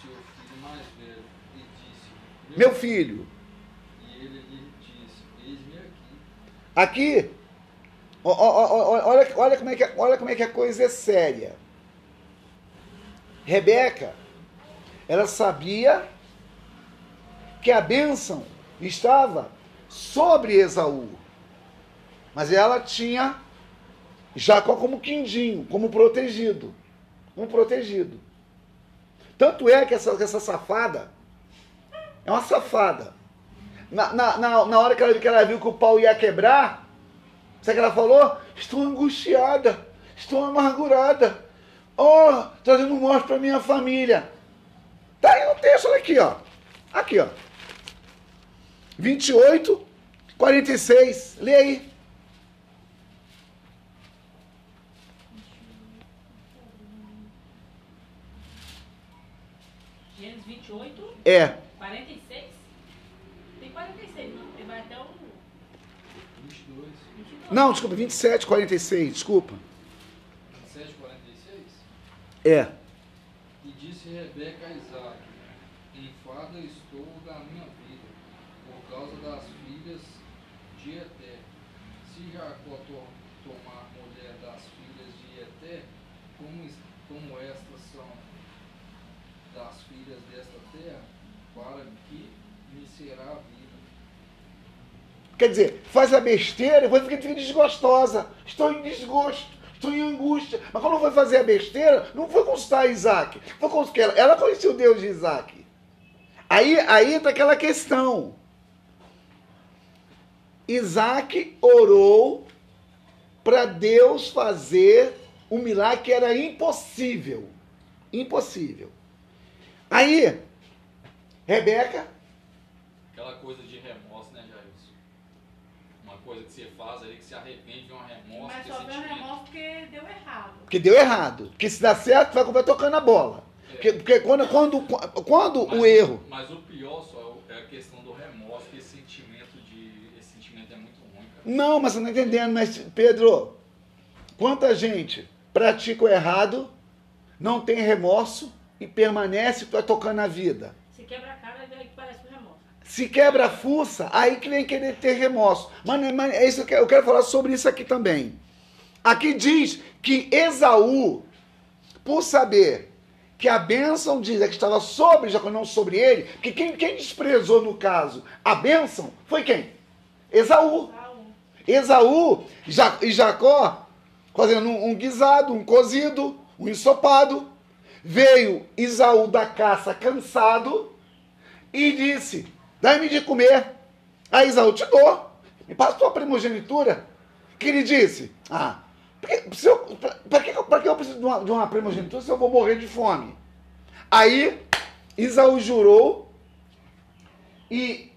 seu 0.00 0.10
filho 0.10 0.62
mais 0.62 0.86
velho, 0.98 1.24
e 1.56 1.58
disse: 1.58 2.58
Meu 2.58 2.72
filho, 2.74 3.26
E 4.00 4.24
ele 4.24 4.38
lhe 4.40 4.72
disse: 4.80 5.22
Eis-me 5.44 5.78
aqui. 5.78 6.14
aqui, 6.74 7.30
ó, 8.24 9.06
olha, 9.08 9.28
olha, 9.36 9.56
como 9.56 9.70
é 9.70 9.76
que, 9.76 9.84
olha 9.96 10.16
como 10.18 10.30
é 10.30 10.34
que 10.34 10.42
a 10.42 10.50
coisa 10.50 10.84
é 10.84 10.88
séria. 10.88 11.56
Rebeca, 13.44 14.14
ela 15.08 15.26
sabia 15.26 16.08
que 17.62 17.70
a 17.70 17.80
bênção 17.80 18.44
estava 18.80 19.50
sobre 19.88 20.54
Esaú. 20.54 21.08
Mas 22.34 22.52
ela 22.52 22.80
tinha 22.80 23.36
Jacó 24.34 24.76
como 24.76 25.00
quindinho, 25.00 25.64
como 25.66 25.88
protegido. 25.88 26.74
Como 27.34 27.46
protegido. 27.46 28.18
Tanto 29.36 29.68
é 29.68 29.84
que 29.84 29.94
essa, 29.94 30.10
essa 30.22 30.40
safada 30.40 31.10
é 32.24 32.30
uma 32.30 32.42
safada. 32.42 33.14
Na, 33.90 34.12
na, 34.12 34.38
na, 34.38 34.64
na 34.64 34.78
hora 34.78 34.96
que 34.96 35.02
ela, 35.02 35.14
que 35.14 35.28
ela 35.28 35.44
viu 35.44 35.60
que 35.60 35.68
o 35.68 35.72
pau 35.72 36.00
ia 36.00 36.14
quebrar, 36.14 36.88
sabe 37.62 37.78
o 37.78 37.80
que 37.80 37.86
ela 37.86 37.94
falou? 37.94 38.36
Estou 38.56 38.82
angustiada, 38.82 39.86
estou 40.16 40.44
amargurada. 40.44 41.43
Oh, 41.96 42.44
trazendo 42.64 42.94
morte 42.94 43.26
para 43.26 43.38
minha 43.38 43.60
família. 43.60 44.28
Tá 45.20 45.32
aí 45.32 45.46
no 45.48 45.60
texto, 45.60 45.86
olha 45.86 45.98
aqui, 45.98 46.18
ó. 46.18 46.36
Aqui, 46.92 47.18
ó. 47.18 47.28
28, 48.98 49.86
46. 50.36 51.36
Lê 51.40 51.54
aí. 51.54 51.90
Gênesis 60.18 60.44
28, 60.46 61.14
É. 61.24 61.56
46. 61.78 62.44
Tem 63.60 63.70
46, 63.70 64.34
não. 64.34 64.42
Ele 64.56 64.64
vai 64.66 64.78
até 64.80 64.98
o 64.98 65.06
22, 66.42 66.88
22. 67.16 67.52
Não, 67.52 67.72
desculpa, 67.72 67.96
27, 67.96 68.46
46, 68.46 69.12
desculpa. 69.14 69.54
27, 72.44 72.44
46. 72.44 72.46
É. 72.46 72.68
E 73.64 73.72
disse 73.72 74.08
Rebeca 74.10 74.66
a 74.66 74.70
Isaac: 74.72 75.18
Enfada 75.94 76.58
estou 76.58 77.06
da 77.24 77.38
minha 77.40 77.64
vida, 77.64 78.08
por 78.66 78.90
causa 78.90 79.16
das 79.22 79.44
filhas 79.66 80.00
de 80.82 80.90
Eté. 80.98 81.38
Se 82.14 82.30
Jacó 82.32 82.76
to- 82.86 83.24
tomar 83.42 83.86
mulher 83.96 84.34
das 84.42 84.62
filhas 84.62 85.12
de 85.18 85.40
Eté, 85.40 85.82
como, 86.38 86.68
como 87.08 87.38
estas 87.40 87.80
são 87.92 88.06
das 89.54 89.82
filhas 89.84 90.20
desta 90.30 90.58
terra, 90.72 91.00
para 91.54 91.84
que 92.08 92.30
me 92.72 92.86
será 92.86 93.22
a 93.22 93.34
vida. 93.34 93.74
Quer 95.38 95.48
dizer, 95.48 95.82
faz 95.86 96.12
a 96.14 96.20
besteira 96.20 96.78
e 96.78 96.82
depois 96.82 97.02
fica, 97.04 97.20
fica 97.20 97.34
desgostosa. 97.34 98.28
Estou 98.46 98.72
em 98.72 98.82
desgosto, 98.82 99.53
estou 99.84 99.92
em 99.92 100.00
angústia. 100.00 100.60
Mas 100.72 100.82
quando 100.82 101.00
foi 101.00 101.10
fazer 101.10 101.38
a 101.38 101.42
besteira, 101.42 102.10
não 102.14 102.28
foi 102.28 102.44
consultar 102.44 102.90
Isaac. 102.90 103.40
Foi 103.60 103.68
consultar 103.68 104.02
ela. 104.02 104.12
Ela 104.14 104.36
conhecia 104.36 104.70
o 104.70 104.74
Deus 104.74 105.00
de 105.00 105.06
Isaac. 105.06 105.64
Aí, 106.48 106.78
aí 106.80 107.14
entra 107.14 107.30
aquela 107.30 107.56
questão. 107.56 108.34
Isaac 110.66 111.56
orou 111.60 112.46
para 113.42 113.66
Deus 113.66 114.28
fazer 114.28 115.14
um 115.50 115.58
milagre 115.58 116.04
que 116.04 116.12
era 116.12 116.36
impossível. 116.36 117.48
Impossível. 118.12 118.90
Aí, 119.90 120.40
Rebeca, 121.46 122.06
Aquela 123.12 123.34
coisa 123.34 123.62
de 123.62 123.78
remorso, 123.78 124.33
coisa 126.24 126.42
que 126.44 126.52
você 126.52 126.66
faz 126.76 127.02
ali, 127.02 127.16
que 127.16 127.24
se 127.24 127.34
arrepende 127.34 127.82
de 127.82 127.92
um 127.92 127.98
remorso, 127.98 128.56
Mas 128.56 128.66
só 128.66 128.84
veio 128.84 128.98
um 128.98 129.02
remorso 129.02 129.42
porque 129.44 129.86
deu 129.90 130.02
errado. 130.02 130.52
que 130.70 130.78
deu 130.78 130.94
errado. 130.94 131.46
Porque 131.48 131.70
se 131.70 131.82
dá 131.82 131.94
certo, 131.94 132.34
vai, 132.34 132.62
tocando 132.62 132.96
a 132.96 133.00
bola. 133.00 133.44
Porque, 133.70 133.92
porque 133.92 134.20
quando, 134.20 134.48
quando, 134.48 134.80
quando 135.24 135.66
Mas 135.66 135.78
o 135.78 135.86
erro. 135.86 136.24
Mas 136.28 136.50
o 136.50 136.56
pior 136.56 137.02
só 137.02 137.20
é 137.20 137.34
é 137.54 137.58
a 137.58 137.66
questão 137.66 138.00
do 138.02 138.12
remorso, 138.12 138.66
que 138.70 138.78
esse 138.78 138.96
sentimento 138.96 139.56
de. 139.68 140.10
Esse 140.18 140.32
sentimento 140.32 140.72
é 140.72 140.76
muito 140.76 141.00
ruim, 141.00 141.24
cara. 141.24 141.42
Não, 141.44 141.80
mas 141.80 141.92
você 141.92 142.00
não 142.00 142.08
está 142.08 142.20
entendendo. 142.20 142.52
Mas, 142.52 142.78
Pedro, 142.94 143.56
quanta 144.36 144.74
gente 144.74 145.28
pratica 145.52 146.04
o 146.04 146.08
errado, 146.08 146.70
não 147.38 147.60
tem 147.60 147.76
remorso 147.76 148.52
e 148.80 148.86
permanece 148.86 149.64
vai 149.66 149.82
tocando 149.82 150.20
a 150.20 150.26
vida. 150.26 150.74
Se 150.92 151.04
quebra 151.04 151.32
a 151.32 151.36
cara, 151.36 151.60
aí 151.60 151.86
que 151.86 151.94
parece. 151.94 152.23
Se 152.94 153.08
quebra 153.08 153.46
a 153.46 153.50
fuça, 153.50 154.08
aí 154.12 154.36
que 154.36 154.48
vem 154.48 154.64
querer 154.64 154.94
ter 154.94 155.14
remorso. 155.14 155.68
Mas, 155.84 156.32
é 156.32 156.46
isso 156.46 156.64
que 156.64 156.72
eu 156.72 156.86
quero 156.86 157.04
falar 157.04 157.22
sobre 157.22 157.52
isso 157.52 157.68
aqui 157.68 157.82
também. 157.82 158.38
Aqui 159.02 159.34
diz 159.34 159.80
que 160.00 160.28
Esaú, 160.30 161.24
por 162.04 162.22
saber 162.22 162.92
que 163.36 163.48
a 163.48 163.58
bênção 163.58 164.20
de 164.20 164.34
Isaac 164.34 164.54
estava 164.54 164.78
sobre 164.78 165.28
Jacó, 165.28 165.50
não 165.50 165.64
sobre 165.64 165.98
ele, 165.98 166.22
que 166.40 166.52
quem, 166.52 166.76
quem 166.76 166.94
desprezou 166.94 167.62
no 167.62 167.74
caso 167.74 168.22
a 168.44 168.54
bênção 168.54 169.10
foi 169.26 169.42
quem? 169.42 169.72
Esaú. 170.30 170.92
Esaú 171.66 172.44
Ja- 172.64 172.98
e 173.02 173.10
Jacó 173.10 173.88
fazendo 174.36 174.68
um, 174.68 174.90
um 174.90 174.94
guisado, 174.94 175.52
um 175.52 175.64
cozido, 175.64 176.38
um 176.56 176.68
ensopado. 176.68 177.50
Veio 178.04 178.64
Isaú 178.76 179.26
da 179.26 179.46
caça 179.46 179.92
cansado 179.92 180.92
e 181.72 181.90
disse: 181.90 182.53
Dá-me 182.84 183.08
de 183.08 183.22
comer. 183.22 183.64
Aí 184.30 184.46
Isaú 184.46 184.70
te 184.74 184.84
dou, 184.84 185.30
me 185.66 185.74
passa 185.74 185.96
tua 185.96 186.10
primogenitura. 186.10 187.06
Que 187.58 187.68
ele 187.68 187.82
disse: 187.82 188.30
Ah, 188.50 188.80
para 190.28 190.42
que, 190.42 190.52
pra 190.52 190.80
que 190.82 190.88
eu 190.90 190.94
preciso 190.94 191.18
de 191.18 191.24
uma, 191.24 191.42
de 191.42 191.50
uma 191.50 191.66
primogenitura 191.66 192.20
se 192.20 192.28
eu 192.28 192.36
vou 192.36 192.50
morrer 192.50 192.78
de 192.78 192.86
fome? 192.86 193.34
Aí 194.10 194.60
Isaú 195.16 195.58
jurou 195.58 196.30
e 197.70 198.12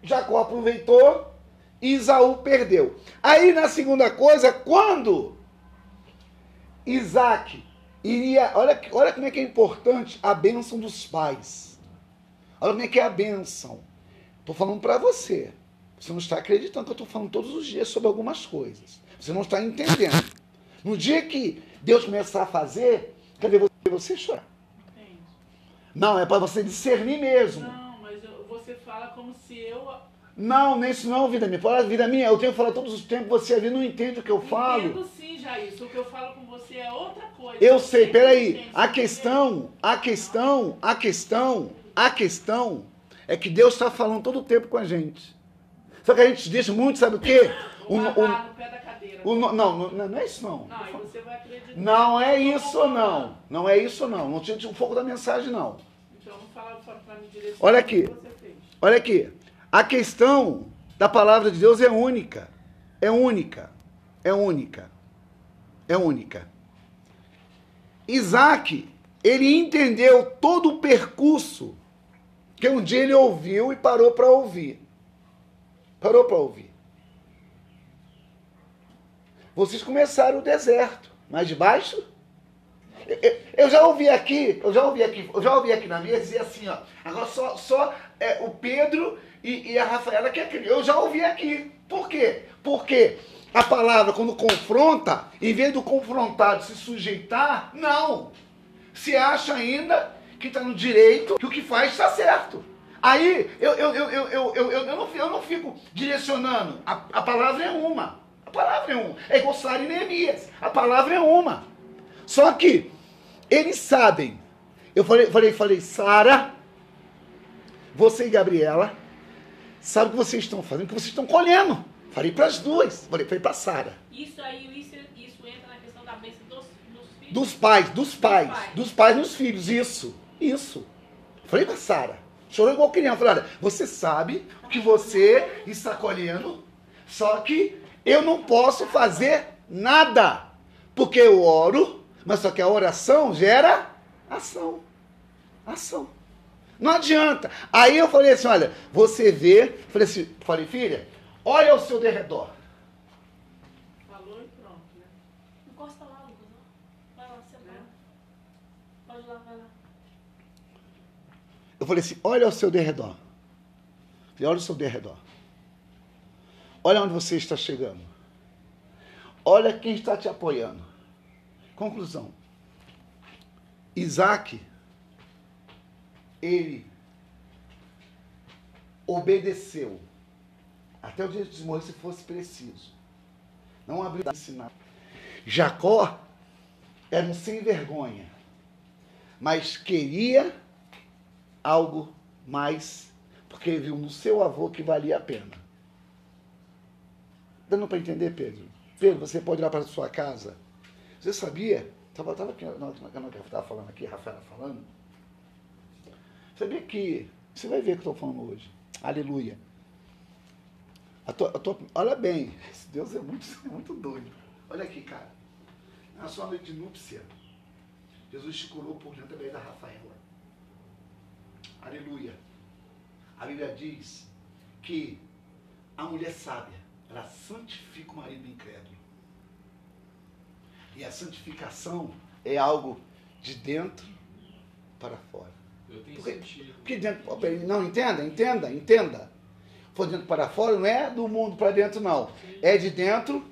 Jacó 0.00 0.42
aproveitou 0.42 1.34
e 1.82 1.94
Isaú 1.94 2.36
perdeu. 2.36 2.94
Aí 3.20 3.52
na 3.52 3.68
segunda 3.68 4.08
coisa, 4.12 4.52
quando 4.52 5.36
Isaac 6.86 7.64
iria. 8.04 8.52
Olha, 8.54 8.80
olha 8.92 9.12
como 9.12 9.26
é 9.26 9.32
que 9.32 9.40
é 9.40 9.42
importante 9.42 10.20
a 10.22 10.32
bênção 10.32 10.78
dos 10.78 11.04
pais. 11.04 11.80
Olha 12.60 12.74
como 12.74 12.84
é 12.84 12.86
que 12.86 13.00
é 13.00 13.02
a 13.02 13.10
bênção. 13.10 13.92
Estou 14.44 14.54
falando 14.54 14.78
para 14.78 14.98
você. 14.98 15.52
Você 15.98 16.12
não 16.12 16.18
está 16.18 16.36
acreditando 16.36 16.84
que 16.84 16.90
eu 16.90 16.94
estou 16.94 17.06
falando 17.06 17.30
todos 17.30 17.54
os 17.54 17.66
dias 17.66 17.88
sobre 17.88 18.08
algumas 18.08 18.44
coisas. 18.44 19.00
Você 19.18 19.32
não 19.32 19.40
está 19.40 19.62
entendendo. 19.62 20.22
No 20.84 20.98
dia 20.98 21.22
que 21.22 21.62
Deus 21.80 22.04
começar 22.04 22.42
a 22.42 22.46
fazer, 22.46 23.16
cadê 23.40 23.58
você? 23.58 23.72
Você 23.90 24.16
chorar. 24.18 24.44
Entende? 24.94 25.18
Não, 25.94 26.18
é 26.18 26.26
para 26.26 26.38
você 26.40 26.62
discernir 26.62 27.18
mesmo. 27.18 27.62
Não, 27.66 27.98
mas 28.02 28.22
eu- 28.22 28.44
você 28.46 28.74
fala 28.74 29.06
como 29.08 29.34
se 29.46 29.58
eu 29.58 29.82
Não, 30.36 30.78
nem 30.78 30.90
isso 30.90 31.08
não, 31.08 31.30
vida 31.30 31.46
minha. 31.46 31.58
Fala, 31.60 31.82
vida 31.84 32.06
minha, 32.06 32.26
eu 32.26 32.36
tenho 32.36 32.52
que 32.52 32.56
falar 32.58 32.72
todos 32.72 32.92
os 32.92 33.02
tempos, 33.02 33.28
você 33.28 33.54
ali 33.54 33.70
não 33.70 33.82
entende 33.82 34.20
o 34.20 34.22
que 34.22 34.30
eu 34.30 34.42
falo. 34.42 34.84
entendo 34.88 35.08
sim, 35.16 35.36
isso. 35.68 35.84
O 35.84 35.88
que 35.88 35.96
eu 35.96 36.04
falo 36.04 36.34
com 36.34 36.44
você 36.44 36.76
é 36.76 36.92
outra 36.92 37.28
coisa. 37.28 37.64
Eu 37.64 37.78
Você 37.78 37.86
sei, 38.02 38.06
peraí. 38.08 38.68
A 38.74 38.88
questão, 38.88 39.70
a 39.82 39.96
questão, 39.96 40.76
a 40.82 40.94
questão, 40.94 41.70
a 41.96 42.10
questão 42.10 42.84
é 43.26 43.36
que 43.36 43.48
Deus 43.48 43.74
está 43.74 43.90
falando 43.90 44.22
todo 44.22 44.40
o 44.40 44.44
tempo 44.44 44.68
com 44.68 44.76
a 44.76 44.84
gente. 44.84 45.34
Só 46.02 46.14
que 46.14 46.20
a 46.20 46.28
gente 46.28 46.50
deixa 46.50 46.72
muito, 46.72 46.98
sabe 46.98 47.16
o 47.16 47.20
quê? 47.20 47.50
O 47.88 47.96
O, 49.24 49.32
o, 49.32 49.34
não, 49.34 49.52
não, 49.52 49.90
não 49.90 50.18
é 50.18 50.24
isso 50.24 50.42
não. 50.42 50.68
Não, 51.76 52.20
é 52.20 52.38
isso 52.38 52.86
não. 52.86 53.36
Não 53.48 53.68
é 53.68 53.78
isso 53.78 54.06
não. 54.06 54.28
Não 54.28 54.40
tinha 54.40 54.56
o 54.70 54.74
foco 54.74 54.94
da 54.94 55.02
mensagem 55.02 55.50
não. 55.50 55.78
Então 56.20 56.36
não 56.36 56.48
fala 56.48 56.76
para 56.76 57.14
me 57.16 57.28
direcionar 57.28 57.56
Olha 57.60 57.78
aqui. 57.78 58.02
você 58.02 58.28
fez. 58.40 58.54
Olha 58.80 58.96
aqui. 58.96 59.32
A 59.72 59.82
questão 59.82 60.66
da 60.98 61.08
palavra 61.08 61.50
de 61.50 61.58
Deus 61.58 61.80
é 61.80 61.90
única. 61.90 62.48
É 63.00 63.10
única. 63.10 63.70
É 64.22 64.32
única. 64.32 64.90
É 65.88 65.96
única. 65.96 66.48
Isaac, 68.06 68.88
ele 69.22 69.54
entendeu 69.56 70.26
todo 70.40 70.70
o 70.70 70.78
percurso 70.78 71.74
que 72.64 72.68
um 72.70 72.82
dia 72.82 73.00
ele 73.02 73.12
ouviu 73.12 73.74
e 73.74 73.76
parou 73.76 74.12
para 74.12 74.26
ouvir. 74.26 74.80
Parou 76.00 76.24
para 76.24 76.36
ouvir. 76.38 76.70
Vocês 79.54 79.82
começaram 79.82 80.38
o 80.38 80.42
deserto, 80.42 81.10
mas 81.28 81.46
de 81.46 81.54
baixo? 81.54 82.02
Eu- 83.06 83.36
eu- 83.54 83.68
já 83.70 83.86
ouvi 83.86 84.08
aqui, 84.08 84.58
eu 84.64 84.72
já 84.72 84.82
ouvi 84.82 85.02
aqui, 85.02 85.28
eu 85.34 85.42
já 85.42 85.54
ouvi 85.54 85.72
aqui 85.72 85.86
na 85.86 86.00
mesa 86.00 86.20
dizer 86.20 86.40
assim, 86.40 86.66
ó. 86.66 86.78
Agora 87.04 87.26
só, 87.26 87.54
só 87.58 87.94
é, 88.18 88.40
o 88.40 88.48
Pedro 88.52 89.18
e, 89.42 89.72
e 89.72 89.78
a 89.78 89.84
Rafaela 89.84 90.30
que 90.30 90.40
é 90.40 90.46
criança. 90.46 90.70
Eu 90.70 90.82
já 90.82 90.98
ouvi 90.98 91.22
aqui. 91.22 91.70
Por 91.86 92.08
quê? 92.08 92.44
Porque 92.62 93.18
a 93.52 93.62
palavra, 93.62 94.14
quando 94.14 94.34
confronta, 94.34 95.26
em 95.40 95.52
vez 95.52 95.70
do 95.70 95.82
confrontado 95.82 96.64
se 96.64 96.74
sujeitar, 96.74 97.72
não. 97.74 98.32
Se 98.94 99.14
acha 99.14 99.52
ainda 99.52 100.14
que 100.44 100.48
está 100.48 100.60
no 100.60 100.74
direito, 100.74 101.36
que 101.36 101.46
o 101.46 101.50
que 101.50 101.62
faz 101.62 101.92
está 101.92 102.10
certo. 102.10 102.62
Aí 103.02 103.50
eu, 103.58 103.72
eu, 103.72 103.94
eu, 103.94 104.10
eu, 104.10 104.28
eu, 104.28 104.54
eu, 104.54 104.72
eu, 104.72 104.86
não, 104.86 105.08
eu 105.14 105.30
não 105.30 105.42
fico 105.42 105.74
direcionando. 105.94 106.80
A, 106.84 106.92
a 107.12 107.22
palavra 107.22 107.64
é 107.64 107.70
uma. 107.70 108.20
A 108.44 108.50
palavra 108.50 108.92
é 108.92 108.96
uma. 108.96 109.16
É 109.30 109.38
igual 109.38 109.54
Sara 109.54 109.82
e 109.82 109.88
Neemias. 109.88 110.50
A 110.60 110.68
palavra 110.68 111.14
é 111.14 111.20
uma. 111.20 111.64
Só 112.26 112.52
que 112.52 112.90
eles 113.50 113.76
sabem. 113.76 114.38
Eu 114.94 115.02
falei, 115.02 115.26
falei, 115.26 115.52
falei, 115.52 115.80
Sara, 115.80 116.52
você 117.94 118.26
e 118.26 118.30
Gabriela, 118.30 118.94
sabe 119.80 120.08
o 120.08 120.10
que 120.10 120.16
vocês 120.16 120.44
estão 120.44 120.62
fazendo, 120.62 120.84
o 120.84 120.88
que 120.88 120.94
vocês 120.94 121.08
estão 121.08 121.26
colhendo. 121.26 121.82
Falei 122.12 122.32
para 122.32 122.46
as 122.46 122.58
duas. 122.58 123.06
Falei, 123.10 123.24
falei 123.24 123.40
para 123.40 123.54
Sara. 123.54 123.94
Isso 124.12 124.40
aí, 124.42 124.78
isso, 124.78 124.94
isso 125.16 125.46
entra 125.46 125.68
na 125.68 125.76
questão 125.76 126.04
da 126.04 126.12
bênção 126.12 126.46
dos, 126.48 126.66
dos 126.92 127.08
filhos. 127.18 127.32
Dos 127.32 127.54
pais, 127.54 127.88
dos 127.90 128.14
pais, 128.14 128.48
pais. 128.48 128.74
dos 128.74 128.92
pais 128.92 129.16
nos 129.16 129.34
filhos, 129.34 129.68
isso, 129.68 130.14
isso. 130.40 130.86
Falei 131.46 131.64
pra 131.66 131.76
Sara, 131.76 132.18
chorou 132.50 132.72
igual 132.74 132.90
criança. 132.90 133.18
Falei, 133.18 133.34
olha, 133.34 133.46
você 133.60 133.86
sabe 133.86 134.46
o 134.62 134.68
que 134.68 134.80
você 134.80 135.62
está 135.66 135.94
colhendo, 135.94 136.64
só 137.06 137.38
que 137.38 137.80
eu 138.04 138.22
não 138.22 138.42
posso 138.44 138.86
fazer 138.86 139.46
nada, 139.68 140.46
porque 140.94 141.20
eu 141.20 141.42
oro, 141.42 142.04
mas 142.24 142.40
só 142.40 142.50
que 142.50 142.62
a 142.62 142.68
oração 142.68 143.34
gera 143.34 143.90
ação, 144.28 144.80
ação. 145.66 146.08
Não 146.78 146.90
adianta. 146.92 147.50
Aí 147.72 147.96
eu 147.96 148.08
falei 148.08 148.32
assim, 148.32 148.48
olha, 148.48 148.72
você 148.92 149.30
vê, 149.30 149.72
falei 149.88 150.08
assim, 150.08 150.34
falei, 150.40 150.66
filha, 150.66 151.06
olha 151.44 151.72
ao 151.72 151.78
seu 151.80 152.00
derredor. 152.00 152.50
Falou 154.10 154.42
e 154.42 154.48
pronto, 154.60 154.80
né? 154.96 155.06
Encosta 155.70 156.04
lá, 156.04 156.26
Lucas. 156.26 156.46
ó. 156.52 157.16
Vai 157.16 157.28
lá, 157.28 157.36
senta 157.50 157.70
lá. 157.70 157.86
Pode 159.06 159.22
ir 159.22 159.28
lá, 159.28 159.34
vai 159.46 159.56
lá. 159.56 159.64
Eu 161.84 161.86
falei 161.86 162.00
assim: 162.00 162.16
olha 162.24 162.46
ao 162.46 162.52
seu 162.52 162.70
derredor. 162.70 163.14
Falei, 164.34 164.48
olha 164.48 164.56
ao 164.56 164.60
seu 164.60 164.74
derredor. 164.74 165.18
Olha 166.82 167.02
onde 167.02 167.12
você 167.12 167.36
está 167.36 167.58
chegando. 167.58 168.00
Olha 169.44 169.78
quem 169.78 169.94
está 169.94 170.16
te 170.16 170.26
apoiando. 170.26 170.82
Conclusão. 171.76 172.32
Isaac, 173.94 174.58
ele 176.40 176.86
obedeceu 179.06 180.00
até 181.02 181.22
o 181.26 181.28
dia 181.28 181.44
de 181.44 181.62
morrer, 181.64 181.82
se 181.82 181.92
fosse 181.92 182.24
preciso. 182.24 182.94
Não 183.86 184.02
abriu 184.02 184.24
sinal. 184.34 184.72
Jacó 185.44 186.18
era 187.10 187.26
um 187.26 187.34
sem 187.34 187.62
vergonha, 187.62 188.24
mas 189.38 189.76
queria 189.76 190.63
algo 191.64 192.14
mais, 192.46 193.10
porque 193.48 193.78
viu 193.78 193.96
no 193.96 194.10
seu 194.10 194.42
avô 194.42 194.68
que 194.70 194.82
valia 194.82 195.16
a 195.16 195.20
pena. 195.20 195.56
Dando 197.68 197.88
para 197.88 197.98
entender, 197.98 198.34
Pedro? 198.34 198.64
Pedro, 199.00 199.20
você 199.26 199.40
pode 199.40 199.60
ir 199.60 199.64
lá 199.64 199.70
para 199.70 199.80
a 199.80 199.86
sua 199.86 200.08
casa. 200.08 200.56
Você 201.18 201.32
sabia? 201.32 201.90
Estava 202.10 202.34
tava 202.34 202.52
estava 202.52 203.62
falando 203.66 203.88
aqui, 203.88 204.04
Rafaela 204.04 204.40
falando. 204.42 204.84
Sabia 206.56 206.82
que. 206.82 207.28
Você 207.54 207.66
vai 207.66 207.80
ver 207.80 207.92
o 207.96 208.00
que 208.00 208.06
eu 208.06 208.12
estou 208.12 208.14
falando 208.14 208.50
hoje. 208.52 208.70
Aleluia. 209.02 209.58
A 211.26 211.32
tua- 211.32 211.48
a 211.50 211.58
tua- 211.58 211.78
olha 211.94 212.14
bem, 212.14 212.52
esse 212.70 212.88
Deus 212.88 213.14
é 213.14 213.18
muito, 213.20 213.46
é 213.64 213.68
muito 213.72 213.94
doido. 213.94 214.30
Olha 214.68 214.84
aqui, 214.84 215.02
cara. 215.02 215.32
Na 216.16 216.28
sua 216.28 216.46
noite 216.46 216.72
de 216.72 216.74
núpcia, 216.74 217.22
Jesus 218.30 218.56
te 218.56 218.68
curou 218.68 218.94
por 218.96 219.14
dentro 219.14 219.36
da 219.36 219.58
Rafaela. 219.58 220.14
Aleluia. 221.84 222.32
A 223.38 223.46
Bíblia 223.46 223.74
diz 223.74 224.26
que 224.82 225.18
a 225.96 226.04
mulher 226.04 226.32
sábia, 226.32 226.78
ela 227.10 227.26
santifica 227.28 228.12
o 228.12 228.16
marido 228.16 228.46
incrédulo. 228.48 228.94
E 230.96 231.04
a 231.04 231.10
santificação 231.10 232.10
é 232.44 232.56
algo 232.56 233.00
de 233.42 233.54
dentro 233.56 234.06
para 234.98 235.16
fora. 235.30 235.52
Eu 235.88 236.02
tenho 236.02 236.16
Porque- 236.16 236.32
sentido. 236.34 236.74
Porque 236.74 236.96
dentro, 236.96 237.66
não, 237.66 237.84
entenda, 237.84 238.24
entenda, 238.24 238.72
entenda. 238.72 239.30
For 239.94 240.06
dentro 240.06 240.26
para 240.26 240.48
fora 240.48 240.76
não 240.78 240.86
é 240.86 241.10
do 241.10 241.28
mundo 241.28 241.56
para 241.56 241.70
dentro, 241.70 242.00
não. 242.00 242.30
É 242.62 242.76
de 242.76 242.90
dentro 242.90 243.44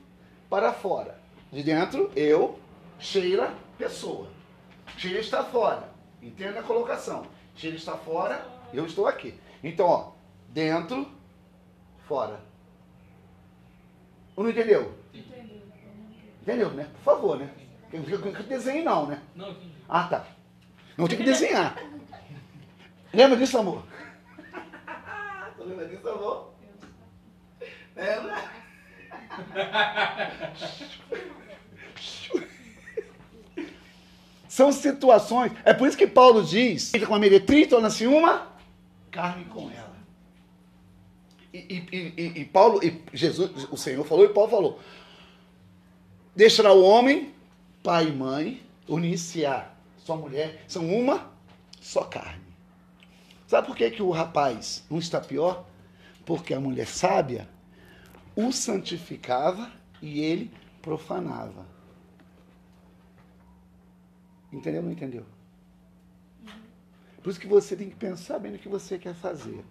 para 0.49 0.73
fora. 0.73 1.21
De 1.53 1.63
dentro, 1.63 2.11
eu, 2.17 2.59
Sheila, 2.99 3.55
pessoa. 3.79 4.29
Sheila 4.97 5.21
está 5.21 5.45
fora. 5.45 5.93
Entenda 6.21 6.61
a 6.61 6.63
colocação. 6.63 7.27
Sheila 7.55 7.77
está 7.77 7.97
fora, 7.97 8.47
eu 8.73 8.87
estou 8.87 9.07
aqui. 9.07 9.39
Então, 9.63 9.87
ó, 9.87 10.13
dentro, 10.49 11.09
fora. 12.07 12.41
Não 14.37 14.49
entendeu? 14.49 14.95
Entendeu? 16.43 16.71
Né? 16.71 16.89
Por 16.95 17.03
favor, 17.03 17.39
né? 17.39 17.51
Eu 17.93 18.01
não 18.01 18.33
que 18.33 18.43
desenhe 18.45 18.83
não, 18.83 19.07
né? 19.07 19.23
Não. 19.37 19.55
Ah, 19.89 20.09
tá. 20.09 20.27
Não 20.97 21.07
tem 21.07 21.19
que 21.19 21.25
desenhar. 21.25 21.77
Lembra 23.13 23.37
disso, 23.37 23.59
amor? 23.59 23.85
Lembra 25.59 25.87
disso, 25.87 26.09
amor? 26.09 26.55
Lembra? 27.95 28.51
São 34.53 34.71
situações. 34.71 35.51
É 35.65 35.73
por 35.73 35.89
isso 35.89 35.97
que 35.97 36.07
Paulo 36.07 36.45
diz: 36.45 36.93
com 37.09 37.15
a 37.15 37.19
meretriz 37.19 37.69
torna-se 37.69 38.07
uma 38.07 38.49
carne 39.11 39.47
com 39.47 39.71
ela. 39.71 39.97
E, 41.55 41.59
e- 41.59 42.15
e- 42.19 42.41
e- 42.43 42.45
Paulo, 42.45 42.79
Jesus, 43.15 43.67
o 43.71 43.79
Senhor 43.79 44.05
falou 44.05 44.27
e 44.27 44.29
Paulo 44.29 44.51
falou: 44.51 44.81
deixará 46.37 46.71
o 46.71 46.83
homem, 46.85 47.33
pai 47.83 48.09
e 48.09 48.13
mãe, 48.13 48.63
unir-se 48.87 49.47
a 49.47 49.71
sua 50.05 50.17
mulher, 50.17 50.63
são 50.69 50.87
uma 50.87 51.33
só 51.81 52.05
carne. 52.05 52.45
Sabe 53.47 53.67
por 53.67 53.75
que, 53.75 53.91
que 53.91 54.03
o 54.03 54.11
rapaz 54.11 54.85
não 54.91 54.99
está 54.99 55.19
pior? 55.19 55.65
Porque 56.27 56.53
a 56.53 56.61
mulher 56.61 56.87
sábia 56.89 57.49
o 58.37 58.53
santificava 58.53 59.73
e 60.03 60.21
ele 60.21 60.51
profanava. 60.83 61.73
Entendeu 64.53 64.81
ou 64.81 64.87
não 64.87 64.93
entendeu? 64.93 65.25
Por 67.23 67.31
isso 67.31 67.41
que 67.41 67.47
você 67.47 67.77
tem 67.77 67.89
que 67.89 67.97
pensar 67.97 68.39
bem 68.39 68.53
no 68.53 68.59
que 68.59 68.69
você 68.69 68.99
quer 68.99 69.15
fazer. 69.15 69.65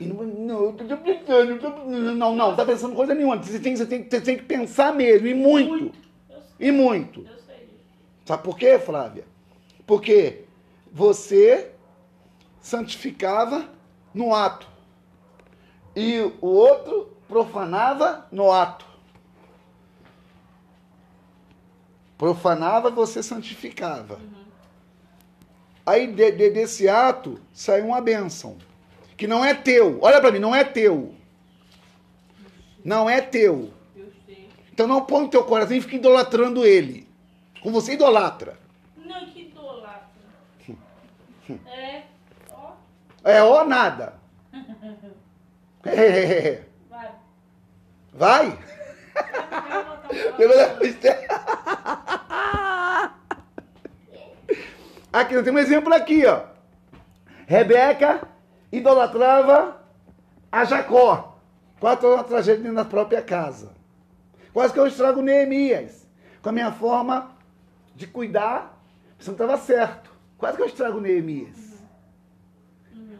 E 0.00 0.06
não, 0.06 0.24
não, 0.24 0.72
tô 0.72 0.84
pensando, 0.96 2.14
não, 2.16 2.34
não, 2.34 2.56
tá 2.56 2.64
pensando 2.64 2.96
coisa 2.96 3.14
nenhuma. 3.14 3.40
Você 3.40 3.60
tem, 3.60 3.76
você, 3.76 3.86
tem, 3.86 4.02
você 4.02 4.20
tem 4.20 4.36
que 4.36 4.44
pensar 4.44 4.92
mesmo, 4.92 5.28
e 5.28 5.34
muito. 5.34 5.96
E 6.58 6.72
muito. 6.72 7.24
Sabe 8.24 8.42
por 8.42 8.58
quê, 8.58 8.78
Flávia? 8.78 9.24
Porque 9.86 10.44
você 10.92 11.72
santificava 12.60 13.68
no 14.12 14.34
ato. 14.34 14.66
E 15.94 16.18
o 16.40 16.46
outro 16.46 17.16
profanava 17.28 18.26
no 18.32 18.50
ato. 18.50 18.84
Profanava, 22.24 22.88
você 22.90 23.22
santificava. 23.22 24.18
Aí 25.84 26.06
de- 26.06 26.30
de- 26.32 26.48
desse 26.52 26.88
ato 26.88 27.38
saiu 27.52 27.84
uma 27.88 28.00
bênção. 28.00 28.56
Que 29.14 29.26
não 29.26 29.44
é 29.44 29.52
teu. 29.52 29.98
Olha 30.00 30.22
pra 30.22 30.32
mim, 30.32 30.38
não 30.38 30.54
é 30.56 30.64
teu. 30.64 31.14
Não 32.82 33.10
é 33.10 33.20
teu. 33.20 33.74
Então 34.72 34.86
não 34.86 35.04
põe 35.04 35.24
no 35.24 35.28
teu 35.28 35.44
coração 35.44 35.76
e 35.76 35.82
fica 35.82 35.96
idolatrando 35.96 36.64
ele. 36.64 37.06
Como 37.62 37.78
você 37.78 37.92
idolatra. 37.92 38.58
Não, 38.96 39.26
que 39.26 39.42
idolatra. 39.42 40.08
É, 41.66 42.04
ó, 42.50 42.72
É 43.22 43.42
ó 43.42 43.66
nada. 43.66 44.14
É. 45.84 46.62
vai. 46.88 47.14
Vai? 48.14 48.58
Aqui, 55.12 55.42
tem 55.42 55.52
um 55.52 55.58
exemplo 55.58 55.94
aqui, 55.94 56.26
ó. 56.26 56.42
Rebeca 57.46 58.26
idolatrava 58.72 59.80
a 60.50 60.64
Jacó. 60.64 61.38
Quatro 61.78 62.24
dentro 62.42 62.74
da 62.74 62.84
própria 62.84 63.22
casa. 63.22 63.72
Quase 64.52 64.72
que 64.72 64.80
eu 64.80 64.86
estrago 64.86 65.20
Neemias. 65.22 66.06
Com 66.42 66.48
a 66.48 66.52
minha 66.52 66.72
forma 66.72 67.30
de 67.94 68.06
cuidar, 68.06 68.78
isso 69.18 69.30
não 69.30 69.34
estava 69.34 69.56
certo. 69.58 70.10
Quase 70.38 70.56
que 70.56 70.62
eu 70.62 70.66
estrago 70.66 71.00
Neemias. 71.00 71.74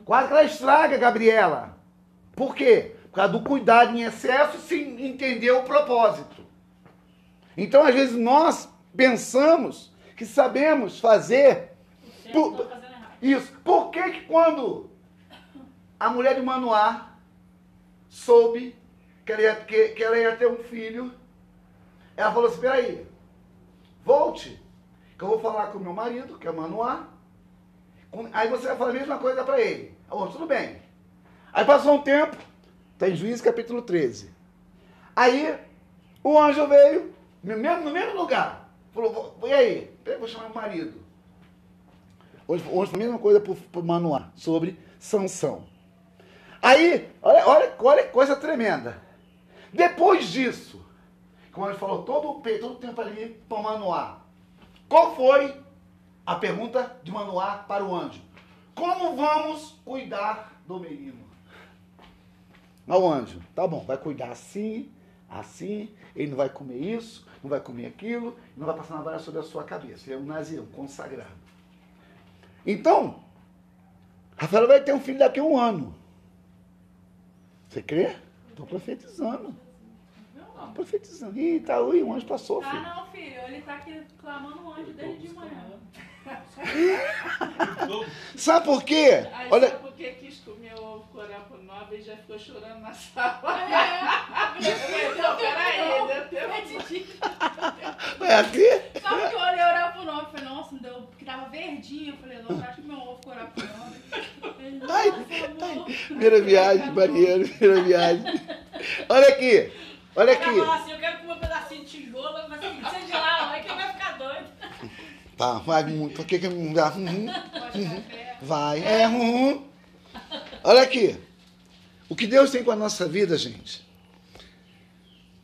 Quase 0.05 0.29
que 0.29 0.33
ela 0.33 0.45
estraga, 0.45 0.99
Gabriela. 0.99 1.77
Por 2.35 2.55
quê? 2.55 2.94
Por 3.15 3.21
causa 3.21 3.33
do 3.33 3.43
cuidado 3.43 3.97
em 3.97 4.03
excesso 4.03 4.59
sem 4.59 5.07
entender 5.07 5.53
o 5.53 5.63
propósito. 5.63 6.45
Então, 7.57 7.85
às 7.87 7.95
vezes, 7.95 8.17
nós 8.17 8.69
pensamos 8.97 9.95
que 10.17 10.27
sabemos 10.27 10.99
fazer 10.99 11.77
errado. 12.25 12.69
isso. 13.23 13.53
Por 13.63 13.93
que, 13.93 14.03
que 14.11 14.21
quando 14.23 14.91
a 15.99 16.11
mulher 16.11 16.35
de 16.35 16.43
Manoá 16.43 17.13
soube 18.09 18.75
que 19.25 19.33
ela, 19.33 19.43
ia, 19.43 19.55
que, 19.55 19.91
que 19.91 20.03
ela 20.03 20.19
ia 20.19 20.35
ter 20.35 20.49
um 20.49 20.65
filho, 20.65 21.15
ela 22.17 22.33
falou 22.33 22.49
assim, 22.49 22.61
peraí, 22.61 23.07
volte, 24.05 24.61
que 25.17 25.23
eu 25.23 25.29
vou 25.29 25.39
falar 25.39 25.69
com 25.69 25.79
o 25.79 25.81
meu 25.81 25.93
marido, 25.93 26.37
que 26.37 26.49
é 26.49 26.51
Manoá, 26.51 27.11
aí 28.33 28.49
você 28.49 28.67
vai 28.67 28.77
falar 28.77 28.91
a 28.91 28.95
mesma 28.95 29.19
coisa 29.19 29.45
para 29.45 29.61
ele. 29.61 29.97
Bom, 30.09 30.27
tudo 30.27 30.47
bem. 30.47 30.83
Aí 31.53 31.65
passou 31.65 31.95
um 31.95 32.03
tempo, 32.03 32.37
está 33.05 33.09
em 33.09 33.17
Juízes 33.17 33.41
capítulo 33.41 33.83
13. 33.83 34.31
Aí 35.15 35.59
o 36.23 36.39
anjo 36.39 36.67
veio, 36.67 37.15
no 37.43 37.57
mesmo, 37.57 37.85
no 37.85 37.91
mesmo 37.91 38.17
lugar, 38.17 38.69
falou, 38.93 39.13
"Vou- 39.13 39.49
e 39.49 39.53
aí? 39.53 39.91
Vou 40.19 40.27
chamar 40.27 40.51
o 40.51 40.55
marido. 40.55 41.03
Hoje, 42.49 42.65
hoje 42.71 42.95
a 42.95 42.99
mesma 42.99 43.19
coisa 43.19 43.41
pro, 43.41 43.55
pro 43.55 43.83
Manoá, 43.85 44.29
sobre 44.35 44.79
Sansão. 44.99 45.65
Aí, 46.61 47.11
olha, 47.23 47.47
olha, 47.47 47.75
olha 47.79 48.03
que 48.05 48.11
coisa 48.13 48.37
tremenda. 48.37 49.01
Depois 49.73 50.27
disso, 50.29 50.85
como 51.53 51.69
ele 51.69 51.77
falou 51.79 52.03
todo 52.03 52.31
o, 52.31 52.41
todo 52.43 52.73
o 52.73 52.77
tempo 52.77 53.01
ali 53.01 53.41
para 53.49 53.63
Manoá, 53.63 54.21
qual 54.89 55.15
foi 55.15 55.55
a 56.25 56.35
pergunta 56.37 56.97
de 57.03 57.11
Manoá 57.13 57.65
para 57.69 57.85
o 57.85 57.95
anjo? 57.95 58.21
Como 58.75 59.15
vamos 59.17 59.79
cuidar 59.85 60.53
do 60.67 60.79
menino? 60.81 61.24
Ao 62.87 63.11
anjo, 63.11 63.41
tá 63.55 63.67
bom, 63.67 63.81
vai 63.85 63.97
cuidar 63.97 64.31
assim, 64.31 64.91
assim, 65.29 65.89
ele 66.15 66.29
não 66.31 66.37
vai 66.37 66.49
comer 66.51 66.77
isso, 66.77 67.27
não 67.43 67.49
vai 67.51 67.61
comer 67.61 67.87
aquilo, 67.87 68.37
não 68.57 68.67
vai 68.67 68.77
passar 68.77 68.97
navalha 68.97 69.19
sobre 69.19 69.41
a 69.41 69.43
sua 69.43 69.65
cabeça. 69.65 70.05
Ele 70.07 70.15
é 70.15 70.19
um 70.19 70.27
nazirão, 70.27 70.67
consagrado. 70.67 71.31
Então, 72.67 73.23
Rafaela 74.37 74.67
vai 74.67 74.83
ter 74.83 74.93
um 74.93 75.01
filho 75.01 75.19
daqui 75.19 75.41
a 75.41 75.45
um 75.45 75.59
ano. 75.59 75.95
Você 77.69 77.83
crê? 77.83 78.17
Estou 78.51 78.67
profetizando. 78.67 79.55
Tô 80.35 80.67
profetizando. 80.75 81.39
Ih, 81.39 81.61
tá, 81.61 81.81
ui, 81.81 82.03
o 82.03 82.13
anjo 82.13 82.27
passou, 82.27 82.63
Ah, 82.63 82.71
filho. 82.71 82.83
não, 82.83 83.07
filho. 83.09 83.41
Ele 83.47 83.63
tá 83.63 83.75
aqui 83.77 84.03
clamando 84.19 84.61
um 84.63 84.73
anjo 84.73 84.93
desde 84.93 85.29
de 85.29 85.35
manhã. 85.35 85.71
Sabe 88.37 88.65
por 88.67 88.83
quê? 88.83 89.27
Olha, 89.51 89.69
sabe 89.69 89.83
por 89.83 89.93
que 89.93 90.11
quis 90.13 90.39
comer 90.39 90.75
o 90.75 90.94
ovo 91.15 91.23
corapo 91.23 91.57
nove 91.59 91.97
e 91.97 92.03
já 92.03 92.17
ficou 92.17 92.39
chorando 92.39 92.81
na 92.81 92.93
sala? 92.93 93.61
É, 93.63 94.01
Não, 95.23 95.37
peraí, 95.37 96.07
deu 96.09 96.29
tempo. 96.29 98.25
é 98.25 98.35
aqui? 98.35 99.01
Sabe 99.01 99.29
que 99.29 99.35
eu 99.35 99.41
olhei 99.41 99.65
orar 99.65 99.93
pro 99.93 100.05
nome 100.05 100.23
e 100.29 100.33
falei, 100.33 100.49
nossa, 100.49 100.75
não 100.75 100.83
deu, 100.83 101.03
porque 101.03 101.25
tava 101.25 101.49
verdinho. 101.49 102.15
Eu 102.15 102.17
falei, 102.19 102.39
nossa, 102.43 102.69
acho 102.69 102.83
que 102.83 102.89
meu 102.89 102.99
ovo 102.99 103.21
corar 103.25 103.47
pro 103.47 103.67
nome. 103.67 104.83
Ai, 104.91 105.09
amor. 105.09 105.87
Primeira 105.87 106.41
viagem, 106.43 106.91
Mariano, 106.93 107.49
primeira 107.49 107.83
viagem. 107.83 108.41
Olha 109.09 109.29
aqui, 109.29 109.73
olha 110.17 110.33
aqui. 110.33 110.45
fala 110.45 110.75
assim, 110.77 110.93
eu 110.93 110.99
quero 110.99 111.19
comer 111.19 111.33
um 111.33 111.39
pedacinho 111.39 111.85
de 111.85 111.91
tijolo, 111.91 112.49
mas 112.49 112.65
assim, 112.65 113.01
seja 113.01 113.19
lá, 113.19 113.49
vai 113.51 113.63
que 113.63 113.69
ele 113.69 113.81
vai 113.81 113.93
ficar 113.93 114.19
doido. 114.19 114.47
Tá, 115.37 115.53
vai 115.59 115.85
muito. 115.85 116.23
O 116.23 116.25
que 116.25 116.39
que 116.39 116.49
não 116.49 116.73
dá? 116.73 116.91
Pode 116.91 117.85
café. 117.85 118.37
vai. 118.41 118.85
É, 118.85 119.09
uhum. 119.09 119.74
Olha 120.67 120.81
aqui. 120.81 121.15
O 122.09 122.17
que 122.17 122.27
Deus 122.27 122.51
tem 122.51 122.65
com 122.65 122.71
a 122.71 122.77
nossa 122.77 123.07
vida, 123.07 123.37
gente? 123.37 123.87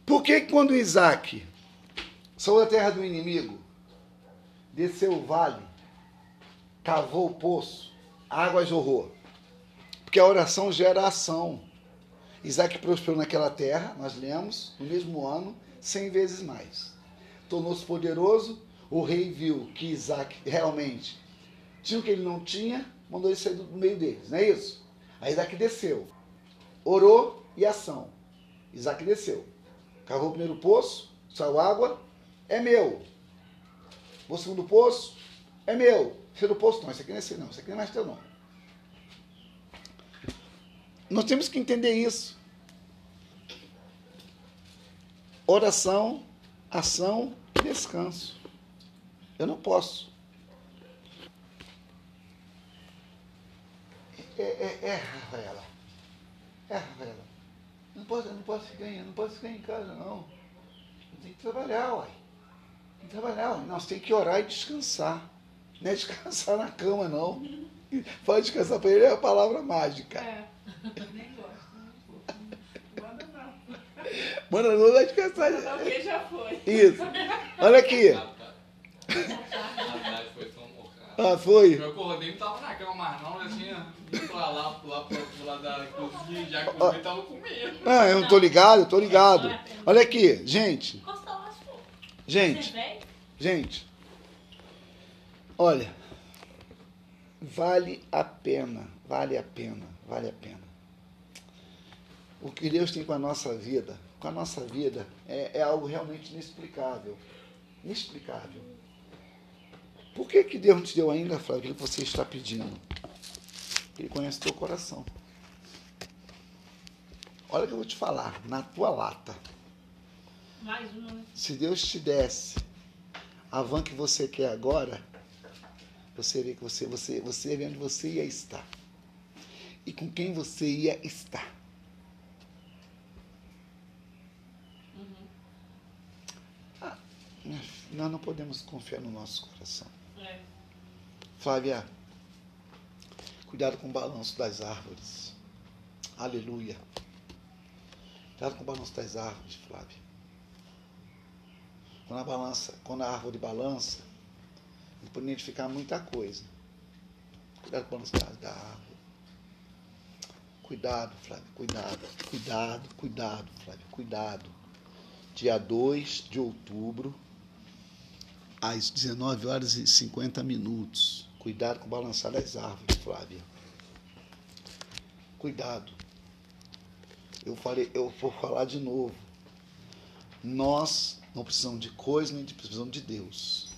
Por 0.07 0.23
que 0.23 0.41
quando 0.41 0.75
Isaac 0.75 1.47
saiu 2.39 2.61
da 2.61 2.66
terra 2.66 2.89
do 2.89 3.05
inimigo, 3.05 3.59
desceu 4.73 5.12
o 5.12 5.27
vale, 5.27 5.62
cavou 6.83 7.27
o 7.27 7.35
poço, 7.35 7.93
a 8.31 8.45
água 8.45 8.64
jorrou? 8.64 9.14
Porque 10.07 10.18
a 10.18 10.25
oração 10.25 10.73
gera 10.73 11.07
ação. 11.07 11.61
Isaac 12.43 12.79
prosperou 12.79 13.18
naquela 13.18 13.51
terra, 13.51 13.95
nós 13.99 14.16
lemos, 14.16 14.73
no 14.81 14.87
mesmo 14.87 15.27
ano, 15.27 15.55
cem 15.83 16.09
vezes 16.09 16.41
mais. 16.43 16.95
Tornou-se 17.47 17.85
poderoso, 17.85 18.62
o 18.91 19.03
rei 19.03 19.31
viu 19.31 19.71
que 19.75 19.93
Isaac 19.93 20.35
realmente 20.47 21.18
tinha 21.83 22.01
o 22.01 22.03
que 22.03 22.09
ele 22.09 22.25
não 22.25 22.41
tinha, 22.41 22.91
mandou 23.11 23.29
ele 23.29 23.39
sair 23.39 23.57
do 23.57 23.64
meio 23.77 23.99
deles, 23.99 24.31
não 24.31 24.39
é 24.39 24.49
isso? 24.49 24.89
Aí 25.21 25.33
Isaac 25.33 25.55
desceu, 25.57 26.09
orou 26.85 27.45
e 27.57 27.66
ação. 27.66 28.09
Isaac 28.73 29.05
desceu, 29.05 29.47
cavou 30.07 30.29
o 30.29 30.33
primeiro 30.33 30.57
poço, 30.57 31.12
saiu 31.29 31.61
água, 31.61 32.01
é 32.49 32.61
meu. 32.61 33.03
O 34.29 34.37
segundo 34.39 34.64
poço, 34.64 35.16
é 35.66 35.75
meu. 35.75 36.16
Terceiro 36.33 36.55
poço, 36.57 36.83
não, 36.83 36.91
esse 36.91 37.03
aqui 37.03 37.11
não 37.11 37.18
é 37.18 37.21
seu, 37.21 37.39
não, 37.39 37.51
esse 37.51 37.61
aqui 37.61 37.68
não 37.68 37.77
é 37.77 37.79
mais 37.79 37.91
teu, 37.91 38.07
não. 38.07 38.18
Nós 41.11 41.25
temos 41.25 41.49
que 41.49 41.59
entender 41.59 41.93
isso. 41.93 42.39
Oração, 45.47 46.25
ação 46.71 47.35
descanso. 47.62 48.41
Eu 49.39 49.47
não 49.47 49.57
posso. 49.57 50.09
É, 54.41 54.78
é, 54.82 54.88
é, 54.88 54.95
Rafaela. 54.97 55.62
É, 56.68 56.76
Rafaela. 56.76 57.24
Não 57.95 58.05
posso, 58.05 58.28
não 58.28 58.43
posso 58.43 58.64
ficar, 58.66 58.86
em- 58.86 59.03
não 59.03 59.12
posso 59.12 59.34
ficar 59.34 59.49
em 59.49 59.59
casa, 59.61 59.95
não. 59.95 60.24
Eu 61.12 61.18
tenho 61.22 61.34
que 61.34 61.43
trabalhar, 61.43 61.95
uai. 61.95 62.09
Tem 63.01 63.09
que 63.09 63.16
trabalhar, 63.16 63.51
uai. 63.53 63.66
Não, 63.66 63.78
você 63.80 63.88
tem 63.95 63.99
que 64.01 64.14
orar 64.14 64.41
e 64.41 64.45
descansar. 64.45 65.20
Não 65.80 65.91
é 65.91 65.95
descansar 65.95 66.57
na 66.57 66.68
cama, 66.70 67.09
não. 67.09 67.43
Pode 68.24 68.43
descansar 68.47 68.78
para 68.78 68.91
ele 68.91 69.05
é 69.05 69.12
a 69.12 69.16
palavra 69.16 69.61
mágica. 69.62 70.20
É, 70.20 70.45
nem 71.12 71.34
gosto. 71.34 72.41
Manda 73.01 73.26
não. 73.26 73.53
Mano, 74.51 74.78
não 74.78 74.93
vai 74.93 75.07
descansar. 75.07 75.53
Alguém 75.72 76.03
já 76.03 76.20
foi. 76.20 76.55
Isso. 76.66 77.03
Olha 77.59 77.78
aqui. 77.78 78.12
Ah, 81.18 81.36
foi. 81.36 81.74
Eu 81.78 81.91
acordei 81.91 82.30
não 82.30 82.38
tava 82.38 82.61
na 82.61 82.74
cama 82.76 82.95
mais 82.95 83.20
não, 83.22 83.41
já 83.43 83.86
tinha 84.11 84.22
ido 84.22 84.28
pra 84.28 84.50
lá, 84.50 84.76
lá 84.84 85.00
pro, 85.04 85.16
pro 85.16 85.46
lado 85.46 85.62
da 85.62 85.86
cozinha, 85.86 86.46
já 86.46 86.64
comi 86.64 86.98
tava 87.00 87.22
comendo. 87.22 87.80
Ah, 87.86 88.06
eu 88.08 88.20
não 88.20 88.28
tô 88.28 88.38
ligado, 88.38 88.80
eu 88.80 88.86
tô 88.86 88.98
ligado. 88.98 89.50
Olha 89.86 90.02
aqui, 90.02 90.46
gente. 90.46 91.02
Gente, 92.26 92.74
gente. 93.38 93.86
Olha. 95.56 96.00
Vale 97.42 98.04
a 98.12 98.22
pena, 98.22 98.86
vale 99.08 99.38
a 99.38 99.42
pena, 99.42 99.86
vale 100.06 100.28
a 100.28 100.32
pena. 100.32 100.61
O 102.42 102.50
que 102.50 102.68
Deus 102.68 102.90
tem 102.90 103.02
com 103.02 103.14
a 103.14 103.18
nossa 103.18 103.56
vida, 103.56 103.98
com 104.18 104.28
a 104.28 104.30
nossa 104.30 104.61
vida, 104.62 105.06
é, 105.26 105.58
é 105.58 105.62
algo 105.62 105.86
realmente 105.86 106.32
inexplicável. 106.32 107.16
Inexplicável. 107.82 108.62
Por 110.14 110.28
que, 110.28 110.44
que 110.44 110.58
Deus 110.58 110.76
não 110.76 110.84
te 110.84 110.94
deu 110.96 111.11
ainda, 111.11 111.38
Flávio, 111.38 111.72
o 111.72 111.74
que 111.74 111.80
você 111.80 112.02
está 112.02 112.24
pedindo? 112.24 112.78
Ele 114.01 114.09
conhece 114.09 114.38
o 114.38 114.40
teu 114.40 114.55
coração. 114.55 115.05
Olha 117.51 117.64
o 117.64 117.66
que 117.66 117.72
eu 117.74 117.76
vou 117.76 117.84
te 117.84 117.96
falar, 117.96 118.40
na 118.46 118.62
tua 118.62 118.88
lata. 118.88 119.36
Mais 120.62 120.90
uma, 120.96 121.12
né? 121.12 121.22
Se 121.34 121.53
Deus 121.53 121.82
te 121.82 121.98
desse 121.98 122.59
a 123.53 123.61
van 123.61 123.82
que 123.82 123.92
você 123.92 124.26
quer 124.26 124.48
agora, 124.48 125.05
você 126.16 126.42
vê 126.42 126.55
que 126.55 126.62
você, 126.62 126.86
você, 126.86 127.20
você 127.20 127.55
vê 127.59 127.66
onde 127.66 127.76
você 127.76 128.11
ia 128.11 128.24
estar. 128.24 128.66
E 129.84 129.92
com 129.92 130.11
quem 130.11 130.32
você 130.32 130.66
ia 130.66 131.07
estar. 131.07 131.55
Uhum. 134.96 135.28
Nós 137.92 138.11
não 138.11 138.18
podemos 138.18 138.62
confiar 138.62 139.03
no 139.03 139.11
nosso 139.11 139.46
coração. 139.51 139.88
É. 140.16 140.40
Flávia, 141.38 141.86
cuidado 143.51 143.76
com 143.78 143.88
o 143.88 143.92
balanço 143.92 144.38
das 144.38 144.61
árvores. 144.61 145.34
Aleluia. 146.16 146.76
Cuidado 148.30 148.57
com 148.57 148.62
o 148.62 148.66
balanço 148.66 148.94
das 148.94 149.16
árvores, 149.16 149.57
Flávia. 149.66 149.98
Quando 152.07 152.20
a, 152.20 152.24
balança, 152.24 152.78
quando 152.84 153.03
a 153.03 153.11
árvore 153.11 153.38
balança, 153.38 153.98
ele 155.03 155.11
pode 155.11 155.26
identificar 155.26 155.68
muita 155.68 155.98
coisa. 155.98 156.44
Cuidado 157.62 157.82
com 157.88 157.96
o 157.96 157.98
balanço 157.98 158.12
da, 158.40 158.51
árvore. 158.51 158.96
Cuidado, 160.62 161.16
Flávia, 161.24 161.44
cuidado. 161.55 162.09
Cuidado, 162.30 162.94
cuidado, 162.94 163.48
Flávia, 163.64 163.86
cuidado. 163.90 164.51
Dia 165.34 165.59
2 165.59 166.28
de 166.30 166.38
outubro, 166.38 167.14
às 168.61 168.90
19 168.90 169.48
horas 169.48 169.74
e 169.74 169.86
50 169.86 170.42
minutos. 170.44 171.30
Cuidado 171.41 171.80
com 171.80 171.88
balançar 171.88 172.30
das 172.30 172.55
árvores, 172.55 172.97
Flávia. 173.03 173.43
Cuidado. 175.38 175.91
Eu 177.45 177.57
falei, 177.57 177.91
eu 177.95 178.11
vou 178.20 178.30
falar 178.30 178.66
de 178.66 178.78
novo. 178.78 179.14
Nós 180.45 181.18
não 181.34 181.43
precisamos 181.43 181.80
de 181.80 181.88
coisa, 181.91 182.34
nem 182.34 182.45
precisamos 182.45 182.93
de 182.93 183.01
Deus. 183.01 183.70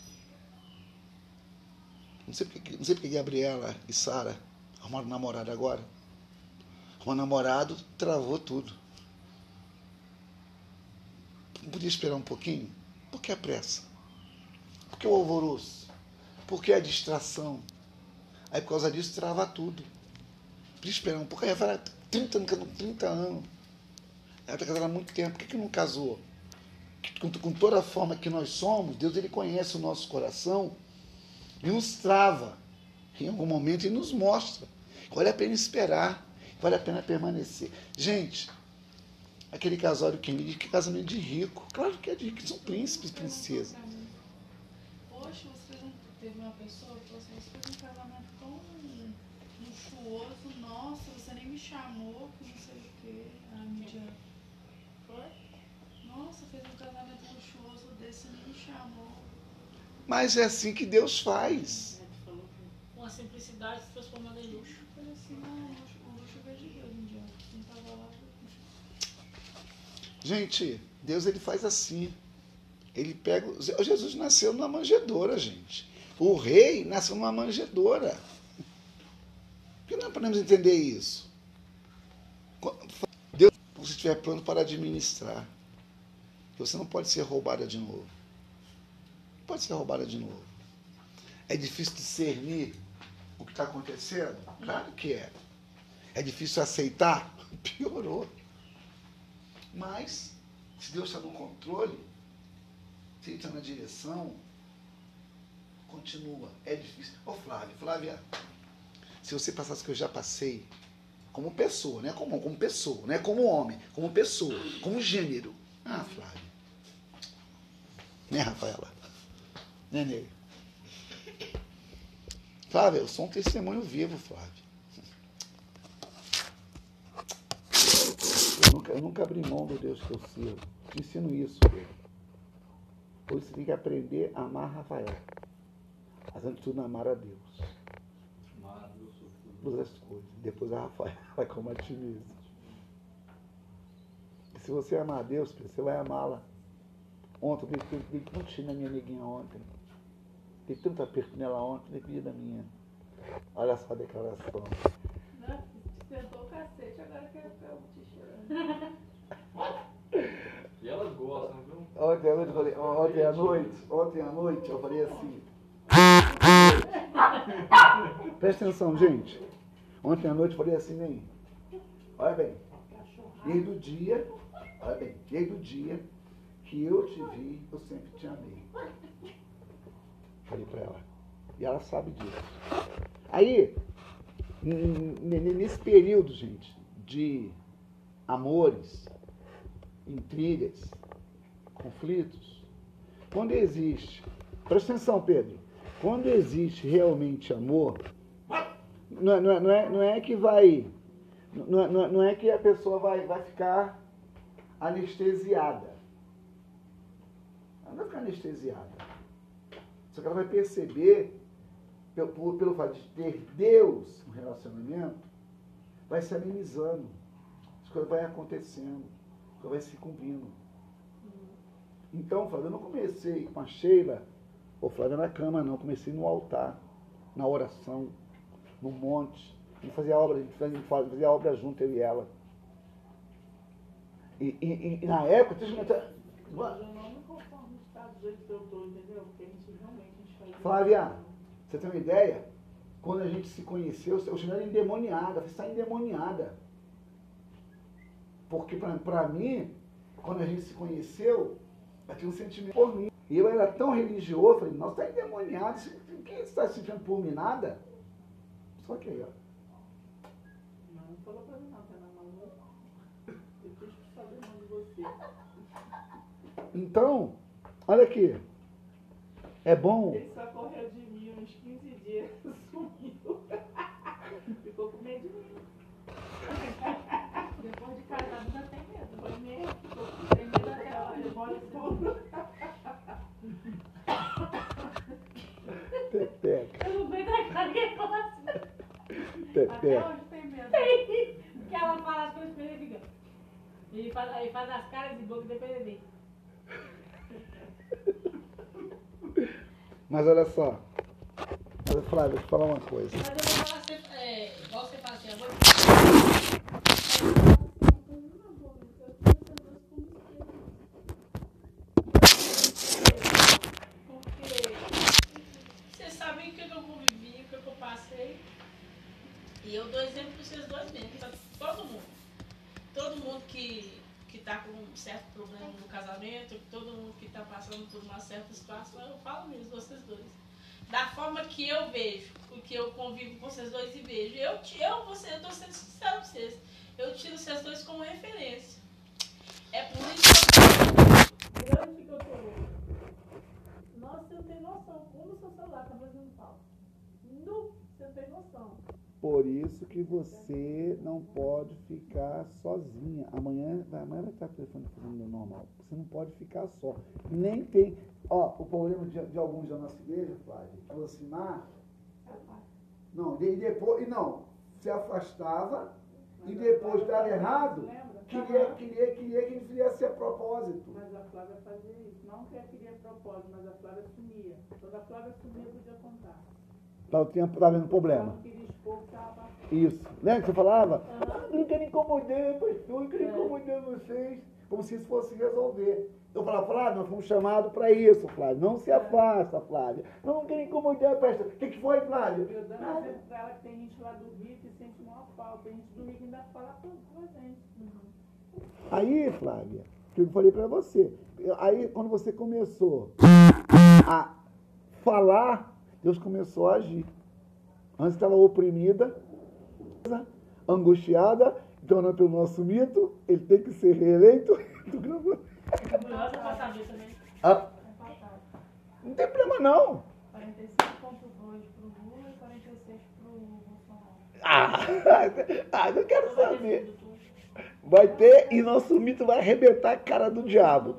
Não 2.26 2.34
sei 2.34 2.46
porque, 2.48 2.76
não 2.76 2.84
sei 2.84 2.96
porque 2.96 3.08
Gabriela 3.08 3.76
e 3.88 3.92
Sara 3.92 4.36
arrumaram 4.80 5.06
namorado 5.06 5.52
agora. 5.52 5.84
O 7.06 7.14
namorado 7.14 7.76
travou 7.96 8.40
tudo. 8.40 8.72
Não 11.62 11.70
podia 11.70 11.88
esperar 11.88 12.16
um 12.16 12.22
pouquinho? 12.22 12.68
Por 13.12 13.20
que 13.20 13.30
a 13.30 13.36
pressa? 13.36 13.82
Por 14.90 14.98
que 14.98 15.06
o 15.06 15.14
alvoroço? 15.14 15.81
Por 16.53 16.62
que 16.62 16.70
a 16.70 16.80
distração? 16.80 17.61
Aí 18.50 18.61
por 18.61 18.68
causa 18.68 18.90
disso 18.90 19.14
trava 19.14 19.46
tudo. 19.46 19.82
Podia 20.74 20.90
esperar 20.90 21.18
um 21.18 21.24
pouco. 21.24 21.46
Aí 21.46 21.55
vai 21.55 21.80
30 22.11 22.36
anos, 22.36 22.50
30 22.76 23.09
anos. 23.09 23.44
Ela 24.46 24.57
está 24.57 24.66
casada 24.66 24.84
há 24.84 24.88
muito 24.88 25.14
tempo. 25.14 25.30
Por 25.30 25.38
que, 25.38 25.46
que 25.46 25.57
não 25.57 25.66
casou? 25.66 26.20
Com, 27.18 27.32
com 27.32 27.53
toda 27.55 27.78
a 27.78 27.82
forma 27.82 28.16
que 28.16 28.28
nós 28.28 28.50
somos, 28.50 28.96
Deus 28.96 29.16
ele 29.16 29.30
conhece 29.30 29.78
o 29.78 29.80
nosso 29.80 30.07
coração 30.09 30.76
e 31.62 31.68
nos 31.68 31.94
trava. 31.94 32.59
Em 33.18 33.28
algum 33.28 33.46
momento 33.46 33.86
ele 33.86 33.94
nos 33.94 34.12
mostra. 34.12 34.68
Vale 35.11 35.30
a 35.30 35.32
pena 35.32 35.55
esperar. 35.55 36.22
Vale 36.61 36.74
a 36.74 36.78
pena 36.78 37.00
permanecer. 37.00 37.70
Gente, 37.96 38.50
aquele 39.50 39.78
casal 39.78 40.12
que 40.18 40.30
me 40.30 40.44
diz 40.44 40.57
que 40.57 40.66
é 40.66 40.70
casamento 40.70 41.07
de 41.07 41.18
rico. 41.18 41.66
Claro 41.72 41.96
que 41.96 42.11
é 42.11 42.14
de 42.14 42.26
rico, 42.26 42.46
são 42.46 42.59
príncipes, 42.59 43.11
princesas. 43.11 43.74
Poxa, 45.09 45.48
você 45.48 45.78
não 45.82 46.03
teve 46.22 46.38
uma 46.38 46.53
pessoa 46.53 46.96
que 47.00 47.07
falou 47.07 47.20
assim, 47.20 47.34
você 47.34 47.50
fez 47.50 47.76
um 47.76 47.80
casamento 47.80 48.28
tão 48.38 48.61
luxuoso, 49.61 50.61
nossa, 50.61 51.03
você 51.18 51.34
nem 51.34 51.48
me 51.48 51.51
chamou, 51.62 52.30
que 52.38 52.48
não 52.48 52.58
sei 52.58 52.74
o 52.74 52.90
quê. 53.00 53.24
Ah, 53.54 53.64
Midian. 53.64 54.08
Foi? 55.06 55.24
Nossa, 56.06 56.44
fez 56.50 56.62
um 56.64 56.76
casamento 56.76 57.22
luxuoso 57.32 57.86
desse, 58.00 58.26
nem 58.28 58.52
me 58.52 58.54
chamou. 58.58 59.12
Mas 60.06 60.36
é 60.36 60.44
assim 60.44 60.74
que 60.74 60.84
Deus 60.84 61.20
faz. 61.20 62.00
Com 62.94 63.04
a 63.04 63.10
simplicidade 63.10 63.82
se 63.82 63.92
transformando 63.92 64.40
em 64.40 64.46
luxo. 64.48 64.76
Eu 64.96 65.12
assim, 65.12 65.34
não, 65.34 65.48
o 65.48 65.68
luxo, 65.68 65.94
o 66.04 66.20
luxo 66.20 66.38
veio 66.44 66.58
de 66.58 66.68
Deus, 66.68 66.94
Midian. 66.94 67.22
Quem 67.50 67.62
tava 67.62 67.96
lá 67.96 68.08
foi 68.08 68.58
Gente, 70.24 70.80
Deus 71.02 71.26
ele 71.26 71.38
faz 71.38 71.64
assim. 71.64 72.12
Ele 72.94 73.14
pega. 73.14 73.48
o 73.48 73.82
Jesus 73.84 74.14
nasceu 74.14 74.52
numa 74.52 74.68
manjedoura, 74.68 75.38
gente. 75.38 75.90
O 76.18 76.34
rei 76.34 76.84
nasceu 76.84 77.16
numa 77.16 77.32
manjedoura. 77.32 78.18
Por 78.56 79.86
que 79.88 79.96
não 79.96 80.12
podemos 80.12 80.38
entender 80.38 80.74
isso? 80.74 81.31
Estiver 84.03 84.20
pronto 84.20 84.42
para 84.42 84.62
administrar, 84.62 85.46
você 86.59 86.76
não 86.76 86.84
pode 86.84 87.09
ser 87.09 87.20
roubada 87.20 87.64
de 87.64 87.78
novo. 87.78 88.05
Não 89.38 89.46
pode 89.46 89.62
ser 89.62 89.74
roubada 89.74 90.05
de 90.05 90.18
novo. 90.18 90.42
É 91.48 91.57
difícil 91.57 91.94
discernir 91.94 92.74
o 93.38 93.44
que 93.44 93.53
está 93.53 93.62
acontecendo? 93.62 94.36
Claro 94.61 94.90
que 94.94 95.12
é. 95.12 95.30
É 96.16 96.20
difícil 96.20 96.61
aceitar? 96.61 97.32
Piorou. 97.62 98.28
Mas, 99.72 100.32
se 100.80 100.90
Deus 100.90 101.07
está 101.07 101.20
no 101.20 101.30
controle, 101.30 101.96
se 103.22 103.30
Ele 103.30 103.36
está 103.36 103.50
na 103.50 103.61
direção, 103.61 104.34
continua. 105.86 106.50
É 106.66 106.74
difícil. 106.74 107.14
Ô 107.24 107.34
Flávia, 107.34 107.76
Flávia, 107.78 108.22
se 109.22 109.32
você 109.32 109.53
passasse 109.53 109.82
o 109.82 109.84
que 109.84 109.92
eu 109.92 109.94
já 109.94 110.09
passei, 110.09 110.66
como 111.32 111.50
pessoa, 111.50 112.02
né? 112.02 112.12
Como, 112.12 112.40
como 112.40 112.56
pessoa, 112.56 113.06
né? 113.06 113.18
Como 113.18 113.44
homem, 113.44 113.78
como 113.94 114.10
pessoa, 114.10 114.58
como 114.82 115.00
gênero. 115.00 115.54
Ah, 115.84 116.04
Flávia. 116.04 116.42
Né, 118.30 118.40
Rafaela? 118.40 118.92
Né, 119.90 120.04
Ney? 120.04 120.28
Flávia, 122.70 123.00
eu 123.00 123.08
sou 123.08 123.26
um 123.26 123.28
testemunho 123.28 123.82
vivo, 123.82 124.16
Flávia. 124.16 124.62
Eu 128.64 128.72
nunca, 128.72 128.92
eu 128.92 129.02
nunca 129.02 129.22
abri 129.22 129.40
mão 129.40 129.66
do 129.66 129.78
Deus 129.78 130.00
que 130.00 130.14
eu 130.14 130.20
sirvo. 130.34 130.60
Te 130.90 131.00
ensino 131.00 131.34
isso, 131.34 131.58
Pedro. 131.60 131.88
Hoje 133.30 133.46
você 133.46 133.52
tem 133.52 133.64
que 133.64 133.72
aprender 133.72 134.32
a 134.34 134.42
amar 134.42 134.70
Rafael. 134.70 135.06
Mas 136.34 136.44
antes 136.44 136.58
de 136.58 136.62
tudo, 136.62 136.80
amar 136.80 137.08
a 137.08 137.14
Deus. 137.14 137.71
Todas 139.62 139.80
as 139.80 139.98
coisas. 139.98 140.24
Depois 140.42 140.72
a 140.72 140.80
Rafael 140.80 141.14
vai 141.36 141.46
como 141.46 141.70
a 141.70 141.74
ti 141.74 141.92
mesmo. 141.92 142.24
E 144.54 144.60
se 144.60 144.70
você 144.70 144.96
amar 144.96 145.20
a 145.20 145.22
Deus, 145.22 145.52
você 145.52 145.80
vai 145.80 145.96
amá-la. 145.96 146.42
Ontem, 147.40 147.66
eu 147.66 147.70
dei, 147.90 148.00
dei 148.10 148.20
tanto 148.20 148.50
cheio 148.50 148.66
na 148.68 148.74
minha 148.74 148.90
neguinha 148.90 149.24
ontem. 149.24 149.60
Dei 150.66 150.76
tanto 150.76 151.02
aperto 151.02 151.36
nela 151.36 151.60
ontem, 151.60 151.90
nem 151.92 152.00
pedi 152.00 152.20
da 152.20 152.32
minha. 152.32 152.64
Olha 153.54 153.76
só 153.76 153.94
a 153.94 153.96
declaração. 153.96 154.62
Não, 155.40 155.58
te 155.58 155.64
sentou 156.08 156.42
o 156.42 156.46
cacete, 156.46 157.00
agora 157.00 157.28
quer 157.32 157.50
que 157.50 157.64
eu 157.64 157.78
te 157.94 158.04
chorando. 158.14 158.96
E 160.82 160.88
elas 160.88 161.14
gostam, 161.16 161.62
viu? 161.62 161.86
Ontem 161.96 162.30
à 162.30 162.34
noite, 162.34 162.48
eu 162.48 162.54
falei, 162.54 162.74
ontem 162.76 163.22
à 163.22 163.32
noite, 163.32 163.86
ontem 163.90 164.20
à 164.22 164.32
noite, 164.32 164.70
eu 164.70 164.80
falei 164.80 165.02
assim. 165.04 165.42
Presta 168.38 168.64
atenção, 168.64 168.96
gente. 168.96 169.40
Ontem 170.05 170.28
à 170.28 170.34
noite 170.34 170.57
falei 170.57 170.74
assim, 170.74 170.96
nem. 170.96 171.22
Olha 172.18 172.34
bem. 172.34 172.55
Desde 173.44 173.70
o 173.70 173.78
dia, 173.78 174.26
olha 174.80 174.96
bem, 174.96 175.14
desde 175.30 175.53
o 175.53 175.59
dia 175.59 176.00
que 176.64 176.84
eu 176.84 177.07
te 177.07 177.22
vi, 177.36 177.61
eu 177.70 177.80
sempre 177.80 178.11
te 178.16 178.26
amei. 178.26 178.62
Falei 180.44 180.64
pra 180.66 180.80
ela. 180.80 181.00
E 181.59 181.64
ela 181.64 181.80
sabe 181.80 182.11
disso. 182.12 182.42
Aí, 183.30 183.74
nesse 184.62 185.78
período, 185.78 186.32
gente, 186.32 186.76
de 187.05 187.50
amores, 188.26 189.09
intrigas, 190.07 190.90
conflitos, 191.74 192.62
quando 193.32 193.53
existe, 193.53 194.22
presta 194.64 194.92
atenção, 194.92 195.20
Pedro, 195.22 195.59
quando 196.00 196.26
existe 196.26 196.86
realmente 196.86 197.53
amor, 197.53 197.98
não 199.20 199.32
é, 199.34 199.40
não 199.40 199.50
é, 199.52 199.60
não 199.60 199.70
é, 199.70 199.88
não 199.88 200.02
é 200.02 200.20
que 200.20 200.34
vai, 200.34 200.86
não 201.54 201.80
é, 201.82 201.88
não 201.88 202.04
é- 202.04 202.08
não 202.08 202.22
é 202.22 202.34
que 202.34 202.50
a 202.50 202.58
pessoa 202.58 202.98
vai, 202.98 203.26
vai 203.26 203.42
ficar 203.42 204.00
anestesiada. 204.80 205.92
Ela 207.84 207.90
não 207.90 207.96
vai 207.96 208.06
ficar 208.06 208.18
anestesiada. 208.18 208.90
Só 210.12 210.20
que 210.20 210.26
ela 210.26 210.36
vai 210.36 210.48
perceber, 210.48 211.38
pelo, 212.14 212.58
pelo 212.58 212.74
fato 212.74 212.94
de 212.94 213.08
ter 213.10 213.38
Deus 213.56 214.24
no 214.26 214.32
relacionamento, 214.34 215.18
vai 216.08 216.20
se 216.20 216.34
amenizando. 216.34 217.06
As 217.82 217.88
as 217.88 217.90
coisas 217.90 218.08
vão 218.08 218.20
acontecendo, 218.24 219.04
as 219.54 219.60
coisas 219.60 219.84
vão 219.84 219.90
se 219.92 219.96
cumprindo. 219.98 220.46
Então, 222.12 222.48
Flávio, 222.48 222.66
eu 222.66 222.70
não 222.70 222.78
comecei 222.78 223.46
com 223.46 223.60
a 223.60 223.66
Sheila, 223.66 224.22
ou 224.80 224.90
Flávia 224.90 225.16
na 225.16 225.28
cama, 225.28 225.62
não. 225.62 225.76
Comecei 225.76 226.12
no 226.12 226.26
altar, 226.26 226.78
na 227.36 227.46
oração, 227.46 228.08
no 228.82 228.90
monte. 228.90 229.56
Gente 229.80 229.94
fazia 229.94 230.18
obra, 230.18 230.36
a 230.38 230.40
gente 230.68 230.82
fazia, 230.88 231.30
obra 231.30 231.56
junto, 231.56 231.82
eu 231.82 231.90
e 231.90 232.00
ela. 232.00 232.26
E, 234.40 234.56
e- 234.60 234.98
e 235.02 235.06
na 235.06 235.24
época, 235.24 235.64
eu 235.64 235.70
não. 235.70 235.84
Flávia, 240.60 241.12
você 241.68 241.78
tem 241.78 241.90
uma 241.90 241.98
ideia? 241.98 242.44
Quando 243.00 243.22
a 243.22 243.28
gente 243.28 243.48
se 243.48 243.62
conheceu, 243.62 244.18
eu 244.26 244.36
chamei 244.36 244.66
endemoniada. 244.66 245.40
Você 245.40 245.48
está 245.48 245.68
endemoniada. 245.68 246.54
Porque 248.48 248.76
pra 248.76 249.28
mim, 249.28 249.74
quando 250.16 250.42
a 250.42 250.46
gente 250.46 250.62
se 250.62 250.74
conheceu, 250.74 251.56
eu 252.08 252.14
tinha 252.16 252.28
um 252.28 252.32
sentimento 252.32 252.74
por 252.74 252.94
mim. 252.94 253.10
E 253.30 253.38
eu 253.38 253.48
era 253.48 253.66
tão 253.72 253.90
religioso, 253.94 254.60
falei, 254.60 254.74
nossa, 254.74 255.02
está 255.02 255.10
endemoniado. 255.20 255.80
Quem 256.24 256.40
está 256.40 256.68
sentindo 256.68 257.00
por 257.00 257.18
mim? 257.20 257.30
Nada? 257.30 257.78
Só 258.93 258.99
que 258.99 259.09
aí, 259.09 259.22
ó. 259.22 260.28
Não, 260.95 261.03
não 261.09 261.16
falou 261.24 261.40
pra 261.45 261.57
mim 261.57 261.70
não, 261.70 261.78
tá 261.78 261.95
na 261.99 262.09
maluco. 262.14 262.59
Eu 263.64 263.70
quis 263.80 264.14
saber 264.14 264.38
mais 264.43 264.59
de 264.61 264.66
você. 264.66 265.03
Então, 266.74 267.34
olha 267.88 268.03
aqui. 268.05 268.36
É 269.64 269.74
bom. 269.74 270.14
Ele 270.14 270.30
só 270.34 270.45
correu 270.49 270.90
de 270.90 271.01
mim 271.07 271.34
uns 271.38 271.55
15 271.55 271.88
dias, 272.05 272.30
sumiu. 272.70 273.40
Ficou 274.62 274.90
com 274.90 275.03
medo 275.03 275.26
de 275.26 275.34
mim. 275.34 275.55
Depois 277.62 277.97
de 277.97 278.03
casado 278.03 278.34
ainda 278.45 278.66
tem 278.66 278.80
medo. 278.93 279.09
Foi 279.22 279.38
mesmo, 279.38 279.74
ficou 279.88 280.07
com 280.07 280.36
Tem 280.36 280.45
medo 280.45 280.70
até 280.70 281.11
hoje. 281.12 281.22
demora 281.22 281.61
tudo. 281.72 282.16
Pepeca, 286.11 286.86
Eu 286.86 286.99
não 286.99 287.09
vejo 287.09 287.24
da 287.30 287.45
cara 287.55 287.72
que 287.72 287.78
ele 287.78 287.97
fala 287.97 288.18
assim. 288.18 288.43
Até 288.49 289.41
pepeca. 289.53 290.09
hoje 290.09 290.20
tem 290.30 290.46
medo. 290.46 290.70
Que 291.68 291.74
ela 291.74 291.98
fala 291.98 292.28
as 292.28 292.34
coisas 292.34 292.55
pra 292.55 292.64
ele 292.64 292.86
fica. 292.86 293.00
Ele 293.92 294.11
faz, 294.11 294.36
ele 294.40 294.50
faz 294.50 294.70
as 294.70 294.90
caras 294.90 295.18
de 295.18 295.24
boca 295.24 295.44
e 295.44 295.48
depois 295.48 295.70
ele 295.70 295.84
vem. 295.84 296.00
Mas 300.09 300.26
olha 300.26 300.44
só. 300.46 300.80
Olha, 301.90 302.03
Flávia, 302.03 302.30
deixa 302.30 302.44
eu 302.44 302.48
falar 302.48 302.64
uma 302.66 302.80
coisa. 302.80 303.16
Mas 303.16 303.28
eu 303.28 303.34
vou 303.34 303.66
falar 303.66 303.82
é, 304.18 304.53
igual 304.64 304.86
você 304.86 304.96
fala 304.98 305.16
assim, 305.16 305.30
eu 305.30 305.36
vou 305.36 305.48
porque 314.07 314.76
vocês 315.92 316.12
sabem 316.12 316.50
o 316.50 316.53
que 316.53 316.61
eu 316.61 316.82
convivi, 316.82 317.44
o 317.44 317.48
que 317.48 317.55
eu 317.55 317.72
passei. 317.80 318.38
E 319.64 319.74
eu 319.74 319.88
dou 319.88 320.00
exemplo 320.02 320.32
para 320.32 320.44
vocês 320.44 320.66
dois 320.66 320.90
mesmo, 320.90 321.10
para 321.18 321.30
todo 321.58 321.84
mundo. 321.84 322.02
Todo 322.92 323.16
mundo 323.16 323.42
que, 323.46 323.92
que 324.28 324.38
tá 324.38 324.58
com 324.58 324.70
um 324.70 324.96
certo 324.96 325.24
problema 325.32 325.68
no 325.68 325.86
casamento, 325.86 326.60
todo 326.70 326.92
mundo 326.92 327.14
que 327.18 327.26
está 327.26 327.42
passando 327.42 327.88
por 327.90 328.02
uma 328.02 328.18
certa 328.18 328.52
situação, 328.52 329.00
eu 329.00 329.18
falo 329.18 329.48
mesmo, 329.48 329.70
vocês 329.70 330.02
dois. 330.02 330.26
Da 330.90 331.06
forma 331.10 331.44
que 331.44 331.68
eu 331.68 331.90
vejo, 331.90 332.32
porque 332.48 332.74
eu 332.74 332.92
convivo 332.92 333.38
com 333.38 333.48
vocês 333.48 333.70
dois 333.70 333.94
e 333.94 334.00
vejo. 334.00 334.34
Eu, 334.34 334.60
eu, 334.78 335.04
você, 335.06 335.32
eu 335.32 335.40
tô 335.40 335.50
sendo 335.50 335.72
sincero 335.72 336.18
com 336.18 336.26
vocês. 336.26 336.54
Eu 336.98 337.14
tiro 337.14 337.38
vocês 337.38 337.62
dois 337.62 337.82
como 337.84 338.02
referência. 338.02 338.82
É 339.70 339.84
por 339.84 340.00
isso 340.12 340.46
que 340.52 341.70
eu 341.70 341.94
que 341.94 342.08
eu. 342.08 342.68
Nossa, 343.96 344.34
não 344.34 344.42
tem 344.42 344.60
noção. 344.60 345.06
Como 345.12 345.32
o 345.32 345.38
seu 345.38 345.50
celular 345.52 345.86
tá 345.86 345.96
fazendo 345.96 346.36
pau. 346.36 346.58
Nu, 347.24 347.74
você 347.96 348.04
não 348.04 348.12
tem 348.12 348.28
noção. 348.28 348.81
Por 349.22 349.46
isso 349.46 349.86
que 349.86 350.02
você 350.02 350.98
não 351.00 351.22
pode 351.22 351.72
ficar 351.86 352.44
sozinha. 352.60 353.24
Amanhã, 353.32 353.86
amanhã 353.92 354.22
vai 354.22 354.32
estar 354.32 354.46
o 354.46 354.48
telefone 354.48 354.84
funcionando 354.86 355.30
normal. 355.30 355.66
Você 355.78 355.94
não 355.94 356.04
pode 356.06 356.32
ficar 356.32 356.66
só. 356.66 356.96
Nem 357.30 357.64
tem. 357.66 357.96
Ó, 358.28 358.52
o 358.58 358.66
problema 358.66 359.04
de, 359.06 359.24
de 359.26 359.38
alguns 359.38 359.68
da 359.68 359.78
nossa 359.78 360.02
igreja, 360.02 360.34
Flávia, 360.44 360.68
aproximar. 360.88 361.68
Não, 363.14 363.40
e 363.40 363.54
depois. 363.54 364.04
E 364.04 364.10
não, 364.10 364.42
se 364.80 364.90
afastava 364.90 365.92
e 366.44 366.56
depois 366.56 367.06
dava 367.06 367.28
errado, 367.28 367.88
queria, 368.26 368.74
queria, 368.74 369.14
queria 369.14 369.46
que 369.46 369.54
ele 369.54 369.66
fizesse 369.66 370.04
a 370.04 370.10
propósito. 370.10 370.90
Mas 370.92 371.14
a 371.14 371.20
Flávia 371.30 371.56
fazia 371.62 371.92
isso. 372.08 372.26
Não 372.26 372.44
que 372.46 372.58
queria 372.76 372.92
propósito, 373.00 373.48
mas 373.52 373.66
a 373.68 373.72
Flávia 373.72 374.02
sumia. 374.16 374.56
Quando 374.80 374.94
a 374.96 375.00
Flávia 375.00 375.32
sumia, 375.40 375.64
podia 375.64 375.92
contar. 376.02 376.42
Tava, 377.10 377.30
tinha, 377.30 377.46
tava 377.46 377.72
vendo 377.72 377.80
Ela 377.82 377.88
problema. 377.88 378.24
não 378.24 378.36
queria 378.38 378.64
expor 378.64 378.98
que 378.98 379.04
estava 379.04 379.32
passando. 379.34 379.61
Isso. 379.72 379.98
Lembra 380.22 380.40
que 380.42 380.46
você 380.46 380.52
falava? 380.52 381.02
Ah, 381.20 381.46
não 381.50 381.64
quero 381.64 381.84
incomodar, 381.84 382.54
pastor, 382.60 383.02
eu 383.04 383.08
quero 383.08 383.24
É. 383.24 383.28
incomodar 383.28 383.80
vocês. 383.82 384.40
Como 384.68 384.82
se 384.82 384.94
isso 384.94 385.06
fosse 385.06 385.34
resolver. 385.34 386.10
Eu 386.34 386.42
falava, 386.44 386.66
Flávio, 386.66 386.98
nós 387.00 387.08
fomos 387.08 387.26
chamados 387.26 387.72
para 387.72 387.90
isso, 387.90 388.26
Flávio. 388.28 388.56
Não 388.58 388.78
se 388.78 388.90
afasta, 388.90 389.60
Flávio. 389.60 390.02
Não, 390.24 390.34
não 390.34 390.44
quero 390.46 390.62
incomodar, 390.62 391.16
pastor. 391.16 391.46
O 391.46 391.50
que, 391.50 391.68
que 391.70 391.78
foi, 391.80 392.00
Flávio? 392.02 392.46
Eu 392.50 392.64
dando 392.64 392.98
exemplo 393.00 393.20
pra 393.28 393.38
ela 393.38 393.50
que 393.50 393.62
tem 393.68 393.76
gente 393.80 394.00
lá 394.00 394.12
do 394.12 394.24
Rio 394.42 394.56
que 394.56 394.70
sente 394.70 395.02
maior 395.02 395.26
falta. 395.36 395.58
Tem 395.64 395.74
gente 395.74 395.92
do 395.94 396.04
Rio 396.04 396.14
que 396.14 396.24
ainda 396.24 396.42
fala 396.54 396.74
tudo 396.80 396.96
com 397.14 397.20
a 397.22 397.26
gente. 397.26 397.58
Aí, 398.90 399.30
Flávia, 399.32 399.82
que 400.14 400.20
eu 400.22 400.26
falei 400.28 400.52
para 400.52 400.66
você. 400.66 401.12
eu- 401.38 401.56
Aí, 401.58 401.88
quando 401.88 402.08
você 402.08 402.32
começou 402.32 403.10
a 404.06 404.34
falar, 405.02 405.74
Deus 406.02 406.18
começou 406.18 406.68
a 406.70 406.76
agir. 406.76 407.04
Antes 407.98 408.14
estava 408.14 408.34
oprimida, 408.34 409.14
angustiada, 410.68 411.57
então 411.82 412.00
não 412.00 412.11
é 412.11 412.12
pelo 412.12 412.28
nosso 412.28 412.64
mito, 412.64 413.14
ele 413.28 413.44
tem 413.46 413.62
que 413.62 413.72
ser 413.72 413.92
reeleito. 413.94 414.59
Ah, 417.44 417.66
não 419.03 419.14
tem 419.14 419.26
problema 419.26 419.59
não. 419.59 420.05
46.2 420.32 421.62
pro 421.76 421.88
Lula 422.05 422.30
e 422.30 422.38
46 422.38 423.00
pro 423.20 423.30
Bolsonaro. 423.30 424.14
Ah, 424.44 424.78
ah, 425.72 425.90
não 425.90 426.05
quero 426.05 426.34
saber. 426.36 426.94
Vai 427.82 428.07
ter 428.09 428.46
e 428.53 428.62
nosso 428.62 429.00
mito 429.00 429.26
vai 429.26 429.40
arrebentar 429.40 429.92
a 429.92 429.96
cara 429.96 430.30
do 430.30 430.42
diabo. 430.42 430.96